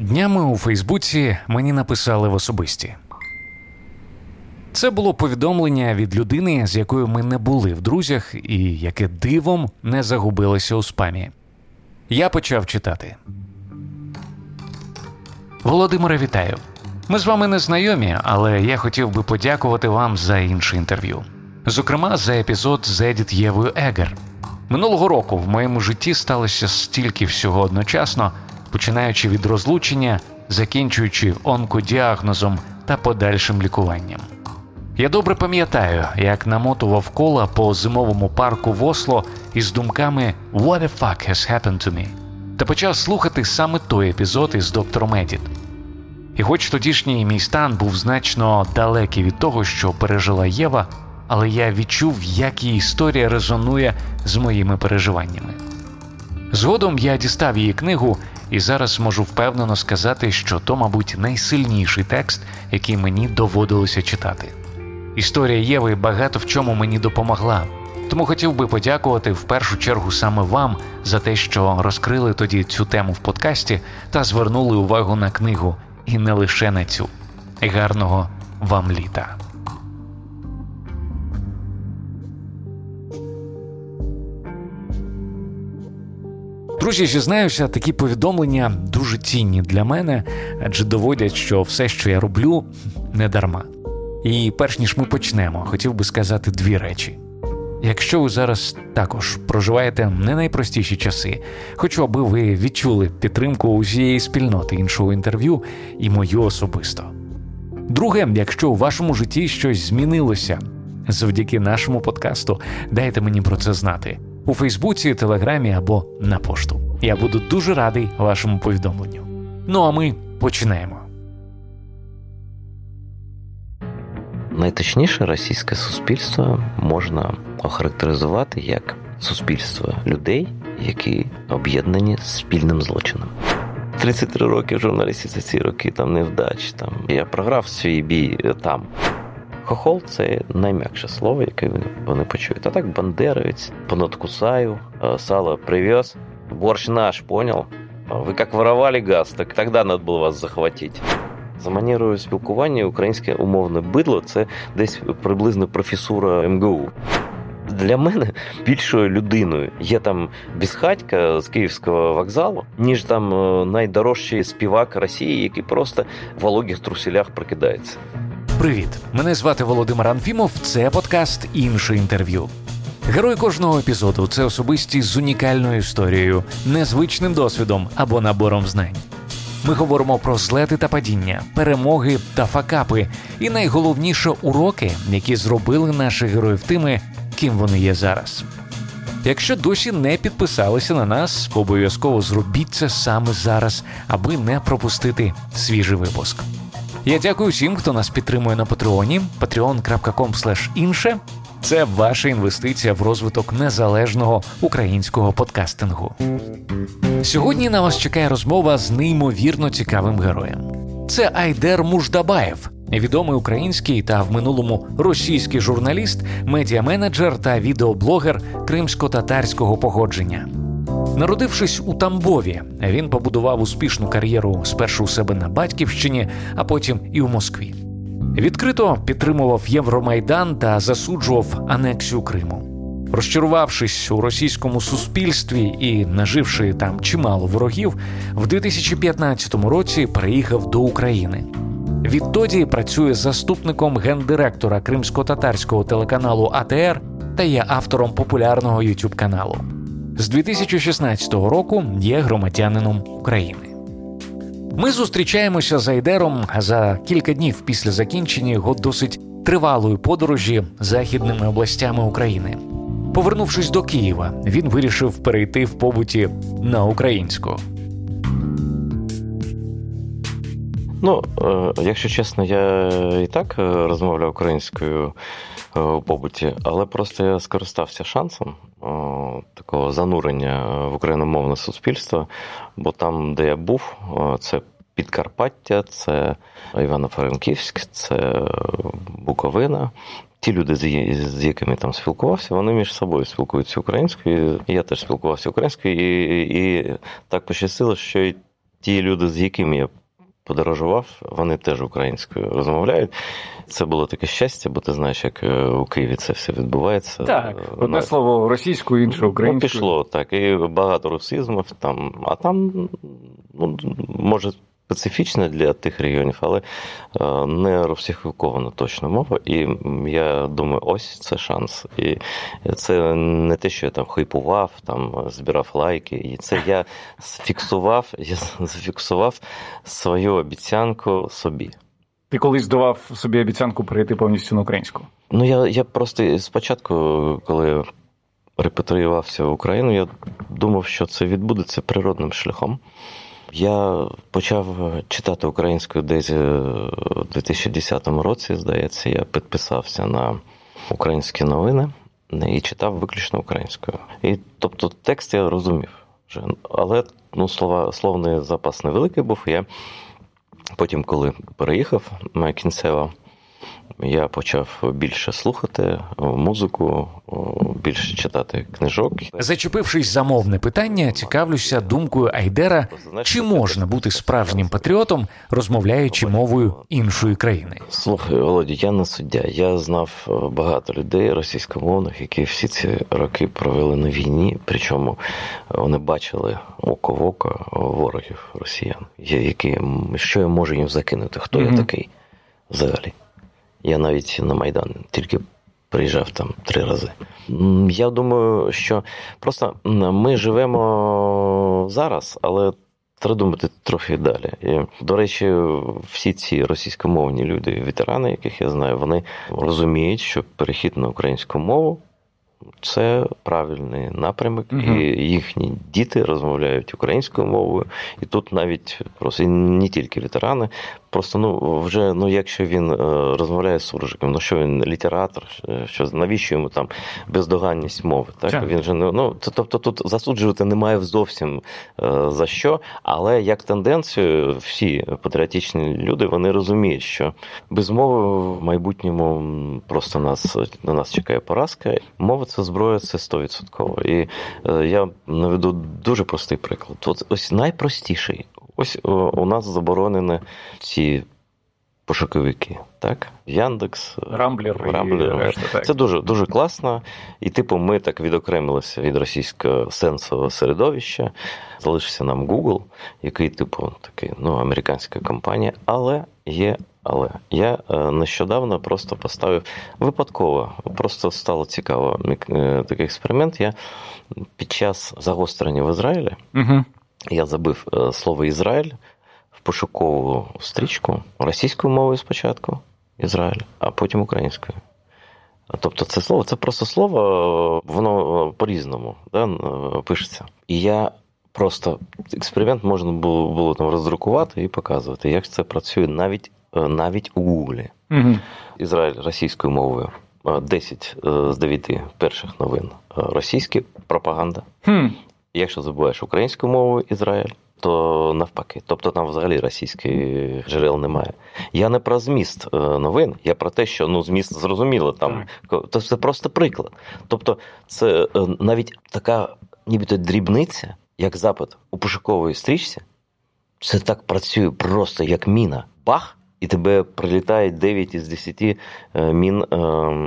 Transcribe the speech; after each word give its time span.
Днями 0.00 0.44
у 0.44 0.56
Фейсбуці 0.56 1.36
мені 1.48 1.72
написали 1.72 2.28
в 2.28 2.34
особисті. 2.34 2.94
Це 4.72 4.90
було 4.90 5.14
повідомлення 5.14 5.94
від 5.94 6.16
людини, 6.16 6.66
з 6.66 6.76
якою 6.76 7.08
ми 7.08 7.22
не 7.22 7.38
були 7.38 7.74
в 7.74 7.80
друзях, 7.80 8.34
і 8.34 8.78
яке 8.78 9.08
дивом 9.08 9.70
не 9.82 10.02
загубилося 10.02 10.74
у 10.74 10.82
спамі. 10.82 11.30
Я 12.08 12.28
почав 12.28 12.66
читати. 12.66 13.16
Володимире, 15.62 16.18
вітаю. 16.18 16.56
Ми 17.08 17.18
з 17.18 17.26
вами 17.26 17.46
не 17.46 17.58
знайомі, 17.58 18.18
але 18.22 18.62
я 18.62 18.76
хотів 18.76 19.10
би 19.10 19.22
подякувати 19.22 19.88
вам 19.88 20.16
за 20.16 20.38
інше 20.38 20.76
інтерв'ю. 20.76 21.24
Зокрема, 21.66 22.16
за 22.16 22.34
епізод 22.34 22.86
з 22.86 23.00
Едіт 23.00 23.32
Євою 23.32 23.72
Егер. 23.76 24.16
Минулого 24.68 25.08
року 25.08 25.38
в 25.38 25.48
моєму 25.48 25.80
житті 25.80 26.14
сталося 26.14 26.68
стільки 26.68 27.24
всього 27.24 27.60
одночасно, 27.60 28.32
починаючи 28.70 29.28
від 29.28 29.46
розлучення, 29.46 30.20
закінчуючи 30.48 31.34
онкодіагнозом 31.42 32.58
та 32.84 32.96
подальшим 32.96 33.62
лікуванням. 33.62 34.20
Я 34.98 35.08
добре 35.08 35.34
пам'ятаю, 35.34 36.04
як 36.16 36.46
намотував 36.46 37.08
кола 37.08 37.46
по 37.46 37.74
зимовому 37.74 38.28
парку 38.28 38.72
в 38.72 38.84
Осло 38.84 39.24
із 39.54 39.72
думками 39.72 40.34
«What 40.52 40.82
the 40.82 40.90
fuck 41.00 41.30
has 41.30 41.52
happened 41.52 41.88
to 41.88 41.94
me?» 41.94 42.06
та 42.56 42.64
почав 42.64 42.96
слухати 42.96 43.44
саме 43.44 43.78
той 43.78 44.10
епізод 44.10 44.50
із 44.54 44.70
доктором 44.72 45.14
Едіт. 45.14 45.40
І 46.36 46.42
хоч 46.42 46.70
тодішній 46.70 47.24
мій 47.24 47.40
стан 47.40 47.76
був 47.76 47.96
значно 47.96 48.66
далекий 48.74 49.24
від 49.24 49.38
того, 49.38 49.64
що 49.64 49.92
пережила 49.92 50.46
Єва, 50.46 50.86
але 51.28 51.48
я 51.48 51.72
відчув, 51.72 52.18
як 52.22 52.64
її 52.64 52.76
історія 52.76 53.28
резонує 53.28 53.94
з 54.24 54.36
моїми 54.36 54.76
переживаннями. 54.76 55.54
Згодом 56.52 56.98
я 56.98 57.16
дістав 57.16 57.58
її 57.58 57.72
книгу 57.72 58.18
і 58.50 58.60
зараз 58.60 59.00
можу 59.00 59.22
впевнено 59.22 59.76
сказати, 59.76 60.32
що 60.32 60.58
то, 60.58 60.76
мабуть, 60.76 61.14
найсильніший 61.18 62.04
текст, 62.04 62.42
який 62.72 62.96
мені 62.96 63.28
доводилося 63.28 64.02
читати. 64.02 64.48
Історія 65.16 65.58
Єви 65.58 65.94
багато 65.94 66.38
в 66.38 66.46
чому 66.46 66.74
мені 66.74 66.98
допомогла, 66.98 67.62
тому 68.10 68.26
хотів 68.26 68.52
би 68.52 68.66
подякувати 68.66 69.32
в 69.32 69.42
першу 69.42 69.76
чергу 69.76 70.10
саме 70.10 70.42
вам 70.42 70.76
за 71.04 71.18
те, 71.18 71.36
що 71.36 71.76
розкрили 71.80 72.32
тоді 72.32 72.64
цю 72.64 72.84
тему 72.84 73.12
в 73.12 73.18
подкасті 73.18 73.80
та 74.10 74.24
звернули 74.24 74.76
увагу 74.76 75.16
на 75.16 75.30
книгу, 75.30 75.76
і 76.06 76.18
не 76.18 76.32
лише 76.32 76.70
на 76.70 76.84
цю. 76.84 77.08
Гарного 77.62 78.28
вам 78.60 78.92
літа! 78.92 79.45
Друзі, 86.86 87.06
зізнаюся, 87.06 87.68
такі 87.68 87.92
повідомлення 87.92 88.72
дуже 88.88 89.18
цінні 89.18 89.62
для 89.62 89.84
мене, 89.84 90.24
адже 90.64 90.84
доводять, 90.84 91.34
що 91.34 91.62
все, 91.62 91.88
що 91.88 92.10
я 92.10 92.20
роблю, 92.20 92.64
не 93.12 93.28
дарма. 93.28 93.64
І 94.24 94.52
перш 94.58 94.78
ніж 94.78 94.96
ми 94.96 95.04
почнемо, 95.04 95.64
хотів 95.68 95.94
би 95.94 96.04
сказати 96.04 96.50
дві 96.50 96.78
речі. 96.78 97.18
Якщо 97.82 98.20
ви 98.20 98.28
зараз 98.28 98.76
також 98.94 99.36
проживаєте 99.36 100.12
не 100.20 100.34
найпростіші 100.34 100.96
часи, 100.96 101.42
хочу, 101.76 102.04
аби 102.04 102.22
ви 102.22 102.54
відчули 102.54 103.10
підтримку 103.20 103.68
усієї 103.68 104.20
спільноти 104.20 104.76
іншого 104.76 105.12
інтерв'ю 105.12 105.62
і 105.98 106.10
мою 106.10 106.42
особисто. 106.42 107.04
Друге, 107.88 108.28
якщо 108.34 108.70
у 108.70 108.76
вашому 108.76 109.14
житті 109.14 109.48
щось 109.48 109.88
змінилося 109.88 110.58
завдяки 111.08 111.60
нашому 111.60 112.00
подкасту, 112.00 112.60
дайте 112.90 113.20
мені 113.20 113.42
про 113.42 113.56
це 113.56 113.72
знати 113.72 114.18
у 114.46 114.54
Фейсбуці, 114.54 115.14
Телеграмі 115.14 115.72
або 115.72 116.04
на 116.20 116.38
пошту. 116.38 116.80
Я 117.02 117.16
буду 117.16 117.42
дуже 117.50 117.74
радий 117.74 118.08
вашому 118.18 118.58
повідомленню. 118.58 119.22
Ну 119.66 119.82
а 119.82 119.90
ми 119.90 120.14
починаємо. 120.40 120.96
Найточніше 124.50 125.26
російське 125.26 125.74
суспільство 125.74 126.60
можна 126.78 127.34
охарактеризувати 127.62 128.60
як 128.60 128.96
суспільство 129.20 129.94
людей, 130.06 130.48
які 130.80 131.26
об'єднані 131.48 132.18
спільним 132.22 132.82
злочином. 132.82 133.28
33 134.00 134.46
роки 134.46 134.76
в 134.76 134.80
журналістиці 134.80 135.40
ці 135.40 135.58
роки 135.58 135.90
там 135.90 136.12
невдач. 136.12 136.72
Там 136.72 136.92
я 137.08 137.24
програв 137.24 137.68
свій 137.68 138.02
бій 138.02 138.38
там. 138.62 138.82
Хохол 139.66 140.02
це 140.02 140.40
найм'якше 140.54 141.08
слово, 141.08 141.42
яке 141.42 141.70
вони, 142.06 142.24
почують. 142.24 142.66
А 142.66 142.70
так 142.70 142.88
бандеровець, 142.88 143.72
понадкусаю, 143.88 144.78
сало 145.16 145.58
привез, 145.58 146.16
борщ 146.50 146.88
наш, 146.88 147.20
понял? 147.20 147.64
Ви 148.08 148.34
як 148.38 148.54
воровали 148.54 149.00
газ, 149.00 149.32
так 149.32 149.54
тоді 149.54 149.70
треба 149.70 149.98
було 149.98 150.18
вас 150.18 150.40
захватити. 150.40 151.00
За 151.60 151.70
манерою 151.70 152.18
спілкування 152.18 152.84
українське 152.84 153.34
умовне 153.34 153.80
бидло 153.80 154.20
це 154.20 154.46
десь 154.76 155.00
приблизно 155.22 155.68
професура 155.68 156.48
МГУ. 156.48 156.90
Для 157.70 157.96
мене 157.96 158.30
більшою 158.66 159.08
людиною 159.08 159.70
є 159.80 159.98
там 159.98 160.28
безхатька 160.60 161.40
з 161.40 161.48
київського 161.48 162.12
вокзалу, 162.12 162.64
ніж 162.78 163.04
там 163.04 163.28
найдорожчий 163.72 164.44
співак 164.44 164.96
Росії, 164.96 165.42
який 165.42 165.62
просто 165.62 166.04
в 166.38 166.42
вологих 166.42 166.78
труселях 166.78 167.30
прокидається. 167.30 167.98
Привіт! 168.58 168.88
Мене 169.12 169.34
звати 169.34 169.64
Володимир 169.64 170.08
Анфімов. 170.08 170.50
Це 170.62 170.90
подкаст 170.90 171.48
інше 171.54 171.96
інтерв'ю. 171.96 172.48
Герой 173.10 173.36
кожного 173.36 173.78
епізоду 173.78 174.26
це 174.26 174.44
особистість 174.44 175.08
з 175.08 175.16
унікальною 175.16 175.78
історією, 175.78 176.44
незвичним 176.66 177.34
досвідом 177.34 177.88
або 177.94 178.20
набором 178.20 178.66
знань. 178.66 178.96
Ми 179.64 179.74
говоримо 179.74 180.18
про 180.18 180.38
злети 180.38 180.76
та 180.76 180.88
падіння, 180.88 181.42
перемоги 181.54 182.18
та 182.34 182.46
факапи, 182.46 183.08
і 183.40 183.50
найголовніше 183.50 184.30
уроки, 184.42 184.92
які 185.10 185.36
зробили 185.36 185.92
наших 185.92 186.30
героїв 186.30 186.62
тими, 186.62 187.00
ким 187.34 187.58
вони 187.58 187.78
є 187.78 187.94
зараз. 187.94 188.44
Якщо 189.24 189.56
досі 189.56 189.92
не 189.92 190.16
підписалися 190.16 190.94
на 190.94 191.06
нас, 191.06 191.50
обов'язково 191.54 192.20
зробіть 192.20 192.74
це 192.74 192.88
саме 192.88 193.32
зараз, 193.32 193.84
аби 194.08 194.36
не 194.36 194.60
пропустити 194.60 195.32
свіжий 195.54 195.96
випуск. 195.96 196.36
Я 197.08 197.18
дякую 197.18 197.50
всім, 197.50 197.76
хто 197.76 197.92
нас 197.92 198.10
підтримує 198.10 198.56
на 198.56 198.64
Патреоні, 198.64 199.20
patreon.com 199.40 200.68
інше. 200.74 201.16
Це 201.62 201.84
ваша 201.84 202.28
інвестиція 202.28 202.92
в 202.92 203.02
розвиток 203.02 203.52
незалежного 203.52 204.42
українського 204.60 205.32
подкастингу. 205.32 206.14
Сьогодні 207.22 207.70
на 207.70 207.80
вас 207.80 207.98
чекає 207.98 208.28
розмова 208.28 208.78
з 208.78 208.90
неймовірно 208.90 209.70
цікавим 209.70 210.20
героєм. 210.20 210.60
Це 211.08 211.30
Айдер 211.34 211.84
Муждабаєв, 211.84 212.70
відомий 212.92 213.36
український 213.36 214.02
та 214.02 214.22
в 214.22 214.32
минулому 214.32 214.86
російський 214.98 215.60
журналіст, 215.60 216.20
медіаменеджер 216.44 217.38
та 217.38 217.60
відеоблогер 217.60 218.40
кримсько-татарського 218.66 219.76
походження. 219.76 220.65
Народившись 221.16 221.82
у 221.86 221.94
Тамбові, 221.94 222.62
він 222.82 223.10
побудував 223.10 223.60
успішну 223.60 224.08
кар'єру 224.08 224.60
спершу 224.64 225.04
у 225.04 225.06
себе 225.06 225.34
на 225.34 225.48
батьківщині, 225.48 226.28
а 226.54 226.64
потім 226.64 227.00
і 227.12 227.20
у 227.20 227.28
Москві. 227.28 227.74
Відкрито 228.36 228.98
підтримував 229.04 229.62
Євромайдан 229.66 230.56
та 230.56 230.80
засуджував 230.80 231.66
анексію 231.68 232.22
Криму. 232.22 232.62
Розчарувавшись 233.12 234.10
у 234.10 234.20
російському 234.20 234.80
суспільстві 234.80 235.76
і 235.80 236.06
наживши 236.06 236.74
там 236.74 237.00
чимало 237.00 237.46
ворогів, 237.46 237.96
в 238.34 238.46
2015 238.46 239.54
році 239.54 240.06
приїхав 240.06 240.70
до 240.70 240.80
України. 240.80 241.44
Відтоді 242.04 242.66
працює 242.66 243.14
заступником 243.14 243.96
гендиректора 243.96 244.80
кримсько-татарського 244.80 245.84
телеканалу 245.84 246.50
АТР 246.52 247.00
та 247.36 247.42
є 247.42 247.64
автором 247.68 248.12
популярного 248.12 248.78
youtube 248.82 249.14
каналу. 249.14 249.75
З 250.18 250.28
2016 250.28 251.34
року 251.34 251.84
є 252.00 252.20
громадянином 252.20 253.02
України. 253.06 253.76
Ми 254.78 254.92
зустрічаємося 254.92 255.78
з 255.78 255.88
Айдером 255.88 256.44
за 256.58 256.98
кілька 257.06 257.32
днів 257.32 257.60
після 257.60 257.90
закінчення 257.90 258.52
його 258.52 258.74
досить 258.74 259.20
тривалої 259.44 259.96
подорожі 259.96 260.62
західними 260.80 261.48
областями 261.48 262.04
України. 262.04 262.56
Повернувшись 263.14 263.70
до 263.70 263.82
Києва, 263.82 264.32
він 264.46 264.68
вирішив 264.68 265.22
перейти 265.22 265.64
в 265.64 265.78
побуті 265.78 266.28
на 266.62 266.84
українську. 266.84 267.56
Ну, 271.02 271.24
е, 271.42 271.82
якщо 271.82 272.08
чесно, 272.08 272.44
я 272.44 272.88
і 273.22 273.26
так 273.26 273.56
е, 273.58 273.62
розмовляв 273.62 274.30
українською 274.30 275.12
е, 275.76 275.80
у 275.80 276.02
побуті, 276.02 276.54
але 276.62 276.86
просто 276.86 277.26
я 277.26 277.40
скористався 277.40 278.04
шансом 278.04 278.54
такого 279.54 279.92
занурення 279.92 280.86
в 280.88 280.94
україномовне 280.94 281.56
суспільство, 281.56 282.28
бо 282.76 282.92
там, 282.92 283.34
де 283.34 283.46
я 283.46 283.56
був, 283.56 283.96
це 284.40 284.60
Підкарпаття, 284.94 285.82
це 285.82 286.36
Івано-Франківськ, 286.74 287.80
це 287.90 288.42
Буковина. 289.08 289.90
Ті 290.40 290.52
люди, 290.52 290.74
з 290.74 291.44
якими 291.44 291.76
там 291.76 291.92
спілкувався, 291.92 292.54
вони 292.54 292.72
між 292.72 292.94
собою 292.94 293.24
спілкуються 293.24 293.80
українською. 293.80 294.60
Я 294.66 294.82
теж 294.82 295.00
спілкувався 295.00 295.50
українською, 295.50 295.94
і 295.94 296.42
і 296.42 296.94
так 297.28 297.46
пощастило, 297.46 297.96
що 297.96 298.20
і 298.20 298.36
ті 298.80 299.02
люди, 299.02 299.28
з 299.28 299.40
якими 299.40 299.76
я 299.76 299.88
подорожував, 300.44 301.06
вони 301.20 301.56
теж 301.56 301.82
українською 301.82 302.50
розмовляють. 302.50 303.10
Це 303.66 303.84
було 303.84 304.06
таке 304.06 304.26
щастя, 304.26 304.70
бо 304.70 304.80
ти 304.80 304.92
знаєш, 304.92 305.24
як 305.24 305.42
е, 305.42 305.66
у 305.66 305.84
Києві 305.84 306.16
це 306.16 306.32
все 306.32 306.52
відбувається. 306.52 307.24
Так, 307.24 307.56
одне 307.78 308.02
слово 308.02 308.48
російською, 308.48 309.04
інше 309.04 309.18
ну, 309.22 309.28
українською. 309.28 309.54
Ну, 309.54 309.60
пішло 309.60 310.04
так. 310.04 310.32
І 310.32 310.56
багато 310.56 311.08
русизмів 311.08 311.64
там, 311.78 312.14
а 312.22 312.36
там 312.36 312.88
ну, 313.54 313.78
може 314.08 314.52
специфічна 314.86 315.48
для 315.48 315.72
тих 315.72 316.00
регіонів, 316.00 316.38
але 316.40 316.62
е, 317.20 317.46
не 317.46 317.82
русифікована 317.82 318.70
точно 318.70 319.10
мова. 319.10 319.38
І 319.44 319.66
я 320.06 320.46
думаю, 320.46 320.80
ось 320.82 321.18
це 321.18 321.38
шанс. 321.38 321.86
І 321.96 322.16
це 322.76 323.14
не 323.14 323.56
те, 323.56 323.70
що 323.70 323.86
я 323.86 323.90
там 323.90 324.04
хайпував, 324.06 324.70
там 324.84 325.24
збирав 325.26 325.70
лайки. 325.74 326.16
І 326.16 326.36
це 326.36 326.62
я 326.66 326.84
фіксував, 327.22 328.12
я 328.18 328.36
зафіксував 328.60 329.40
свою 329.84 330.34
обіцянку 330.34 331.28
собі. 331.30 331.70
Ти 332.28 332.38
колись 332.38 332.68
давав 332.68 333.10
собі 333.14 333.40
обіцянку 333.40 333.84
перейти 333.84 334.16
повністю 334.16 334.54
на 334.54 334.60
українську? 334.60 335.02
Ну 335.30 335.44
я 335.44 335.66
я 335.66 335.84
просто 335.84 336.38
спочатку, 336.38 336.94
коли 337.46 337.84
репатріювався 338.58 339.44
в 339.44 339.52
Україну, 339.52 339.94
я 339.94 340.06
думав, 340.50 340.86
що 340.86 341.06
це 341.06 341.26
відбудеться 341.26 341.82
природним 341.82 342.32
шляхом. 342.32 342.78
Я 343.52 344.06
почав 344.30 344.92
читати 345.08 345.46
українською 345.46 346.02
десь 346.02 346.30
у 346.30 347.24
2010 347.32 348.08
році, 348.08 348.56
здається, 348.56 349.08
я 349.08 349.24
підписався 349.24 350.06
на 350.06 350.38
українські 350.90 351.44
новини 351.44 351.88
і 352.46 352.60
читав 352.60 352.94
виключно 352.94 353.38
українською. 353.38 353.98
І 354.22 354.38
тобто 354.58 354.90
текст 355.02 355.34
я 355.34 355.50
розумів. 355.50 355.90
вже. 356.28 356.42
Але 356.62 357.04
ну, 357.34 357.48
слова, 357.48 357.92
словний 357.92 358.40
запас 358.40 358.84
невеликий 358.84 359.22
був. 359.22 359.42
Я 359.46 359.64
потім, 360.76 361.04
коли 361.04 361.32
переїхав 361.56 362.12
кінцево, 362.52 363.12
я 364.02 364.28
почав 364.28 364.68
більше 364.94 365.32
слухати 365.32 365.98
музику, 366.18 367.08
більше 367.84 368.16
читати 368.16 368.66
книжок. 368.78 369.12
Зачепившись 369.38 370.08
за 370.08 370.22
мовне 370.22 370.58
питання, 370.58 371.12
цікавлюся 371.12 371.80
думкою 371.80 372.30
Айдера, 372.34 372.88
чи 373.22 373.42
можна 373.42 373.86
бути 373.86 374.10
справжнім 374.10 374.68
патріотом, 374.68 375.26
розмовляючи 375.50 376.26
мовою 376.26 376.74
іншої 376.88 377.36
країни. 377.36 377.76
Слухай, 377.90 378.36
Володя, 378.36 378.74
я 378.74 378.92
не 378.92 379.04
суддя. 379.04 379.42
Я 379.48 379.78
знав 379.78 380.10
багато 380.52 380.92
людей 380.92 381.32
російськомовних, 381.32 382.20
які 382.20 382.42
всі 382.42 382.68
ці 382.68 382.98
роки 383.10 383.48
провели 383.48 383.96
на 383.96 384.08
війні. 384.08 384.56
Причому 384.64 385.18
вони 385.68 385.98
бачили 385.98 386.58
око 386.78 387.14
в 387.14 387.26
око 387.26 387.66
ворогів 387.72 388.54
росіян, 388.54 389.06
які 389.18 389.78
що 390.14 390.40
я 390.40 390.48
можу 390.48 390.74
їм 390.74 390.88
закинути? 390.88 391.40
Хто 391.40 391.58
mm-hmm. 391.58 391.70
я 391.70 391.76
такий 391.76 392.08
взагалі? 392.70 393.12
Я 393.86 393.98
навіть 393.98 394.40
на 394.42 394.54
Майдан 394.54 394.94
тільки 395.10 395.38
приїжджав 395.88 396.30
там 396.30 396.54
три 396.64 396.84
рази. 396.84 397.10
Я 397.90 398.10
думаю, 398.10 398.72
що 398.72 399.04
просто 399.40 399.74
ми 399.84 400.36
живемо 400.36 401.86
зараз, 401.90 402.38
але 402.42 402.72
треба 403.18 403.34
думати 403.34 403.68
трохи 403.82 404.16
далі. 404.16 404.52
І, 404.62 404.80
До 405.04 405.16
речі, 405.16 405.54
всі 406.12 406.32
ці 406.32 406.64
російськомовні 406.64 407.44
люди, 407.44 407.82
ветерани, 407.86 408.30
яких 408.30 408.60
я 408.60 408.70
знаю, 408.70 408.98
вони 408.98 409.22
розуміють, 409.50 410.20
що 410.20 410.44
перехід 410.56 410.96
на 410.96 411.08
українську 411.08 411.58
мову. 411.58 411.98
Це 412.80 413.26
правильний 413.42 414.10
напрямок, 414.12 414.66
угу. 414.72 414.80
і 414.80 415.24
їхні 415.30 415.72
діти 415.92 416.24
розмовляють 416.24 416.94
українською 416.94 417.48
мовою, 417.48 417.86
і 418.22 418.26
тут 418.26 418.52
навіть 418.52 419.00
просто 419.18 419.42
не 419.48 419.88
тільки 419.88 420.20
ветерани, 420.20 420.68
Просто 421.10 421.38
ну 421.38 421.80
вже 421.80 422.14
ну, 422.14 422.28
якщо 422.28 422.64
він 422.64 422.90
е, 422.90 422.96
розмовляє 423.36 423.78
з 423.78 423.82
суржиком, 423.82 424.32
ну 424.32 424.40
що 424.40 424.58
він 424.58 424.84
літератор, 424.84 425.44
що 425.84 426.04
навіщо 426.12 426.54
йому 426.54 426.68
там 426.68 426.88
бездоганність 427.28 428.04
мови? 428.04 428.26
Так 428.40 428.50
Ча. 428.50 428.64
він 428.66 428.82
же 428.82 428.94
не 428.94 429.12
ну 429.12 429.36
тобто 429.54 429.78
тут 429.78 430.02
засуджувати 430.04 430.64
немає 430.64 431.00
зовсім 431.00 431.62
е, 432.02 432.30
за 432.30 432.46
що, 432.46 432.80
але 433.02 433.42
як 433.42 433.62
тенденцію, 433.62 434.56
всі 434.58 435.04
патріотичні 435.22 435.94
люди 435.96 436.26
вони 436.26 436.52
розуміють, 436.52 437.02
що 437.02 437.32
без 437.70 437.90
мови 437.90 438.56
в 438.56 438.62
майбутньому 438.62 439.80
просто 439.86 440.18
нас 440.18 440.56
на 440.82 440.94
нас 440.94 441.12
чекає 441.12 441.40
поразка. 441.40 441.94
Мова 442.18 442.44
це 442.44 442.62
зброя, 442.62 442.98
це 442.98 443.18
100%. 443.18 444.02
І 444.02 444.28
е, 444.66 444.86
я 444.86 445.08
наведу 445.26 445.72
дуже 446.04 446.24
простий 446.24 446.58
приклад. 446.58 446.98
От 447.06 447.22
ось 447.28 447.52
найпростіший. 447.52 448.46
Ось 448.76 448.98
у 449.02 449.46
нас 449.46 449.64
заборонені 449.64 450.40
ці 450.78 451.24
пошуковики. 452.06 452.78
Так, 452.98 453.28
Яндекс, 453.46 454.18
Рамблер, 454.30 454.76
Рамблер. 454.78 455.54
І 455.82 455.84
це 455.84 455.94
дуже 455.94 456.20
дуже 456.20 456.46
класно. 456.46 457.02
І, 457.40 457.50
типу, 457.50 457.76
ми 457.76 457.98
так 457.98 458.20
відокремилися 458.20 459.00
від 459.00 459.16
російського 459.16 459.90
сенсового 459.90 460.50
середовища. 460.50 461.30
Залишився 461.80 462.24
нам 462.24 462.46
Google, 462.46 462.82
який, 463.22 463.48
типу, 463.48 463.92
такий 464.00 464.32
ну, 464.38 464.52
американська 464.54 465.20
компанія, 465.20 465.72
але 465.84 466.24
є. 466.46 466.76
Але 467.02 467.28
я 467.50 467.78
е, 467.90 468.10
нещодавно 468.10 468.80
просто 468.80 469.16
поставив 469.16 469.62
випадково, 469.98 470.72
просто 470.96 471.30
стало 471.30 471.66
цікаво 471.66 472.20
е, 472.50 472.84
такий 472.88 473.04
експеримент. 473.04 473.60
Я 473.60 473.72
під 474.56 474.72
час 474.72 475.14
загострення 475.18 475.82
в 475.82 475.90
Ізраїлі 475.90 476.36
угу. 476.54 476.84
Я 477.30 477.46
забив 477.46 477.86
е, 477.94 478.12
слово 478.12 478.44
Ізраїль 478.44 478.92
в 479.50 479.60
пошукову 479.60 480.48
стрічку 480.60 481.22
російською 481.38 481.94
мовою 481.94 482.16
спочатку 482.16 482.78
Ізраїль, 483.18 483.60
а 483.78 483.90
потім 483.90 484.20
українською. 484.20 484.78
Тобто 485.80 486.04
це 486.04 486.20
слово, 486.20 486.44
це 486.44 486.56
просто 486.56 486.86
слово, 486.86 487.82
воно 487.84 488.52
по-різному 488.56 489.14
да, 489.32 489.46
пишеться. 490.04 490.44
І 490.68 490.80
я 490.80 491.10
просто 491.52 491.98
експеримент 492.32 492.84
можна 492.84 493.12
було 493.12 493.48
було 493.48 493.74
там 493.74 493.88
роздрукувати 493.88 494.62
і 494.62 494.68
показувати, 494.68 495.30
як 495.30 495.48
це 495.48 495.62
працює 495.62 496.06
навіть 496.06 496.50
е, 496.76 496.88
навіть 496.88 497.30
у 497.34 497.42
Гуглі. 497.42 497.88
Угу. 498.10 498.38
Ізраїль 498.78 499.14
російською 499.22 499.72
мовою. 499.72 500.10
10 500.62 501.16
е, 501.26 501.52
з 501.52 501.58
9 501.58 502.00
перших 502.18 502.60
новин 502.60 502.90
російські 503.16 503.82
пропаганда. 504.06 504.62
Хм. 504.84 505.06
Якщо 505.56 505.82
забуваєш 505.82 506.22
українську 506.22 506.68
мову 506.68 507.00
Ізраїль, 507.00 507.52
то 507.80 508.32
навпаки. 508.34 508.82
Тобто 508.86 509.10
там 509.10 509.26
взагалі 509.26 509.60
російських 509.60 510.68
джерел 510.68 511.00
немає. 511.00 511.32
Я 511.72 511.88
не 511.88 511.98
про 511.98 512.18
зміст 512.18 512.66
е, 512.74 512.76
новин, 512.76 513.34
я 513.44 513.54
про 513.54 513.70
те, 513.70 513.86
що 513.86 514.08
ну 514.08 514.22
зміст 514.22 514.54
зрозуміло 514.54 515.12
там. 515.12 515.44
То 515.90 516.00
це 516.00 516.16
просто 516.16 516.50
приклад. 516.50 516.92
Тобто, 517.28 517.58
це 517.86 518.28
е, 518.36 518.46
навіть 518.60 518.92
така, 519.10 519.56
нібито 519.86 520.16
дрібниця, 520.16 520.94
як 521.18 521.36
запит 521.36 521.76
у 521.90 521.98
пошуковій 521.98 522.54
стрічці, 522.54 523.00
це 523.80 523.98
так 523.98 524.22
працює 524.22 524.70
просто 524.70 525.24
як 525.24 525.46
міна. 525.46 525.84
Бах! 526.06 526.38
І 526.60 526.66
тебе 526.66 527.02
прилітає 527.02 527.70
9 527.70 528.14
із 528.14 528.28
10 528.28 528.62
е, 528.62 528.76
мін 529.32 529.64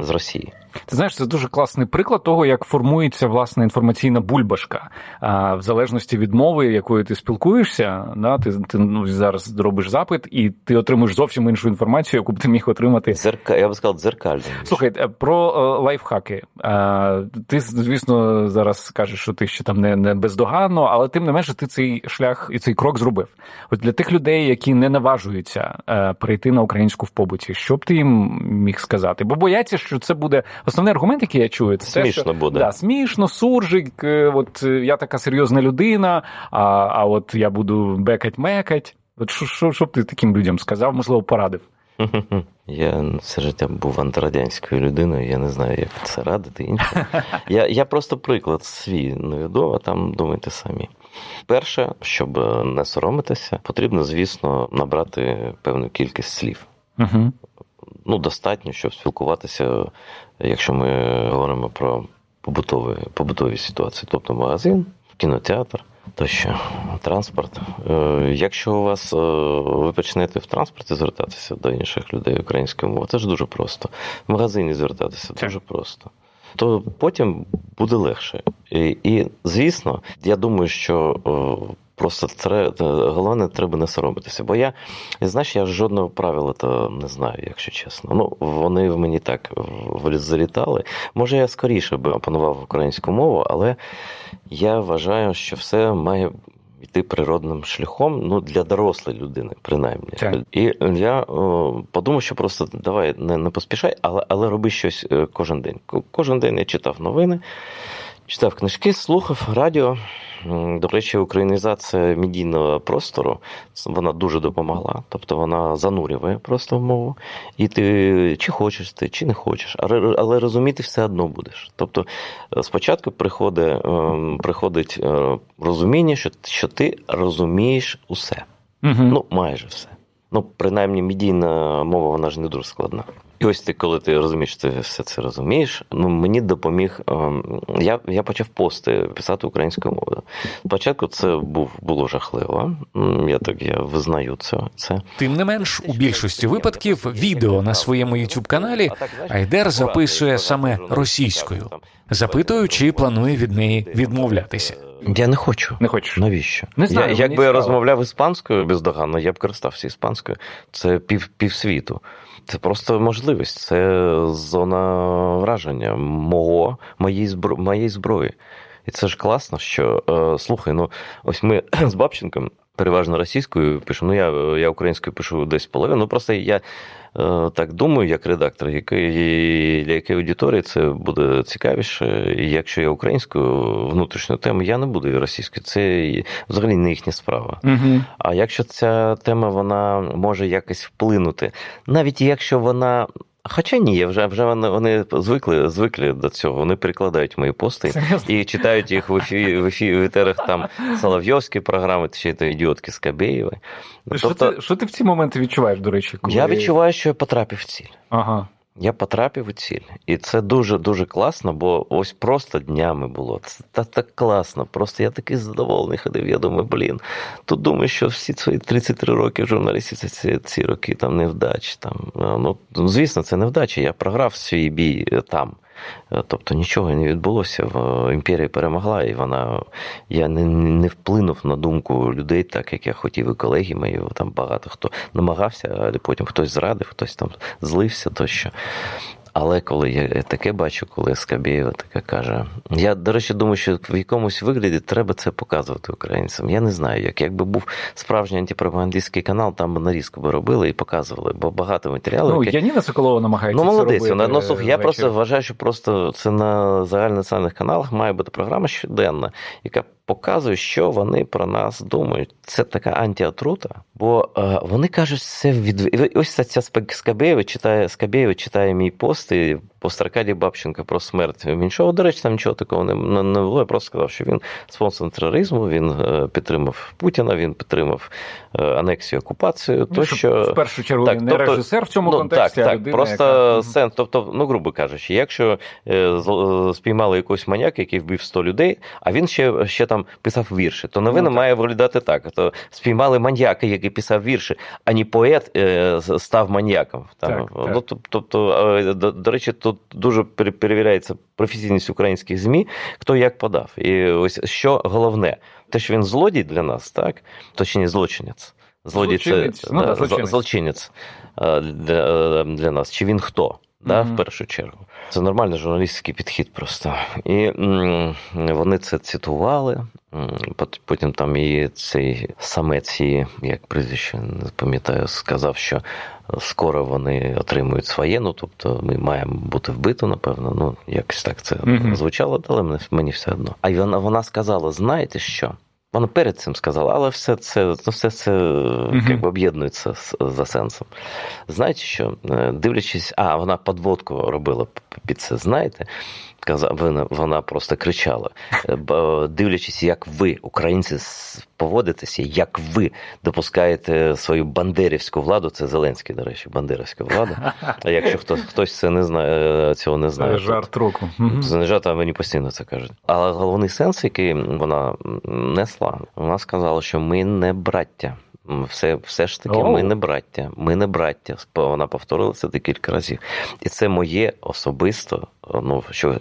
з 0.01 0.09
Росії. 0.09 0.53
Ти 0.85 0.95
знаєш, 0.95 1.15
це 1.15 1.25
дуже 1.25 1.47
класний 1.47 1.87
приклад 1.87 2.23
того, 2.23 2.45
як 2.45 2.63
формується 2.63 3.27
власне 3.27 3.63
інформаційна 3.63 4.19
бульбашка. 4.19 4.89
А 5.19 5.55
в 5.55 5.61
залежності 5.61 6.17
від 6.17 6.33
мови, 6.33 6.67
якою 6.67 7.03
ти 7.03 7.15
спілкуєшся, 7.15 8.13
да, 8.17 8.37
ти 8.37 8.51
ти 8.67 8.77
ну, 8.77 9.07
зараз 9.07 9.59
робиш 9.59 9.89
запит, 9.89 10.27
і 10.31 10.49
ти 10.49 10.75
отримуєш 10.75 11.15
зовсім 11.15 11.49
іншу 11.49 11.69
інформацію, 11.69 12.19
яку 12.21 12.31
б 12.33 12.39
ти 12.39 12.47
міг 12.47 12.63
отримати. 12.69 13.13
Зерка, 13.13 13.55
я 13.55 13.67
би 13.67 13.73
сказав, 13.73 13.97
дзеркально. 13.97 14.41
Слухай, 14.63 14.91
е, 14.97 15.07
про 15.07 15.49
е, 15.49 15.83
лайфхаки. 15.83 16.41
А, 16.63 17.21
Ти, 17.47 17.59
звісно, 17.59 18.47
зараз 18.49 18.89
кажеш, 18.89 19.19
що 19.19 19.33
ти 19.33 19.47
ще 19.47 19.63
там 19.63 19.77
не 19.77 19.95
не 19.95 20.15
бездоганно, 20.15 20.81
але 20.83 21.07
тим 21.07 21.23
не 21.23 21.31
менше, 21.31 21.53
ти 21.53 21.67
цей 21.67 22.03
шлях 22.07 22.49
і 22.53 22.59
цей 22.59 22.73
крок 22.73 22.99
зробив. 22.99 23.27
От 23.71 23.79
для 23.79 23.91
тих 23.91 24.11
людей, 24.11 24.47
які 24.47 24.73
не 24.73 24.89
наважуються 24.89 25.77
е, 25.89 26.13
перейти 26.13 26.51
на 26.51 26.61
українську 26.61 27.05
в 27.05 27.09
побуті, 27.09 27.53
що 27.53 27.77
б 27.77 27.85
ти 27.85 27.95
їм 27.95 28.41
міг 28.43 28.79
сказати? 28.79 29.23
Бо 29.23 29.35
бояться, 29.35 29.77
що 29.77 29.99
це 29.99 30.13
буде 30.13 30.43
основний 30.65 30.91
аргумент, 30.91 31.21
який 31.21 31.41
я 31.41 31.49
чую, 31.49 31.77
це 31.77 31.85
смішно 31.85 32.23
те, 32.23 32.29
що, 32.29 32.39
буде. 32.39 32.59
Да, 32.59 32.71
смішно, 32.71 33.27
суржик. 33.27 34.03
Е, 34.03 34.31
от 34.35 34.63
е, 34.63 34.69
я 34.69 34.97
така 34.97 35.17
серйозна 35.17 35.61
людина, 35.61 36.23
а 36.51 36.61
а 36.91 37.05
от 37.05 37.35
я 37.35 37.49
буду 37.49 37.97
бекать-мекать. 37.97 38.95
От 39.17 39.29
що, 39.29 39.45
що, 39.45 39.71
що 39.71 39.85
б 39.85 39.91
ти 39.91 40.03
таким 40.03 40.37
людям 40.37 40.59
сказав, 40.59 40.93
можливо, 40.93 41.23
порадив? 41.23 41.61
Я 42.67 43.05
все 43.19 43.41
життя 43.41 43.67
був 43.67 44.01
антирадянською 44.01 44.81
людиною, 44.81 45.29
я 45.29 45.37
не 45.37 45.49
знаю, 45.49 45.77
як 45.79 45.89
це 46.03 46.23
радити 46.23 46.63
іншим. 46.63 47.05
Я 47.47 47.67
я 47.67 47.85
просто 47.85 48.17
приклад 48.17 48.63
свій 48.63 49.17
а 49.75 49.77
там 49.77 50.13
думайте 50.13 50.49
самі. 50.49 50.89
Перше, 51.45 51.91
щоб 52.01 52.37
не 52.65 52.85
соромитися, 52.85 53.59
потрібно, 53.63 54.03
звісно, 54.03 54.69
набрати 54.71 55.53
певну 55.61 55.89
кількість 55.89 56.29
слів. 56.29 56.65
Угу 56.99 57.31
ну, 58.05 58.17
достатньо, 58.17 58.71
щоб 58.71 58.93
спілкуватися, 58.93 59.85
якщо 60.39 60.73
ми 60.73 61.29
говоримо 61.29 61.69
про 61.69 62.03
побутові 62.41 62.97
побутові 63.13 63.57
ситуації, 63.57 64.07
тобто 64.11 64.33
магазин, 64.33 64.85
кінотеатр, 65.17 65.83
Тощо, 66.15 66.59
транспорт. 67.01 67.59
Е, 67.89 68.31
якщо 68.35 68.75
у 68.75 68.83
вас 68.83 69.13
е, 69.13 69.17
ви 69.61 69.93
почнете 69.93 70.39
в 70.39 70.45
транспорті 70.45 70.95
звертатися 70.95 71.55
до 71.55 71.69
інших 71.69 72.13
людей 72.13 72.39
українською 72.39 72.89
мовою, 72.89 73.07
це 73.07 73.17
ж 73.19 73.27
дуже 73.27 73.45
просто. 73.45 73.89
В 74.27 74.31
магазині 74.31 74.73
звертатися 74.73 75.33
дуже 75.41 75.59
просто. 75.59 76.09
То 76.55 76.83
потім 76.97 77.45
буде 77.77 77.95
легше. 77.95 78.43
І, 78.71 78.97
і 79.03 79.27
звісно, 79.43 80.01
я 80.23 80.35
думаю, 80.35 80.67
що 80.67 81.19
Просто 81.99 82.27
треба, 82.27 82.73
головне, 83.11 83.47
треба 83.47 83.77
не 83.77 83.87
соромитися. 83.87 84.43
Бо 84.43 84.55
я, 84.55 84.73
знаєш, 85.21 85.55
я 85.55 85.65
жодного 85.65 86.09
правила 86.09 86.53
то 86.53 86.89
не 87.01 87.07
знаю, 87.07 87.43
якщо 87.47 87.71
чесно. 87.71 88.15
Ну, 88.15 88.37
вони 88.39 88.89
в 88.89 88.97
мені 88.97 89.19
так 89.19 89.51
залітали. 90.05 90.83
Може, 91.15 91.37
я 91.37 91.47
скоріше 91.47 91.97
би 91.97 92.11
опанував 92.11 92.63
українську 92.63 93.11
мову, 93.11 93.43
але 93.49 93.75
я 94.49 94.79
вважаю, 94.79 95.33
що 95.33 95.55
все 95.55 95.93
має 95.93 96.31
йти 96.81 97.03
природним 97.03 97.63
шляхом 97.63 98.21
ну, 98.27 98.41
для 98.41 98.63
дорослої 98.63 99.19
людини, 99.19 99.51
принаймні. 99.61 100.09
Так. 100.17 100.35
І 100.51 100.73
я 100.95 101.21
о, 101.21 101.83
подумав, 101.91 102.21
що 102.21 102.35
просто 102.35 102.67
давай 102.73 103.15
не 103.17 103.37
не 103.37 103.49
поспішай, 103.49 103.95
але 104.01 104.25
але 104.29 104.49
роби 104.49 104.69
щось 104.69 105.07
е, 105.11 105.27
кожен 105.33 105.61
день. 105.61 105.79
Кожен 106.11 106.39
день 106.39 106.57
я 106.57 106.65
читав 106.65 107.01
новини, 107.01 107.39
читав 108.29 108.53
книжки, 108.53 108.93
слухав 108.93 109.47
радіо. 109.53 109.97
До 110.81 110.87
речі, 110.87 111.17
українізація 111.17 112.15
медійного 112.15 112.79
простору 112.79 113.37
вона 113.85 114.13
дуже 114.13 114.39
допомогла. 114.39 115.03
Тобто 115.09 115.37
вона 115.37 115.75
занурює 115.75 116.37
просто 116.41 116.77
в 116.77 116.81
мову, 116.81 117.15
і 117.57 117.67
ти 117.67 118.35
чи 118.39 118.51
хочеш 118.51 118.93
ти, 118.93 119.09
чи 119.09 119.25
не 119.25 119.33
хочеш, 119.33 119.75
але 120.17 120.39
розуміти 120.39 120.83
все 120.83 121.03
одно 121.03 121.27
будеш. 121.27 121.71
Тобто 121.75 122.05
е, 122.57 122.63
спочатку 122.63 123.11
приходить 123.11 123.85
ем, 123.85 124.37
приходить 124.43 124.99
е, 125.03 125.37
розуміння, 125.59 126.15
що 126.15 126.29
що 126.43 126.67
ти 126.67 126.97
розумієш 127.07 127.99
усе. 128.07 128.43
Угу. 128.83 128.93
Ну, 128.97 129.25
майже 129.29 129.67
все. 129.67 129.87
Ну, 130.31 130.45
принаймні, 130.57 131.01
медійна 131.01 131.83
мова, 131.83 132.09
вона 132.09 132.29
ж 132.29 132.41
не 132.41 132.47
дуже 132.47 132.63
складна. 132.63 133.03
І 133.39 133.45
ось 133.45 133.61
ти, 133.61 133.73
коли 133.73 133.99
ти 133.99 134.17
розумієш, 134.17 134.55
ти 134.55 134.69
все 134.79 135.03
це 135.03 135.21
розумієш. 135.21 135.83
Ну 135.91 136.09
мені 136.09 136.41
допоміг. 136.41 136.99
Ем, 137.07 137.61
я 137.79 137.99
я 138.07 138.23
почав 138.23 138.47
пости 138.47 139.09
писати 139.15 139.47
українською 139.47 139.95
мовою. 139.95 140.21
Спочатку 140.65 141.07
це 141.07 141.35
був 141.35 141.71
було 141.81 142.07
жахливо. 142.07 142.75
Я 143.27 143.37
так 143.39 143.61
я 143.61 143.77
визнаю 143.79 144.35
це. 144.39 144.57
це. 144.75 145.01
Тим 145.17 145.33
не 145.33 145.45
менш, 145.45 145.81
у 145.87 145.93
більшості 145.93 146.47
випадків 146.47 147.05
відео 147.05 147.61
на 147.61 147.73
своєму 147.73 148.15
youtube 148.17 148.47
каналі 148.47 148.91
Айдер 149.29 149.71
записує 149.71 150.37
саме 150.37 150.77
російською. 150.89 151.69
Запитую, 152.09 152.67
чи 152.67 152.91
планує 152.91 153.37
від 153.37 153.51
неї 153.51 153.87
відмовлятися. 153.95 154.73
Я 155.15 155.27
не 155.27 155.35
хочу. 155.35 155.77
Не 155.79 155.87
хочу. 155.87 156.21
Навіщо? 156.21 156.67
Не 156.77 156.87
знаю, 156.87 157.13
я, 157.13 157.17
Якби 157.17 157.43
я 157.43 157.51
розмовляв 157.51 158.01
іспанською 158.01 158.65
бездоганно, 158.65 159.19
я 159.19 159.31
б 159.31 159.39
користався 159.39 159.87
іспанською. 159.87 160.37
Це 160.71 160.99
пів 160.99 161.29
півсвіту. 161.37 162.01
Це 162.49 162.57
просто 162.57 162.99
можливість, 162.99 163.59
це 163.59 164.11
зона 164.25 165.05
враження 165.35 165.95
мого, 165.95 166.77
моєї 166.99 167.27
збро... 167.27 167.57
моєї 167.57 167.89
зброї. 167.89 168.33
І 168.85 168.91
це 168.91 169.07
ж 169.07 169.17
класно, 169.17 169.57
що 169.57 170.03
е, 170.09 170.39
слухай, 170.39 170.73
ну 170.73 170.91
ось 171.23 171.43
ми 171.43 171.63
з 171.85 171.93
Бабченком 171.93 172.51
переважно 172.79 173.17
російською 173.17 173.81
пишемо. 173.81 174.11
Ну 174.11 174.17
я 174.17 174.57
я 174.59 174.69
українською 174.69 175.13
пишу 175.13 175.45
десь 175.45 175.65
половину. 175.65 175.99
Ну 175.99 176.07
просто 176.07 176.33
я 176.33 176.61
Е, 177.17 177.49
так 177.53 177.73
думаю, 177.73 178.09
як 178.09 178.25
редактор, 178.25 178.69
який, 178.69 179.83
для 179.83 179.93
якої 179.93 180.19
аудиторії 180.19 180.61
це 180.61 180.81
буде 180.81 181.43
цікавіше. 181.43 182.35
І 182.37 182.49
якщо 182.49 182.81
я 182.81 182.89
українською 182.89 183.87
внутрішню 183.87 184.37
тему, 184.37 184.61
я 184.61 184.77
не 184.77 184.85
буду 184.85 185.19
російською. 185.19 185.63
Це 185.63 186.23
взагалі 186.49 186.75
не 186.75 186.89
їхня 186.89 187.13
справа. 187.13 187.59
Угу. 187.63 188.01
А 188.17 188.33
якщо 188.33 188.63
ця 188.63 189.15
тема 189.15 189.49
вона 189.49 189.99
може 189.99 190.47
якось 190.47 190.85
вплинути, 190.85 191.51
навіть 191.87 192.21
якщо 192.21 192.59
вона 192.59 193.07
Хоча 193.43 193.77
ні, 193.77 194.05
вже 194.05 194.27
вже 194.27 194.45
вони 194.45 194.69
вони 194.69 195.05
звикли 195.11 195.69
звикли 195.69 196.13
до 196.13 196.29
цього. 196.29 196.59
Вони 196.59 196.75
перекладають 196.75 197.37
мої 197.37 197.51
пости 197.51 197.91
Серйозно? 197.91 198.35
і 198.35 198.45
читають 198.45 198.91
їх 198.91 199.09
в 199.09 199.15
ефі, 199.15 199.57
в 199.57 199.65
ефі, 199.65 199.95
в 199.95 200.01
етерах 200.01 200.35
там 200.35 200.67
Соловйовські 201.01 201.59
програми, 201.59 202.09
чи 202.11 202.33
то 202.33 202.45
ідіотки 202.45 202.91
Скабєєви. 202.91 203.51
Що 204.15 204.27
тобто, 204.27 204.51
ти 204.51 204.61
що 204.61 204.75
ти 204.75 204.85
в 204.85 204.91
ці 204.91 205.03
моменти 205.03 205.39
відчуваєш, 205.39 205.79
до 205.79 205.91
речі? 205.91 206.17
Коли... 206.17 206.33
Я 206.33 206.47
відчуваю, 206.47 206.93
що 206.93 207.09
я 207.09 207.13
потрапив 207.13 207.59
в 207.59 207.65
ціль. 207.65 207.89
Ага. 208.09 208.47
Я 208.81 208.93
потрапив 208.93 209.47
у 209.47 209.51
ціль. 209.51 209.79
І 210.05 210.17
це 210.17 210.41
дуже-дуже 210.41 211.05
класно, 211.05 211.53
бо 211.53 211.85
ось 211.89 212.13
просто 212.13 212.59
днями 212.59 213.07
було. 213.07 213.39
Це 213.43 213.63
так, 213.71 213.87
так 213.87 214.15
класно. 214.15 214.65
Просто 214.65 215.03
я 215.03 215.11
такий 215.11 215.37
задоволений 215.37 215.97
ходив. 215.97 216.27
Я 216.27 216.37
думаю, 216.37 216.63
блін. 216.63 216.99
Тут 217.45 217.61
думаю, 217.61 217.87
що 217.87 218.07
всі 218.07 218.33
свої 218.33 218.59
33 218.59 219.13
роки 219.13 219.43
в 219.43 219.47
журналістиці 219.47 220.07
ці, 220.07 220.37
ці 220.37 220.61
роки 220.63 220.95
там 220.95 221.17
невдачі. 221.17 221.77
Там. 221.79 222.11
Ну, 222.15 222.57
Звісно, 222.75 223.23
це 223.23 223.37
невдача. 223.37 223.81
Я 223.81 223.93
програв 223.93 224.35
свій 224.35 224.69
бій 224.69 225.05
там. 225.27 225.55
Е, 226.11 226.23
тобто 226.27 226.55
нічого 226.55 226.89
не 226.89 227.07
відбулося. 227.07 227.67
Імперія 228.13 228.49
перемогла, 228.49 229.03
і 229.03 229.13
вона 229.13 229.61
я 230.09 230.27
не 230.27 230.45
не 230.45 230.87
вплинув 230.87 231.39
на 231.43 231.55
думку 231.55 232.13
людей, 232.13 232.43
так 232.43 232.73
як 232.73 232.87
я 232.87 232.93
хотів, 232.93 233.31
і 233.31 233.33
колеги 233.33 233.75
мої. 233.75 234.01
Там 234.13 234.31
багато 234.35 234.69
хто 234.69 234.91
намагався, 235.13 235.75
але 235.79 235.91
потім 235.91 236.25
хтось 236.25 236.49
зрадив, 236.49 236.87
хтось 236.89 237.15
там 237.15 237.29
злився 237.61 238.09
тощо. 238.09 238.49
Але 239.41 239.61
коли 239.61 239.91
я 239.91 240.07
таке 240.21 240.51
бачу, 240.51 240.85
коли 240.95 241.15
Скабєєва 241.15 241.71
таке 241.71 242.01
каже, 242.01 242.45
я, 242.71 242.95
до 242.95 243.11
речі, 243.11 243.33
думаю, 243.33 243.55
що 243.55 243.79
в 243.89 243.97
якомусь 243.97 244.41
вигляді 244.41 244.79
треба 244.79 245.13
це 245.13 245.31
показувати 245.31 245.91
українцям. 245.93 246.49
Я 246.49 246.61
не 246.61 246.71
знаю, 246.71 247.03
як 247.03 247.21
якби 247.21 247.45
був 247.45 247.67
справжній 247.93 248.37
антипропагандистський 248.37 249.21
канал, 249.21 249.53
там 249.55 249.73
би 249.73 249.81
нарізку 249.81 250.21
би 250.21 250.31
робили 250.31 250.69
і 250.69 250.73
показували, 250.73 251.33
бо 251.35 251.51
багато 251.51 251.91
матеріалів. 251.91 252.33
Ну, 252.33 252.43
які... 252.43 252.57
Яніна 252.57 252.81
Соколова 252.81 253.21
намагається. 253.21 253.63
Ну, 253.63 253.71
молодець. 253.71 254.03
Це 254.03 254.09
робити 254.09 254.31
ну, 254.33 254.41
слух, 254.41 254.63
я 254.63 254.77
просто 254.77 255.11
вважаю, 255.11 255.41
що 255.41 255.55
просто 255.55 256.11
це 256.11 256.31
на 256.31 256.85
загальнонаціональних 256.85 257.53
каналах 257.53 257.91
має 257.91 258.13
бути 258.13 258.31
програма 258.31 258.67
щоденна, 258.67 259.31
яка 259.63 259.83
показує, 260.09 260.55
що 260.55 260.91
вони 260.91 261.25
про 261.25 261.45
нас 261.45 261.81
думають. 261.81 262.35
Це 262.41 262.63
така 262.63 262.89
антіатрута, 262.89 263.69
бо 263.95 264.29
е, 264.37 264.59
вони 264.63 264.87
кажуть, 264.87 265.21
це 265.21 265.51
від 265.51 266.09
ось 266.15 266.33
ця 266.47 266.61
Скабєєва 266.91 267.43
читає 267.43 267.89
Скабєєва 267.89 268.33
читає 268.33 268.73
мій 268.73 268.91
пост 268.91 269.31
і 269.31 269.57
пост 269.79 270.01
Аркадія 270.01 270.35
Бабченка 270.35 270.83
про 270.83 270.99
смерть 270.99 271.45
Мінчова. 271.45 271.91
До 271.91 272.03
речі, 272.03 272.21
там 272.21 272.31
нічого 272.31 272.55
такого 272.55 272.83
не, 272.83 272.95
не, 272.95 273.23
не 273.23 273.39
було. 273.39 273.59
Я 273.59 273.65
просто 273.65 273.87
сказав, 273.87 274.11
що 274.11 274.23
він 274.23 274.41
спонсор 274.67 275.11
тероризму, 275.11 275.69
він 275.69 275.91
е, 275.91 276.27
підтримав 276.27 276.93
Путіна, 276.97 277.35
він 277.35 277.53
підтримав 277.53 278.09
е, 278.55 278.63
анексію 278.63 279.19
окупацію. 279.19 279.87
Ну, 279.89 279.95
то 279.95 280.05
що 280.05 280.43
в 280.51 280.55
першу 280.55 280.83
чергу 280.83 281.05
так, 281.05 281.15
він 281.15 281.25
не 281.25 281.31
тобто, 281.31 281.45
режисер 281.45 281.83
в 281.83 281.87
цьому 281.87 282.11
ну, 282.11 282.17
контексті. 282.17 282.55
Так, 282.55 282.67
а 282.67 282.69
так, 282.69 282.79
людина, 282.79 282.97
просто 282.97 283.23
яка... 283.23 283.63
сенс, 283.63 283.93
тобто, 283.95 284.31
ну 284.33 284.45
грубо 284.45 284.71
кажучи, 284.71 285.13
якщо 285.13 285.59
е, 285.87 286.19
спіймали 286.73 287.17
якогось 287.17 287.47
маняка, 287.47 287.81
який 287.81 287.99
вбив 287.99 288.21
100 288.21 288.43
людей, 288.43 288.77
а 289.01 289.11
він 289.11 289.27
ще 289.27 289.67
ще 289.67 289.85
там 289.85 290.05
писав 290.21 290.47
вірші, 290.51 290.87
то 290.87 291.01
новина 291.01 291.29
ну, 291.29 291.35
має 291.35 291.53
виглядати 291.53 291.99
так. 291.99 292.31
То 292.31 292.53
спіймали 292.69 293.19
маньяка, 293.19 293.67
який 293.67 293.89
писав 293.89 294.23
вірші, 294.23 294.55
а 294.85 294.93
не 294.93 295.05
поет 295.05 295.51
став 296.17 296.51
маньяком. 296.51 297.05
Там, 297.19 297.31
так, 297.31 297.71
ну, 297.73 297.81
так. 297.81 297.97
Тобто, 298.09 298.93
до, 298.95 299.11
до 299.11 299.31
речі, 299.31 299.53
тут 299.73 299.99
дуже 299.99 300.23
перевіряється 300.23 301.15
професійність 301.35 301.89
українських 301.89 302.37
ЗМІ, 302.37 302.67
хто 302.99 303.15
як 303.15 303.37
подав. 303.37 303.71
І 303.77 304.03
ось 304.03 304.39
що 304.43 304.81
головне, 304.85 305.37
те, 305.69 305.79
що 305.79 305.93
він 305.93 306.03
злодій 306.03 306.43
для 306.43 306.63
нас, 306.63 306.91
так 306.91 307.23
точніше 307.55 307.87
злочинець. 307.87 308.53
Злодій 308.85 309.17
злочинець. 309.17 309.59
це 309.59 309.73
ну, 309.73 309.81
да, 309.81 309.95
злочинець, 309.95 310.29
злочинець 310.29 310.91
для, 311.61 312.43
для 312.43 312.71
нас. 312.71 312.91
Чи 312.91 313.05
він 313.05 313.19
хто? 313.19 313.59
Да, 313.81 314.01
mm-hmm. 314.01 314.13
В 314.13 314.17
першу 314.17 314.45
чергу. 314.45 314.77
Це 315.09 315.21
нормальний 315.21 315.59
журналістський 315.59 316.13
підхід 316.13 316.53
просто. 316.53 316.93
І 317.25 317.33
м, 317.33 318.15
вони 318.35 318.77
це 318.77 318.97
цитували. 318.97 319.85
Потім 320.85 321.11
там 321.11 321.35
і 321.35 321.67
цей 321.67 322.29
самець, 322.39 323.01
як 323.41 323.67
прізвище 323.67 324.17
не 324.17 324.49
пам'ятаю, 324.55 325.07
сказав, 325.07 325.57
що 325.57 325.81
скоро 326.39 326.85
вони 326.85 327.35
отримують 327.39 327.85
своє. 327.85 328.19
Ну 328.19 328.33
тобто 328.33 328.79
ми 328.83 328.97
маємо 328.97 329.33
бути 329.33 329.71
вбито, 329.71 330.07
напевно. 330.07 330.53
Ну, 330.55 330.93
якось 330.95 331.23
так 331.23 331.41
це 331.41 331.55
mm-hmm. 331.55 331.95
звучало, 331.95 332.43
але 332.47 332.79
мені 332.91 333.11
все 333.11 333.31
одно. 333.31 333.55
А 333.61 333.71
вона, 333.71 333.97
вона 333.97 334.23
сказала: 334.23 334.71
знаєте 334.71 335.19
що? 335.19 335.53
Вона 335.93 336.07
перед 336.07 336.39
цим 336.39 336.55
сказала, 336.55 336.93
але 336.95 337.09
все 337.09 337.35
це 337.35 337.65
ну, 337.65 337.75
все 337.91 338.11
це 338.11 338.31
uh-huh. 338.31 339.09
якби 339.09 339.27
об'єднується 339.27 339.93
за 340.19 340.45
сенсом. 340.45 340.87
Знаєте 341.47 341.79
що, 341.79 342.17
е, 342.29 342.51
дивлячись, 342.51 343.13
а 343.17 343.35
вона 343.35 343.57
подводку 343.57 344.31
робила 344.31 344.67
під 345.05 345.21
це 345.21 345.37
знаєте. 345.37 345.85
Вона, 346.71 347.07
вона 347.09 347.41
просто 347.41 347.75
кричала, 347.75 348.29
дивлячись, 349.29 349.83
як 349.83 350.07
ви, 350.07 350.37
українці, 350.41 350.97
поводитеся, 351.57 352.21
як 352.21 352.59
ви 352.73 352.91
допускаєте 353.23 354.15
свою 354.15 354.45
бандерівську 354.45 355.21
владу. 355.21 355.49
Це 355.49 355.67
Зеленський, 355.67 356.15
до 356.15 356.23
речі, 356.23 356.49
бандерівська 356.49 357.03
влада. 357.03 357.53
А 357.83 357.89
якщо 357.89 358.17
хтось 358.17 358.41
хтось 358.41 358.75
це 358.75 358.89
не 358.89 359.03
знає, 359.03 359.75
цього 359.75 359.97
не 359.97 360.09
знає, 360.09 360.33
це 360.33 360.39
жарт 360.39 360.77
року. 360.77 361.09
Це 361.43 361.55
не 361.55 361.65
жарт, 361.65 361.87
а 361.87 361.93
мені 361.93 362.13
постійно 362.13 362.51
це 362.51 362.63
кажуть. 362.63 362.91
Але 363.05 363.31
головний 363.31 363.69
сенс, 363.69 364.03
який 364.03 364.33
вона 364.33 364.95
несла, 365.25 365.99
вона 366.15 366.37
сказала, 366.37 366.81
що 366.81 366.99
ми 366.99 367.25
не 367.25 367.53
браття. 367.53 368.17
Все 368.49 368.95
все 368.95 369.27
ж 369.27 369.43
таки, 369.43 369.55
oh. 369.55 369.71
ми 369.71 369.83
не 369.83 369.95
браття, 369.95 370.51
ми 370.57 370.75
не 370.75 370.87
браття. 370.87 371.37
Вона 371.55 371.87
повторила 371.87 372.33
це 372.33 372.47
декілька 372.47 372.91
разів. 372.91 373.19
І 373.61 373.69
це 373.69 373.89
моє 373.89 374.33
особисто. 374.41 375.27
Ну 375.53 375.83
що 375.89 376.17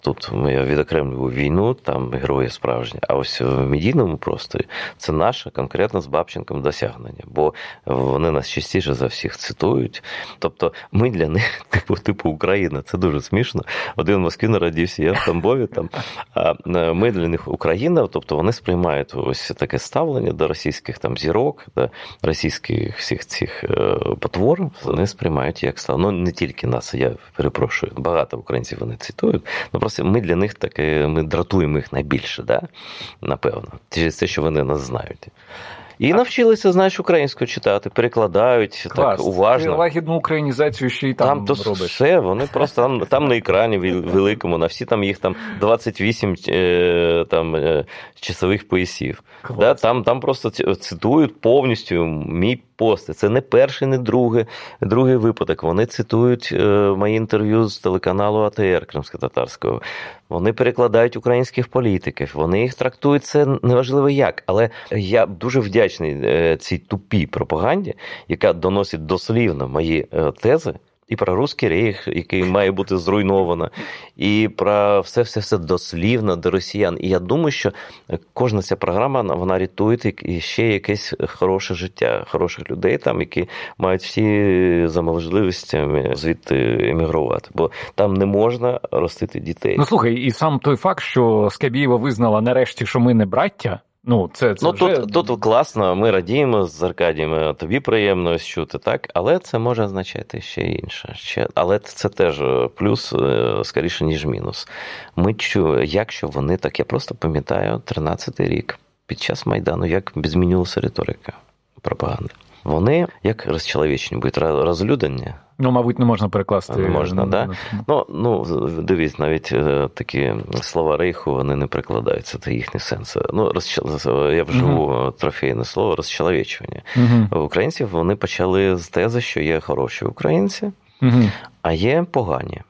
тут 0.00 0.30
я 0.32 0.64
відокремлюю 0.64 1.30
війну, 1.30 1.74
там 1.74 2.10
герої 2.10 2.48
справжні. 2.48 3.00
А 3.08 3.14
ось 3.14 3.40
в 3.40 3.60
медійному 3.60 4.16
просторі 4.16 4.66
це 4.96 5.12
наше 5.12 5.50
конкретно 5.50 6.00
з 6.00 6.06
Бабченком 6.06 6.62
досягнення, 6.62 7.24
бо 7.26 7.54
вони 7.86 8.30
нас 8.30 8.48
частіше 8.48 8.94
за 8.94 9.06
всіх 9.06 9.36
цитують. 9.36 10.02
Тобто, 10.38 10.72
ми 10.92 11.10
для 11.10 11.28
них, 11.28 11.62
типу, 11.68 11.94
типу 11.94 12.30
Україна, 12.30 12.82
це 12.82 12.98
дуже 12.98 13.20
смішно. 13.20 13.62
Один 13.96 14.16
в 14.16 14.20
Москві 14.20 14.48
народився, 14.48 15.02
я 15.02 15.12
в 15.12 15.24
Тамбові 15.26 15.66
там. 15.66 15.88
А 16.34 16.54
ми 16.92 17.12
для 17.12 17.28
них 17.28 17.48
Україна, 17.48 18.06
тобто 18.06 18.36
вони 18.36 18.52
сприймають 18.52 19.14
ось 19.14 19.50
таке 19.50 19.78
ставлення 19.78 20.32
до 20.32 20.48
російських 20.48 20.98
там 20.98 21.16
зірок 21.16 21.66
да, 21.76 21.90
російських 22.22 22.98
всіх 22.98 23.26
цих 23.26 23.64
е, 23.64 23.68
потвор, 24.20 24.70
вони 24.84 25.06
сприймають 25.06 25.62
як 25.62 25.78
стало. 25.78 25.98
Ну 25.98 26.10
не 26.10 26.32
тільки 26.32 26.66
нас, 26.66 26.94
я 26.94 27.12
перепрошую, 27.36 27.92
багато 27.96 28.38
вони 28.80 28.96
цитують. 28.96 29.42
Ну 29.72 29.80
просто 29.80 30.04
ми 30.04 30.20
для 30.20 30.36
них 30.36 30.54
таке, 30.54 31.06
ми 31.06 31.22
дратуємо 31.22 31.76
їх 31.76 31.92
найбільше, 31.92 32.42
да? 32.42 32.62
напевно, 33.20 33.68
через 33.90 34.16
те, 34.16 34.26
що 34.26 34.42
вони 34.42 34.64
нас 34.64 34.80
знають. 34.80 35.28
І 35.98 36.12
навчилися, 36.12 36.72
знаєш, 36.72 37.00
українську 37.00 37.46
читати, 37.46 37.90
перекладають 37.90 38.86
Клас. 38.90 39.18
так 39.18 39.26
уважно. 39.26 39.72
Ти 39.72 39.78
лагідну 39.78 40.14
українізацію 40.14 40.90
ще 40.90 41.08
й 41.08 41.14
там, 41.14 41.44
там 41.44 41.56
то 41.56 41.62
робиш. 41.62 41.82
все, 41.82 42.18
вони 42.18 42.48
просто 42.52 42.82
там 42.82 43.00
там 43.00 43.28
на 43.28 43.36
екрані 43.36 43.78
великому, 43.92 44.58
на 44.58 44.66
всі 44.66 44.84
там 44.84 45.04
їх 45.04 45.18
там 45.18 45.36
28 45.60 46.36
е, 46.48 47.24
там, 47.30 47.56
е, 47.56 47.84
часових 48.20 48.68
поясів. 48.68 49.22
Да, 49.58 49.74
Там 49.74 50.04
там 50.04 50.20
просто 50.20 50.50
цитують 50.76 51.40
повністю 51.40 52.04
мій 52.26 52.62
пости. 52.82 53.12
Це 53.12 53.28
не 53.28 53.40
перший, 53.40 53.88
не 53.88 53.98
другий, 53.98 54.44
другий 54.80 55.16
випадок. 55.16 55.62
Вони 55.62 55.86
цитують 55.86 56.52
е, 56.52 56.64
мої 56.96 57.16
інтерв'ю 57.16 57.68
з 57.68 57.78
телеканалу 57.78 58.38
АТР 58.38 58.86
Кримсько-Татарського. 58.86 59.82
Вони 60.28 60.52
перекладають 60.52 61.16
українських 61.16 61.68
політиків, 61.68 62.32
вони 62.34 62.62
їх 62.62 62.74
трактують 62.74 63.24
це 63.24 63.46
неважливо 63.62 64.10
як. 64.10 64.42
Але 64.46 64.70
я 64.90 65.26
дуже 65.26 65.60
вдячний 65.60 66.20
е, 66.24 66.56
цій 66.56 66.78
тупій 66.78 67.26
пропаганді, 67.26 67.94
яка 68.28 68.52
доносить 68.52 69.06
дослівно 69.06 69.68
мої 69.68 70.06
е, 70.12 70.32
тези 70.40 70.74
і 71.12 71.16
про 71.16 71.36
русський 71.36 71.68
рейх, 71.68 72.08
який 72.08 72.44
має 72.44 72.70
бути 72.70 72.96
зруйновано, 72.96 73.70
і 74.16 74.50
про 74.56 75.00
все 75.00 75.22
все 75.22 75.40
все 75.40 75.58
дослівно 75.58 76.36
до 76.36 76.50
росіян. 76.50 76.98
І 77.00 77.08
я 77.08 77.18
думаю, 77.18 77.50
що 77.50 77.72
кожна 78.32 78.62
ця 78.62 78.76
програма 78.76 79.22
вона 79.22 79.58
рятує 79.58 79.98
і 80.22 80.40
ще 80.40 80.68
якесь 80.68 81.14
хороше 81.28 81.74
життя, 81.74 82.24
хороших 82.28 82.70
людей, 82.70 82.98
там, 82.98 83.20
які 83.20 83.48
мають 83.78 84.02
всі 84.02 84.82
за 84.86 85.02
можливостями 85.02 86.12
звідти 86.14 86.78
емігрувати, 86.80 87.50
бо 87.54 87.70
там 87.94 88.14
не 88.14 88.26
можна 88.26 88.80
ростити 88.90 89.40
дітей. 89.40 89.76
Ну 89.78 89.84
слухай, 89.84 90.14
і 90.14 90.30
сам 90.30 90.58
той 90.58 90.76
факт, 90.76 91.02
що 91.02 91.48
Скабієва 91.50 91.96
визнала 91.96 92.40
нарешті, 92.40 92.86
що 92.86 93.00
ми 93.00 93.14
не 93.14 93.26
браття. 93.26 93.80
Ну, 94.04 94.30
це, 94.32 94.54
це 94.54 94.66
ну 94.66 94.72
вже... 94.72 94.98
тут 94.98 95.26
тут 95.26 95.40
класно, 95.40 95.96
ми 95.96 96.10
радіємо 96.10 96.66
з 96.66 96.82
Аркадієм, 96.82 97.54
тобі 97.54 97.80
приємно 97.80 98.30
ось 98.30 98.44
чути, 98.46 98.78
так? 98.78 99.08
Але 99.14 99.38
це 99.38 99.58
може 99.58 99.84
означати 99.84 100.40
ще 100.40 100.60
інше. 100.60 101.12
Ще... 101.16 101.48
Але 101.54 101.78
це 101.78 102.08
теж 102.08 102.42
плюс 102.74 103.12
е, 103.12 103.54
скоріше, 103.64 104.04
ніж 104.04 104.24
мінус. 104.26 104.68
Ми 105.16 105.34
чу... 105.34 105.82
Якщо 105.82 106.28
вони 106.28 106.56
так, 106.56 106.78
я 106.78 106.84
просто 106.84 107.14
пам'ятаю 107.14 107.82
13-й 107.86 108.48
рік 108.48 108.78
під 109.06 109.20
час 109.20 109.46
Майдану, 109.46 109.86
як 109.86 110.12
змінилася 110.16 110.80
риторика 110.80 111.32
пропаганди. 111.80 112.30
Вони 112.64 113.06
як 113.22 113.46
розчоловічні 113.46 114.18
будуть 114.18 114.38
розлюдені. 114.38 115.34
Ну, 115.58 115.70
мабуть, 115.70 115.98
не 115.98 116.04
можна 116.04 116.28
перекласти. 116.28 116.76
Не 116.76 116.88
можна, 116.88 117.26
да? 117.26 117.48
Ну, 117.88 118.06
ну, 118.08 118.44
дивись, 118.82 119.18
навіть 119.18 119.52
е, 119.52 119.88
такі 119.94 120.34
слова 120.60 120.96
рейху 120.96 121.32
вони 121.32 121.56
не 121.56 121.66
прикладаються, 121.66 122.38
це 122.38 122.54
їхній 122.54 122.80
сенс. 122.80 123.16
Ну, 123.32 123.52
розчел... 123.52 123.86
Я 124.32 124.44
вживу 124.44 124.86
uh 124.86 125.12
трофейне 125.12 125.64
слово 125.64 125.96
розчоловічування. 125.96 126.82
uh 126.96 127.38
Українців 127.38 127.88
вони 127.88 128.16
почали 128.16 128.76
з 128.76 128.88
тези, 128.88 129.20
що 129.20 129.40
є 129.40 129.60
хороші 129.60 130.04
українці, 130.04 130.72
uh 131.02 131.30
а 131.62 131.72
є 131.72 132.06
погані. 132.10 132.60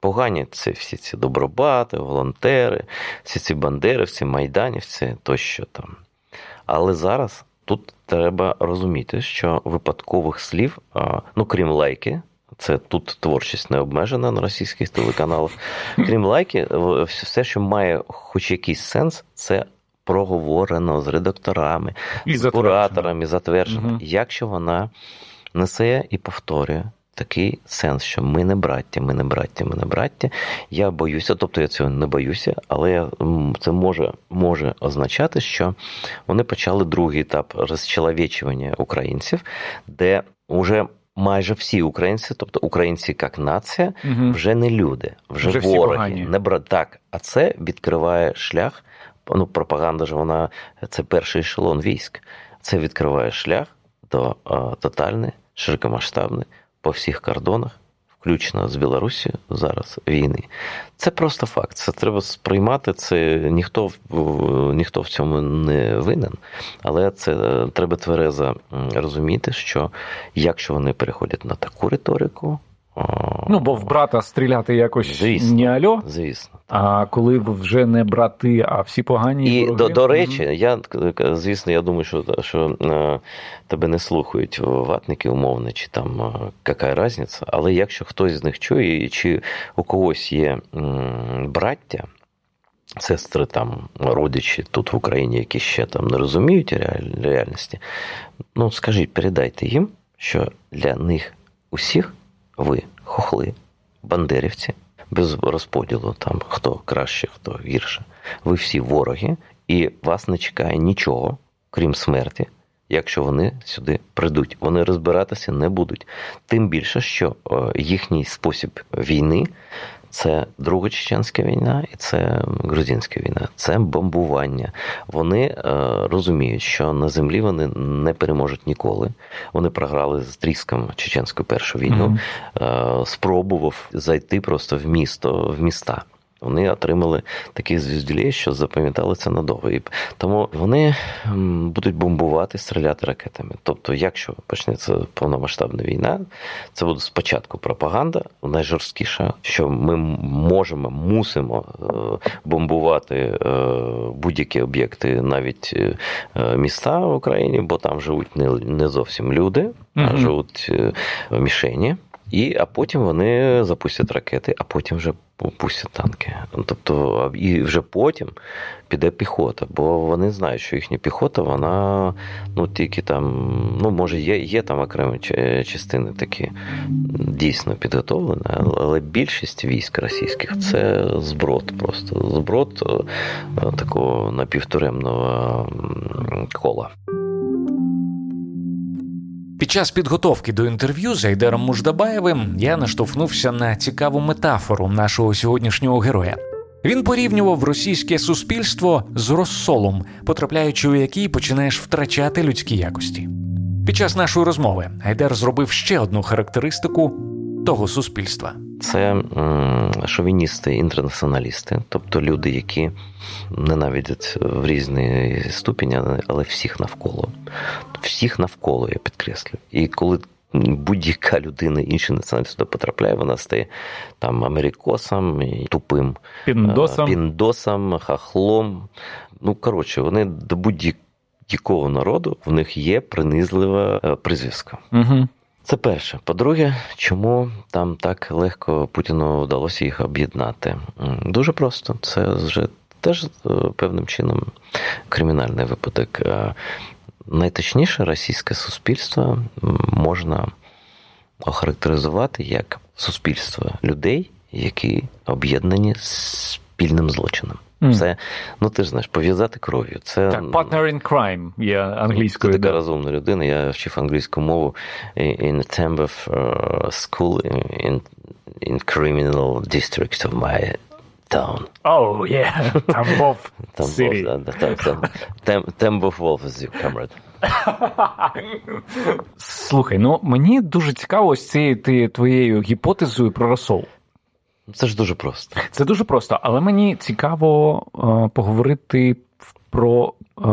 Погані 0.00 0.46
це 0.50 0.70
всі 0.70 0.96
ці 0.96 1.16
добробати, 1.16 1.96
волонтери, 1.96 2.84
всі 3.22 3.40
ці 3.40 3.54
бандерівці, 3.54 4.24
майданівці 4.24 5.16
тощо 5.22 5.64
там. 5.72 5.96
Але 6.66 6.94
зараз 6.94 7.44
тут 7.70 7.94
треба 8.06 8.54
розуміти, 8.60 9.22
що 9.22 9.62
випадкових 9.64 10.40
слів, 10.40 10.78
ну 11.36 11.44
крім 11.44 11.70
лайки, 11.70 12.22
це 12.58 12.78
тут 12.78 13.16
творчість 13.20 13.70
не 13.70 13.78
обмежена 13.78 14.30
на 14.30 14.40
російських 14.40 14.88
телеканалах. 14.88 15.50
Крім 15.96 16.24
лайки, 16.24 16.68
все, 17.06 17.44
що 17.44 17.60
має 17.60 18.02
хоч 18.08 18.50
якийсь 18.50 18.80
сенс, 18.80 19.24
це 19.34 19.64
проговорено 20.04 21.00
з 21.00 21.06
редакторами, 21.06 21.94
і 22.26 22.36
з 22.36 22.50
кураторами, 22.50 23.26
затверджено. 23.26 23.88
Угу. 23.88 23.98
Якщо 24.00 24.46
вона 24.46 24.90
несе 25.54 26.04
і 26.10 26.18
повторює 26.18 26.84
такий 27.20 27.58
сенс, 27.64 28.02
що 28.02 28.22
ми 28.22 28.44
не 28.44 28.54
браття, 28.54 29.00
ми 29.00 29.14
не 29.14 29.24
браття, 29.24 29.64
ми 29.64 29.76
не 29.76 29.84
браття. 29.84 30.30
Я 30.70 30.90
боюся, 30.90 31.34
тобто 31.34 31.60
я 31.60 31.68
цього 31.68 31.90
не 31.90 32.06
боюся, 32.06 32.54
але 32.68 33.06
це 33.60 33.72
може 33.72 34.12
може 34.30 34.74
означати, 34.80 35.40
що 35.40 35.74
вони 36.26 36.44
почали 36.44 36.84
другий 36.84 37.20
етап 37.20 37.54
розчеловічування 37.56 38.74
українців, 38.78 39.44
де 39.86 40.22
вже 40.48 40.86
майже 41.16 41.54
всі 41.54 41.82
українці, 41.82 42.34
тобто 42.34 42.60
українці 42.62 43.16
як 43.22 43.38
нація, 43.38 43.92
угу. 44.04 44.30
вже 44.30 44.54
не 44.54 44.70
люди, 44.70 45.12
вже, 45.30 45.48
вже 45.48 45.58
вороги, 45.60 46.26
не 46.28 46.38
брат. 46.38 46.64
Так, 46.64 47.00
а 47.10 47.18
це 47.18 47.54
відкриває 47.60 48.34
шлях. 48.34 48.84
Ну, 49.34 49.46
пропаганда 49.46 50.06
ж 50.06 50.14
вона 50.14 50.48
це 50.88 51.02
перший 51.02 51.40
ешелон 51.40 51.80
військ. 51.80 52.22
Це 52.60 52.78
відкриває 52.78 53.30
шлях 53.30 53.66
до 54.10 54.36
тотальної, 54.80 55.32
широкомасштабної 55.54 56.46
по 56.80 56.90
всіх 56.90 57.20
кордонах, 57.20 57.80
включно 58.20 58.68
з 58.68 58.76
Білорусі 58.76 59.32
зараз 59.50 60.00
війни. 60.08 60.44
Це 60.96 61.10
просто 61.10 61.46
факт. 61.46 61.76
Це 61.76 61.92
треба 61.92 62.20
сприймати. 62.20 62.92
Це 62.92 63.36
ніхто 63.36 63.90
ніхто 64.74 65.00
в 65.00 65.08
цьому 65.08 65.40
не 65.40 65.98
винен, 65.98 66.32
але 66.82 67.10
це 67.10 67.66
треба 67.72 67.96
тверезо 67.96 68.56
розуміти, 68.94 69.52
що 69.52 69.90
якщо 70.34 70.74
вони 70.74 70.92
переходять 70.92 71.44
на 71.44 71.54
таку 71.54 71.88
риторику. 71.88 72.58
Ну, 73.48 73.60
бо 73.60 73.74
в 73.74 73.84
брата 73.84 74.22
стріляти 74.22 74.74
якось 74.74 75.18
звісно, 75.18 75.56
не 75.56 75.66
альо. 75.66 76.02
Звісно. 76.06 76.58
А 76.68 77.06
коли 77.06 77.38
вже 77.38 77.86
не 77.86 78.04
брати, 78.04 78.64
а 78.68 78.80
всі 78.80 79.02
погані. 79.02 79.60
І 79.60 79.66
до 79.66 79.88
до 79.88 80.06
речі, 80.06 80.42
я 80.42 80.78
звісно, 81.32 81.72
я 81.72 81.82
думаю, 81.82 82.04
що 82.04 82.24
що 82.40 82.76
е, 82.82 83.20
тебе 83.66 83.88
не 83.88 83.98
слухають 83.98 84.58
ватники 84.58 85.28
умовно, 85.28 85.72
чи 85.72 85.88
там 85.88 86.20
е, 86.20 86.50
яка 86.68 87.04
різниця, 87.04 87.46
але 87.48 87.72
якщо 87.72 88.04
хтось 88.04 88.32
з 88.32 88.44
них 88.44 88.58
чує, 88.58 89.08
чи 89.08 89.42
у 89.76 89.82
когось 89.82 90.32
є 90.32 90.58
браття. 91.44 92.04
Сестри 92.98 93.46
там, 93.46 93.88
родичі 94.00 94.64
тут 94.70 94.92
в 94.92 94.96
Україні, 94.96 95.36
які 95.36 95.60
ще 95.60 95.86
там 95.86 96.08
не 96.08 96.18
розуміють 96.18 96.72
реальності, 97.22 97.78
ну 98.54 98.70
скажіть, 98.70 99.12
передайте 99.12 99.66
їм, 99.66 99.88
що 100.16 100.52
для 100.72 100.94
них 100.94 101.34
усіх 101.70 102.12
ви 102.60 102.82
хохли, 103.04 103.54
бандерівці, 104.02 104.74
без 105.10 105.34
розподілу, 105.34 106.14
там 106.18 106.40
хто 106.48 106.74
краще, 106.84 107.28
хто 107.34 107.60
гірше. 107.64 108.04
Ви 108.44 108.54
всі 108.54 108.80
вороги, 108.80 109.36
і 109.68 109.90
вас 110.02 110.28
не 110.28 110.38
чекає 110.38 110.76
нічого, 110.76 111.38
крім 111.70 111.94
смерті, 111.94 112.46
якщо 112.88 113.24
вони 113.24 113.52
сюди 113.64 114.00
прийдуть. 114.14 114.56
Вони 114.60 114.84
розбиратися 114.84 115.52
не 115.52 115.68
будуть. 115.68 116.06
Тим 116.46 116.68
більше, 116.68 117.00
що 117.00 117.36
е, 117.50 117.54
їхній 117.76 118.24
спосіб 118.24 118.80
війни 118.94 119.46
Це 120.10 120.46
Друга 120.58 120.88
Чеченська 120.88 121.42
війна 121.42 121.84
і 121.92 121.96
це 121.96 122.42
грузинська 122.64 123.20
війна, 123.20 123.48
це 123.56 123.78
бомбування. 123.78 124.72
Вони 125.08 125.42
е, 125.42 125.54
розуміють, 126.10 126.62
що 126.62 126.92
на 126.92 127.08
землі 127.08 127.40
вони 127.40 127.66
не 127.76 128.12
переможуть 128.12 128.66
ніколи. 128.66 129.10
Вони 129.52 129.70
програли 129.70 130.22
з 130.22 130.36
тріском 130.36 130.88
чеченську 130.96 131.44
першу 131.44 131.78
війну, 131.78 132.18
mm-hmm. 132.56 133.02
е, 133.02 133.06
спробував 133.06 133.88
зайти 133.92 134.40
просто 134.40 134.76
в 134.76 134.86
місто, 134.86 135.54
в 135.58 135.62
міста. 135.62 136.02
Вони 136.40 136.70
отримали 136.70 137.22
такі 137.52 137.78
звіздюлі, 137.78 138.32
що 138.32 138.52
запам'ятали 138.52 139.14
це 139.14 139.30
надовго. 139.30 139.70
І 139.70 139.82
тому 140.16 140.48
вони 140.52 140.96
будуть 141.64 141.94
бомбувати, 141.94 142.58
стріляти 142.58 143.06
ракетами. 143.06 143.54
Тобто, 143.62 143.94
якщо 143.94 144.34
почнеться 144.46 144.94
повномасштабна 145.14 145.82
війна, 145.82 146.20
це 146.72 146.84
буде 146.84 147.00
спочатку 147.00 147.58
пропаганда, 147.58 148.22
найжорсткіша, 148.42 149.34
що 149.42 149.68
ми 149.68 149.96
можемо, 149.96 150.90
мусимо 150.90 151.64
е, 151.80 152.30
бомбувати 152.44 153.16
е, 153.16 153.38
будь-які 154.14 154.62
об'єкти, 154.62 155.22
навіть 155.22 155.74
е, 155.76 156.56
міста 156.56 156.98
в 156.98 157.14
Україні, 157.14 157.60
бо 157.60 157.76
там 157.76 158.00
живуть 158.00 158.36
не 158.66 158.88
зовсім 158.88 159.32
люди, 159.32 159.70
а 159.94 160.16
живуть 160.16 160.72
мішені. 161.30 161.96
І 162.30 162.56
а 162.60 162.66
потім 162.66 163.00
вони 163.00 163.64
запустять 163.64 164.12
ракети, 164.12 164.54
а 164.58 164.64
потім 164.64 164.96
вже 164.96 165.12
пустять 165.56 165.92
танки. 165.92 166.36
Тобто, 166.66 167.32
і 167.34 167.62
вже 167.62 167.80
потім 167.80 168.28
піде 168.88 169.10
піхота, 169.10 169.66
бо 169.68 169.98
вони 169.98 170.30
знають, 170.30 170.60
що 170.60 170.76
їхня 170.76 170.98
піхота, 170.98 171.42
вона 171.42 172.14
ну 172.56 172.68
тільки 172.68 173.02
там, 173.02 173.78
ну 173.82 173.90
може, 173.90 174.20
є 174.20 174.38
є 174.38 174.62
там 174.62 174.80
окремі 174.80 175.18
частини 175.64 176.12
такі 176.12 176.50
дійсно 177.18 177.74
підготовлені, 177.74 178.42
але 178.76 179.00
більшість 179.00 179.64
військ 179.64 179.98
російських 179.98 180.58
це 180.58 181.08
зброд, 181.16 181.78
просто 181.78 182.30
зброд 182.30 182.82
е, 183.56 183.72
такого 183.76 184.32
напівтуремного 184.32 185.68
кола. 186.52 186.90
Під 189.60 189.70
час 189.70 189.90
підготовки 189.90 190.52
до 190.52 190.66
інтерв'ю 190.66 191.14
з 191.14 191.24
Айдером 191.24 191.60
Муждабаєвим 191.60 192.54
я 192.58 192.76
наштовхнувся 192.76 193.52
на 193.52 193.76
цікаву 193.76 194.20
метафору 194.20 194.88
нашого 194.88 195.34
сьогоднішнього 195.34 195.98
героя. 195.98 196.36
Він 196.84 197.04
порівнював 197.04 197.64
російське 197.64 198.18
суспільство 198.18 199.04
з 199.14 199.30
розсолом, 199.30 200.04
потрапляючи 200.24 200.88
у 200.88 200.94
який 200.94 201.28
починаєш 201.28 201.80
втрачати 201.80 202.42
людські 202.42 202.76
якості. 202.76 203.28
Під 203.86 203.96
час 203.96 204.16
нашої 204.16 204.46
розмови 204.46 204.90
Айдер 205.04 205.34
зробив 205.34 205.70
ще 205.70 205.98
одну 205.98 206.22
характеристику 206.22 207.12
того 207.66 207.88
суспільства. 207.88 208.54
Це 208.80 209.22
шовіністи, 210.06 210.74
інтернаціоналісти, 210.74 211.82
тобто 211.88 212.22
люди, 212.22 212.50
які 212.50 212.90
ненавидять 213.50 214.38
в 214.40 214.66
різні 214.66 215.36
ступені, 215.50 216.00
але 216.26 216.42
всіх 216.42 216.80
навколо. 216.80 217.28
Всіх 218.00 218.38
навколо, 218.38 218.88
я 218.88 218.98
підкреслю. 218.98 219.58
І 219.70 219.86
коли 219.86 220.18
будь-яка 220.52 221.40
людина 221.40 221.80
іншої 221.80 222.16
національності 222.16 222.56
туди 222.56 222.70
потрапляє, 222.70 223.14
вона 223.14 223.36
стає 223.36 223.66
там 224.18 224.44
америкосом, 224.44 225.42
тупим 225.68 226.16
піндосом, 226.44 227.06
піндосом 227.06 227.98
хахлом. 227.98 228.88
Ну, 229.40 229.54
коротше, 229.54 230.00
вони 230.00 230.24
до 230.24 230.56
будь-якого 230.56 231.88
народу 231.88 232.36
в 232.44 232.52
них 232.52 232.76
є 232.76 233.00
принизлива 233.00 234.00
е, 234.04 234.16
призв'язка. 234.16 234.78
Угу. 234.92 235.28
Це 235.70 235.76
перше. 235.76 236.18
По-друге, 236.24 236.76
чому 236.96 237.50
там 237.70 237.96
так 237.96 238.30
легко 238.30 238.86
Путіну 238.86 239.42
вдалося 239.42 239.84
їх 239.84 240.00
об'єднати? 240.00 240.76
Дуже 241.24 241.52
просто. 241.52 241.96
Це 242.02 242.28
вже 242.28 242.68
теж 243.00 243.24
е, 243.24 243.28
певним 243.76 244.06
чином 244.06 244.46
кримінальний 245.08 245.64
випадок. 245.64 246.20
Е, 246.20 246.54
найточніше 247.26 248.04
російське 248.04 248.54
суспільство 248.54 249.38
можна 249.92 250.48
охарактеризувати 251.40 252.42
як 252.42 252.80
суспільство 252.96 253.70
людей, 253.84 254.30
які 254.52 255.04
об'єднані 255.26 255.94
спільним 255.98 257.10
злочином. 257.10 257.58
Mm. 257.82 258.16
Ну 258.60 258.70
ти 258.70 258.82
ж 258.82 258.88
знаєш, 258.88 259.06
пов'язати 259.06 259.58
кров'ю. 259.58 259.98
Це 260.02 260.30
так, 260.30 260.42
partner 260.42 260.94
in 260.94 261.02
crime 261.02 261.50
є 261.58 261.80
англійською. 261.80 262.52
Це 262.52 262.58
така 262.58 262.68
да. 262.68 262.74
розумна 262.74 263.10
людина. 263.10 263.44
Я 263.44 263.70
вчив 263.70 263.94
англійську 263.96 264.40
мову 264.40 264.74
in 265.16 265.56
a 265.56 265.80
Tambov 265.80 266.12
school 266.90 267.40
in, 267.86 268.00
in 268.62 268.78
criminal 268.94 269.60
district 269.60 270.26
of 270.26 270.32
my 270.34 270.74
town. 271.30 271.60
Oh, 271.84 272.24
yeah. 272.24 272.72
Tambov 272.96 273.36
City. 273.96 274.24
Tambov 275.78 276.14
Wolf 276.18 276.44
is 276.44 276.62
your 276.62 276.72
comrade. 276.82 277.12
Слухай, 279.36 279.98
ну 279.98 280.20
мені 280.22 280.60
дуже 280.60 280.92
цікаво 280.92 281.28
ось 281.28 281.48
цією 281.48 282.08
твоєю 282.08 282.60
гіпотезою 282.60 283.32
про 283.32 283.48
розсол. 283.48 283.84
Це 284.74 284.86
ж 284.86 284.96
дуже 284.96 285.14
просто. 285.14 285.60
Це 285.70 285.84
дуже 285.84 286.04
просто, 286.04 286.40
але 286.42 286.60
мені 286.60 286.96
цікаво 286.96 287.82
е, 287.94 288.30
поговорити 288.34 289.16
про 289.70 290.14
е, 290.38 290.44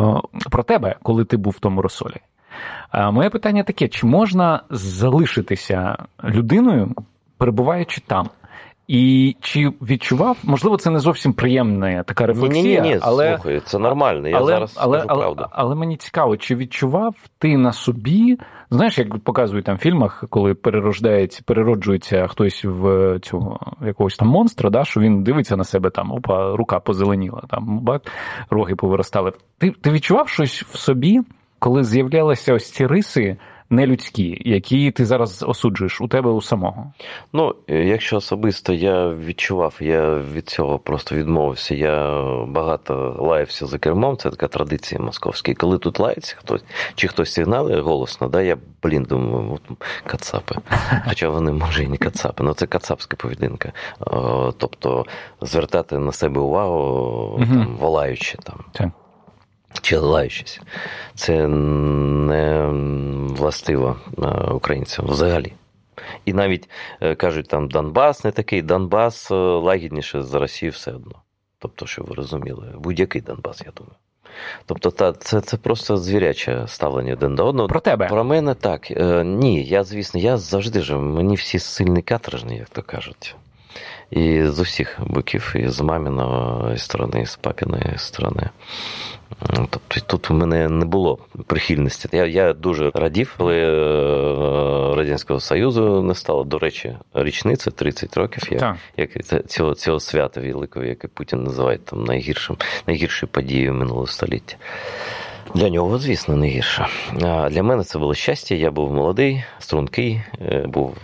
про 0.52 0.64
тебе, 0.64 0.96
коли 1.04 1.26
ти 1.26 1.38
був 1.38 1.54
в 1.54 1.60
тому 1.60 1.82
розсолі. 1.82 2.16
Е, 2.94 3.12
моє 3.12 3.30
питання 3.30 3.64
таке: 3.64 3.88
чи 3.88 4.08
можна 4.08 4.64
залишитися 4.70 6.06
людиною, 6.24 6.96
перебуваючи 7.38 8.02
там? 8.08 8.30
І 8.88 9.36
чи 9.42 9.70
відчував, 9.82 10.38
можливо, 10.44 10.78
це 10.78 10.90
не 10.90 11.00
зовсім 11.00 11.34
приємна 11.34 12.04
така 12.04 12.26
рефлексія, 12.26 12.82
ні, 12.82 12.90
ні, 12.90 12.96
ні, 12.96 13.00
але 13.02 13.36
слухай, 13.36 13.62
це 13.66 13.80
нормально. 13.80 14.28
Я 14.30 14.38
але, 14.38 14.52
зараз 14.52 14.76
але, 14.78 15.00
скажу 15.00 15.14
але, 15.14 15.24
правду. 15.24 15.44
Але, 15.52 15.66
але 15.66 15.76
мені 15.76 15.98
цікаво, 15.98 16.38
чи 16.38 16.56
відчував 16.56 17.16
ти 17.40 17.58
на 17.58 17.72
собі? 17.72 18.38
Знаєш, 18.70 18.98
як 18.98 19.20
показують 19.20 19.66
там 19.66 19.76
в 19.76 19.80
фільмах, 19.80 20.24
коли 20.30 20.54
перерождається, 20.54 21.42
перероджується 21.46 22.28
хтось 22.28 22.66
в 22.66 23.20
цього 23.20 23.60
якогось 23.82 24.16
там 24.18 24.28
монстра, 24.28 24.70
да, 24.70 24.84
що 24.84 25.02
він 25.02 25.24
дивиться 25.24 25.58
на 25.58 25.64
себе 25.64 25.90
там, 25.90 26.12
опа, 26.12 26.56
рука 26.56 26.80
позеленіла, 26.80 27.44
там 27.50 27.80
бак, 27.80 28.02
роги 28.50 28.76
повиростали. 28.76 29.32
Ти, 29.58 29.72
Ти 29.72 29.92
відчував 29.92 30.30
щось 30.30 30.64
в 30.64 30.78
собі, 30.78 31.22
коли 31.60 31.84
з'являлися 31.84 32.54
ось 32.54 32.72
ці 32.72 32.88
риси? 32.88 33.38
Нелюдські, 33.70 34.42
які 34.46 34.92
ти 34.92 35.06
зараз 35.06 35.44
осуджуєш 35.48 36.02
у 36.02 36.08
тебе 36.08 36.32
у 36.32 36.42
самого? 36.42 36.94
Ну, 37.34 37.56
якщо 37.68 38.18
особисто 38.18 38.74
я 38.74 39.10
відчував, 39.10 39.78
я 39.80 40.16
від 40.16 40.50
цього 40.50 40.80
просто 40.80 41.16
відмовився. 41.16 41.76
Я 41.76 42.24
багато 42.48 43.16
лаявся 43.20 43.66
за 43.66 43.78
кермом, 43.78 44.18
це 44.18 44.30
така 44.30 44.48
традиція 44.48 45.02
московська. 45.02 45.52
І 45.52 45.56
Коли 45.56 45.78
тут 45.78 46.00
лається 46.00 46.36
хтось, 46.40 46.64
чи 46.96 47.08
хтось 47.08 47.34
сигналить 47.34 47.80
голосно, 47.80 48.28
да, 48.28 48.42
я, 48.42 48.58
блін, 48.84 49.04
думаю, 49.04 49.54
от 49.54 49.78
кацапи. 50.06 50.56
Хоча 51.08 51.30
вони, 51.30 51.52
може, 51.52 51.84
і 51.84 51.88
не 51.88 51.98
кацапи, 51.98 52.44
але 52.44 52.54
це 52.54 52.66
кацапська 52.66 53.18
поведінка. 53.18 53.72
Тобто 54.58 55.06
звертати 55.42 55.98
на 55.98 56.12
себе 56.12 56.42
увагу, 56.42 57.40
там, 57.40 57.78
волаючи 57.80 58.38
там. 58.44 58.64
Чи 59.82 59.98
лаючись. 59.98 60.62
Це 61.16 61.48
не 61.48 62.68
властиво 63.34 63.96
е, 64.18 64.28
українцям 64.52 65.06
взагалі. 65.06 65.54
І 66.26 66.34
навіть 66.34 66.70
е, 67.02 67.16
кажуть, 67.16 67.48
там 67.48 67.68
Донбас 67.68 68.24
не 68.24 68.32
такий, 68.32 68.62
Донбас 68.62 69.32
е, 69.32 69.36
лагідніше 69.36 70.24
за 70.24 70.40
Росію 70.40 70.72
все 70.72 70.92
одно. 70.92 71.16
Тобто, 71.60 71.86
що 71.86 72.04
ви 72.04 72.16
розуміли, 72.16 72.74
будь-який 72.76 73.22
Донбас, 73.22 73.62
я 73.66 73.72
думаю. 73.78 73.96
Тобто, 74.66 74.92
та, 74.92 75.14
це 75.14 75.42
це 75.42 75.58
просто 75.58 75.98
звіряче 75.98 76.64
ставлення 76.68 77.14
один 77.14 77.36
до 77.36 77.46
одного. 77.46 77.70
Про 77.70 77.80
тебе? 77.80 78.08
Про 78.08 78.24
мене 78.24 78.54
так. 78.54 78.92
Е, 78.92 79.24
Ні, 79.24 79.64
я, 79.64 79.84
звісно, 79.84 80.20
я 80.20 80.38
завжди 80.38 80.82
ж, 80.82 80.96
мені 80.96 81.36
всі 81.36 81.60
сильні 81.60 82.02
каторжні, 82.02 82.58
як 82.58 82.70
то 82.70 82.82
кажуть. 82.82 83.36
І 84.12 84.44
з 84.44 84.60
усіх 84.60 85.00
боків, 85.00 85.54
і 85.56 85.68
з 85.68 85.82
маміної 85.82 86.78
сторони, 86.78 87.22
і 87.22 87.26
з 87.26 87.36
папіної 87.36 87.94
сторони. 87.98 88.50
Тобто 89.70 90.00
тут 90.08 90.30
в 90.30 90.34
мене 90.34 90.70
не 90.70 90.86
було 90.86 91.18
прихильності. 91.48 92.10
Я 92.12 92.26
я 92.26 92.54
дуже 92.54 92.92
радів, 92.94 93.36
коли 93.38 93.56
е, 93.56 94.96
Радянського 94.96 95.40
Союзу 95.40 96.04
не 96.04 96.16
стало. 96.16 96.44
До 96.44 96.60
речі, 96.60 96.98
річниця 97.14 97.72
30 97.72 98.18
років. 98.18 98.44
Як, 98.52 98.78
як 98.98 99.12
цього 99.48 99.74
цього 99.74 100.00
свята 100.00 100.42
великого, 100.42 100.86
яке 100.86 101.08
Путін 101.08 101.44
називає 101.44 101.78
там 101.78 102.04
найгіршим, 102.04 102.58
найгіршою 102.88 103.30
подією 103.32 103.74
минулого 103.74 104.08
століття. 104.08 104.56
Для 105.56 105.70
нього, 105.70 105.98
звісно, 105.98 106.36
не 106.36 106.48
гірше. 106.48 106.88
А 107.24 107.50
для 107.50 107.64
мене 107.64 107.84
це 107.84 108.00
було 108.00 108.14
щастя. 108.14 108.56
Я 108.56 108.72
був 108.72 108.94
молодий, 108.94 109.44
стрункий, 109.60 110.22
е, 110.42 110.66
був 110.68 110.96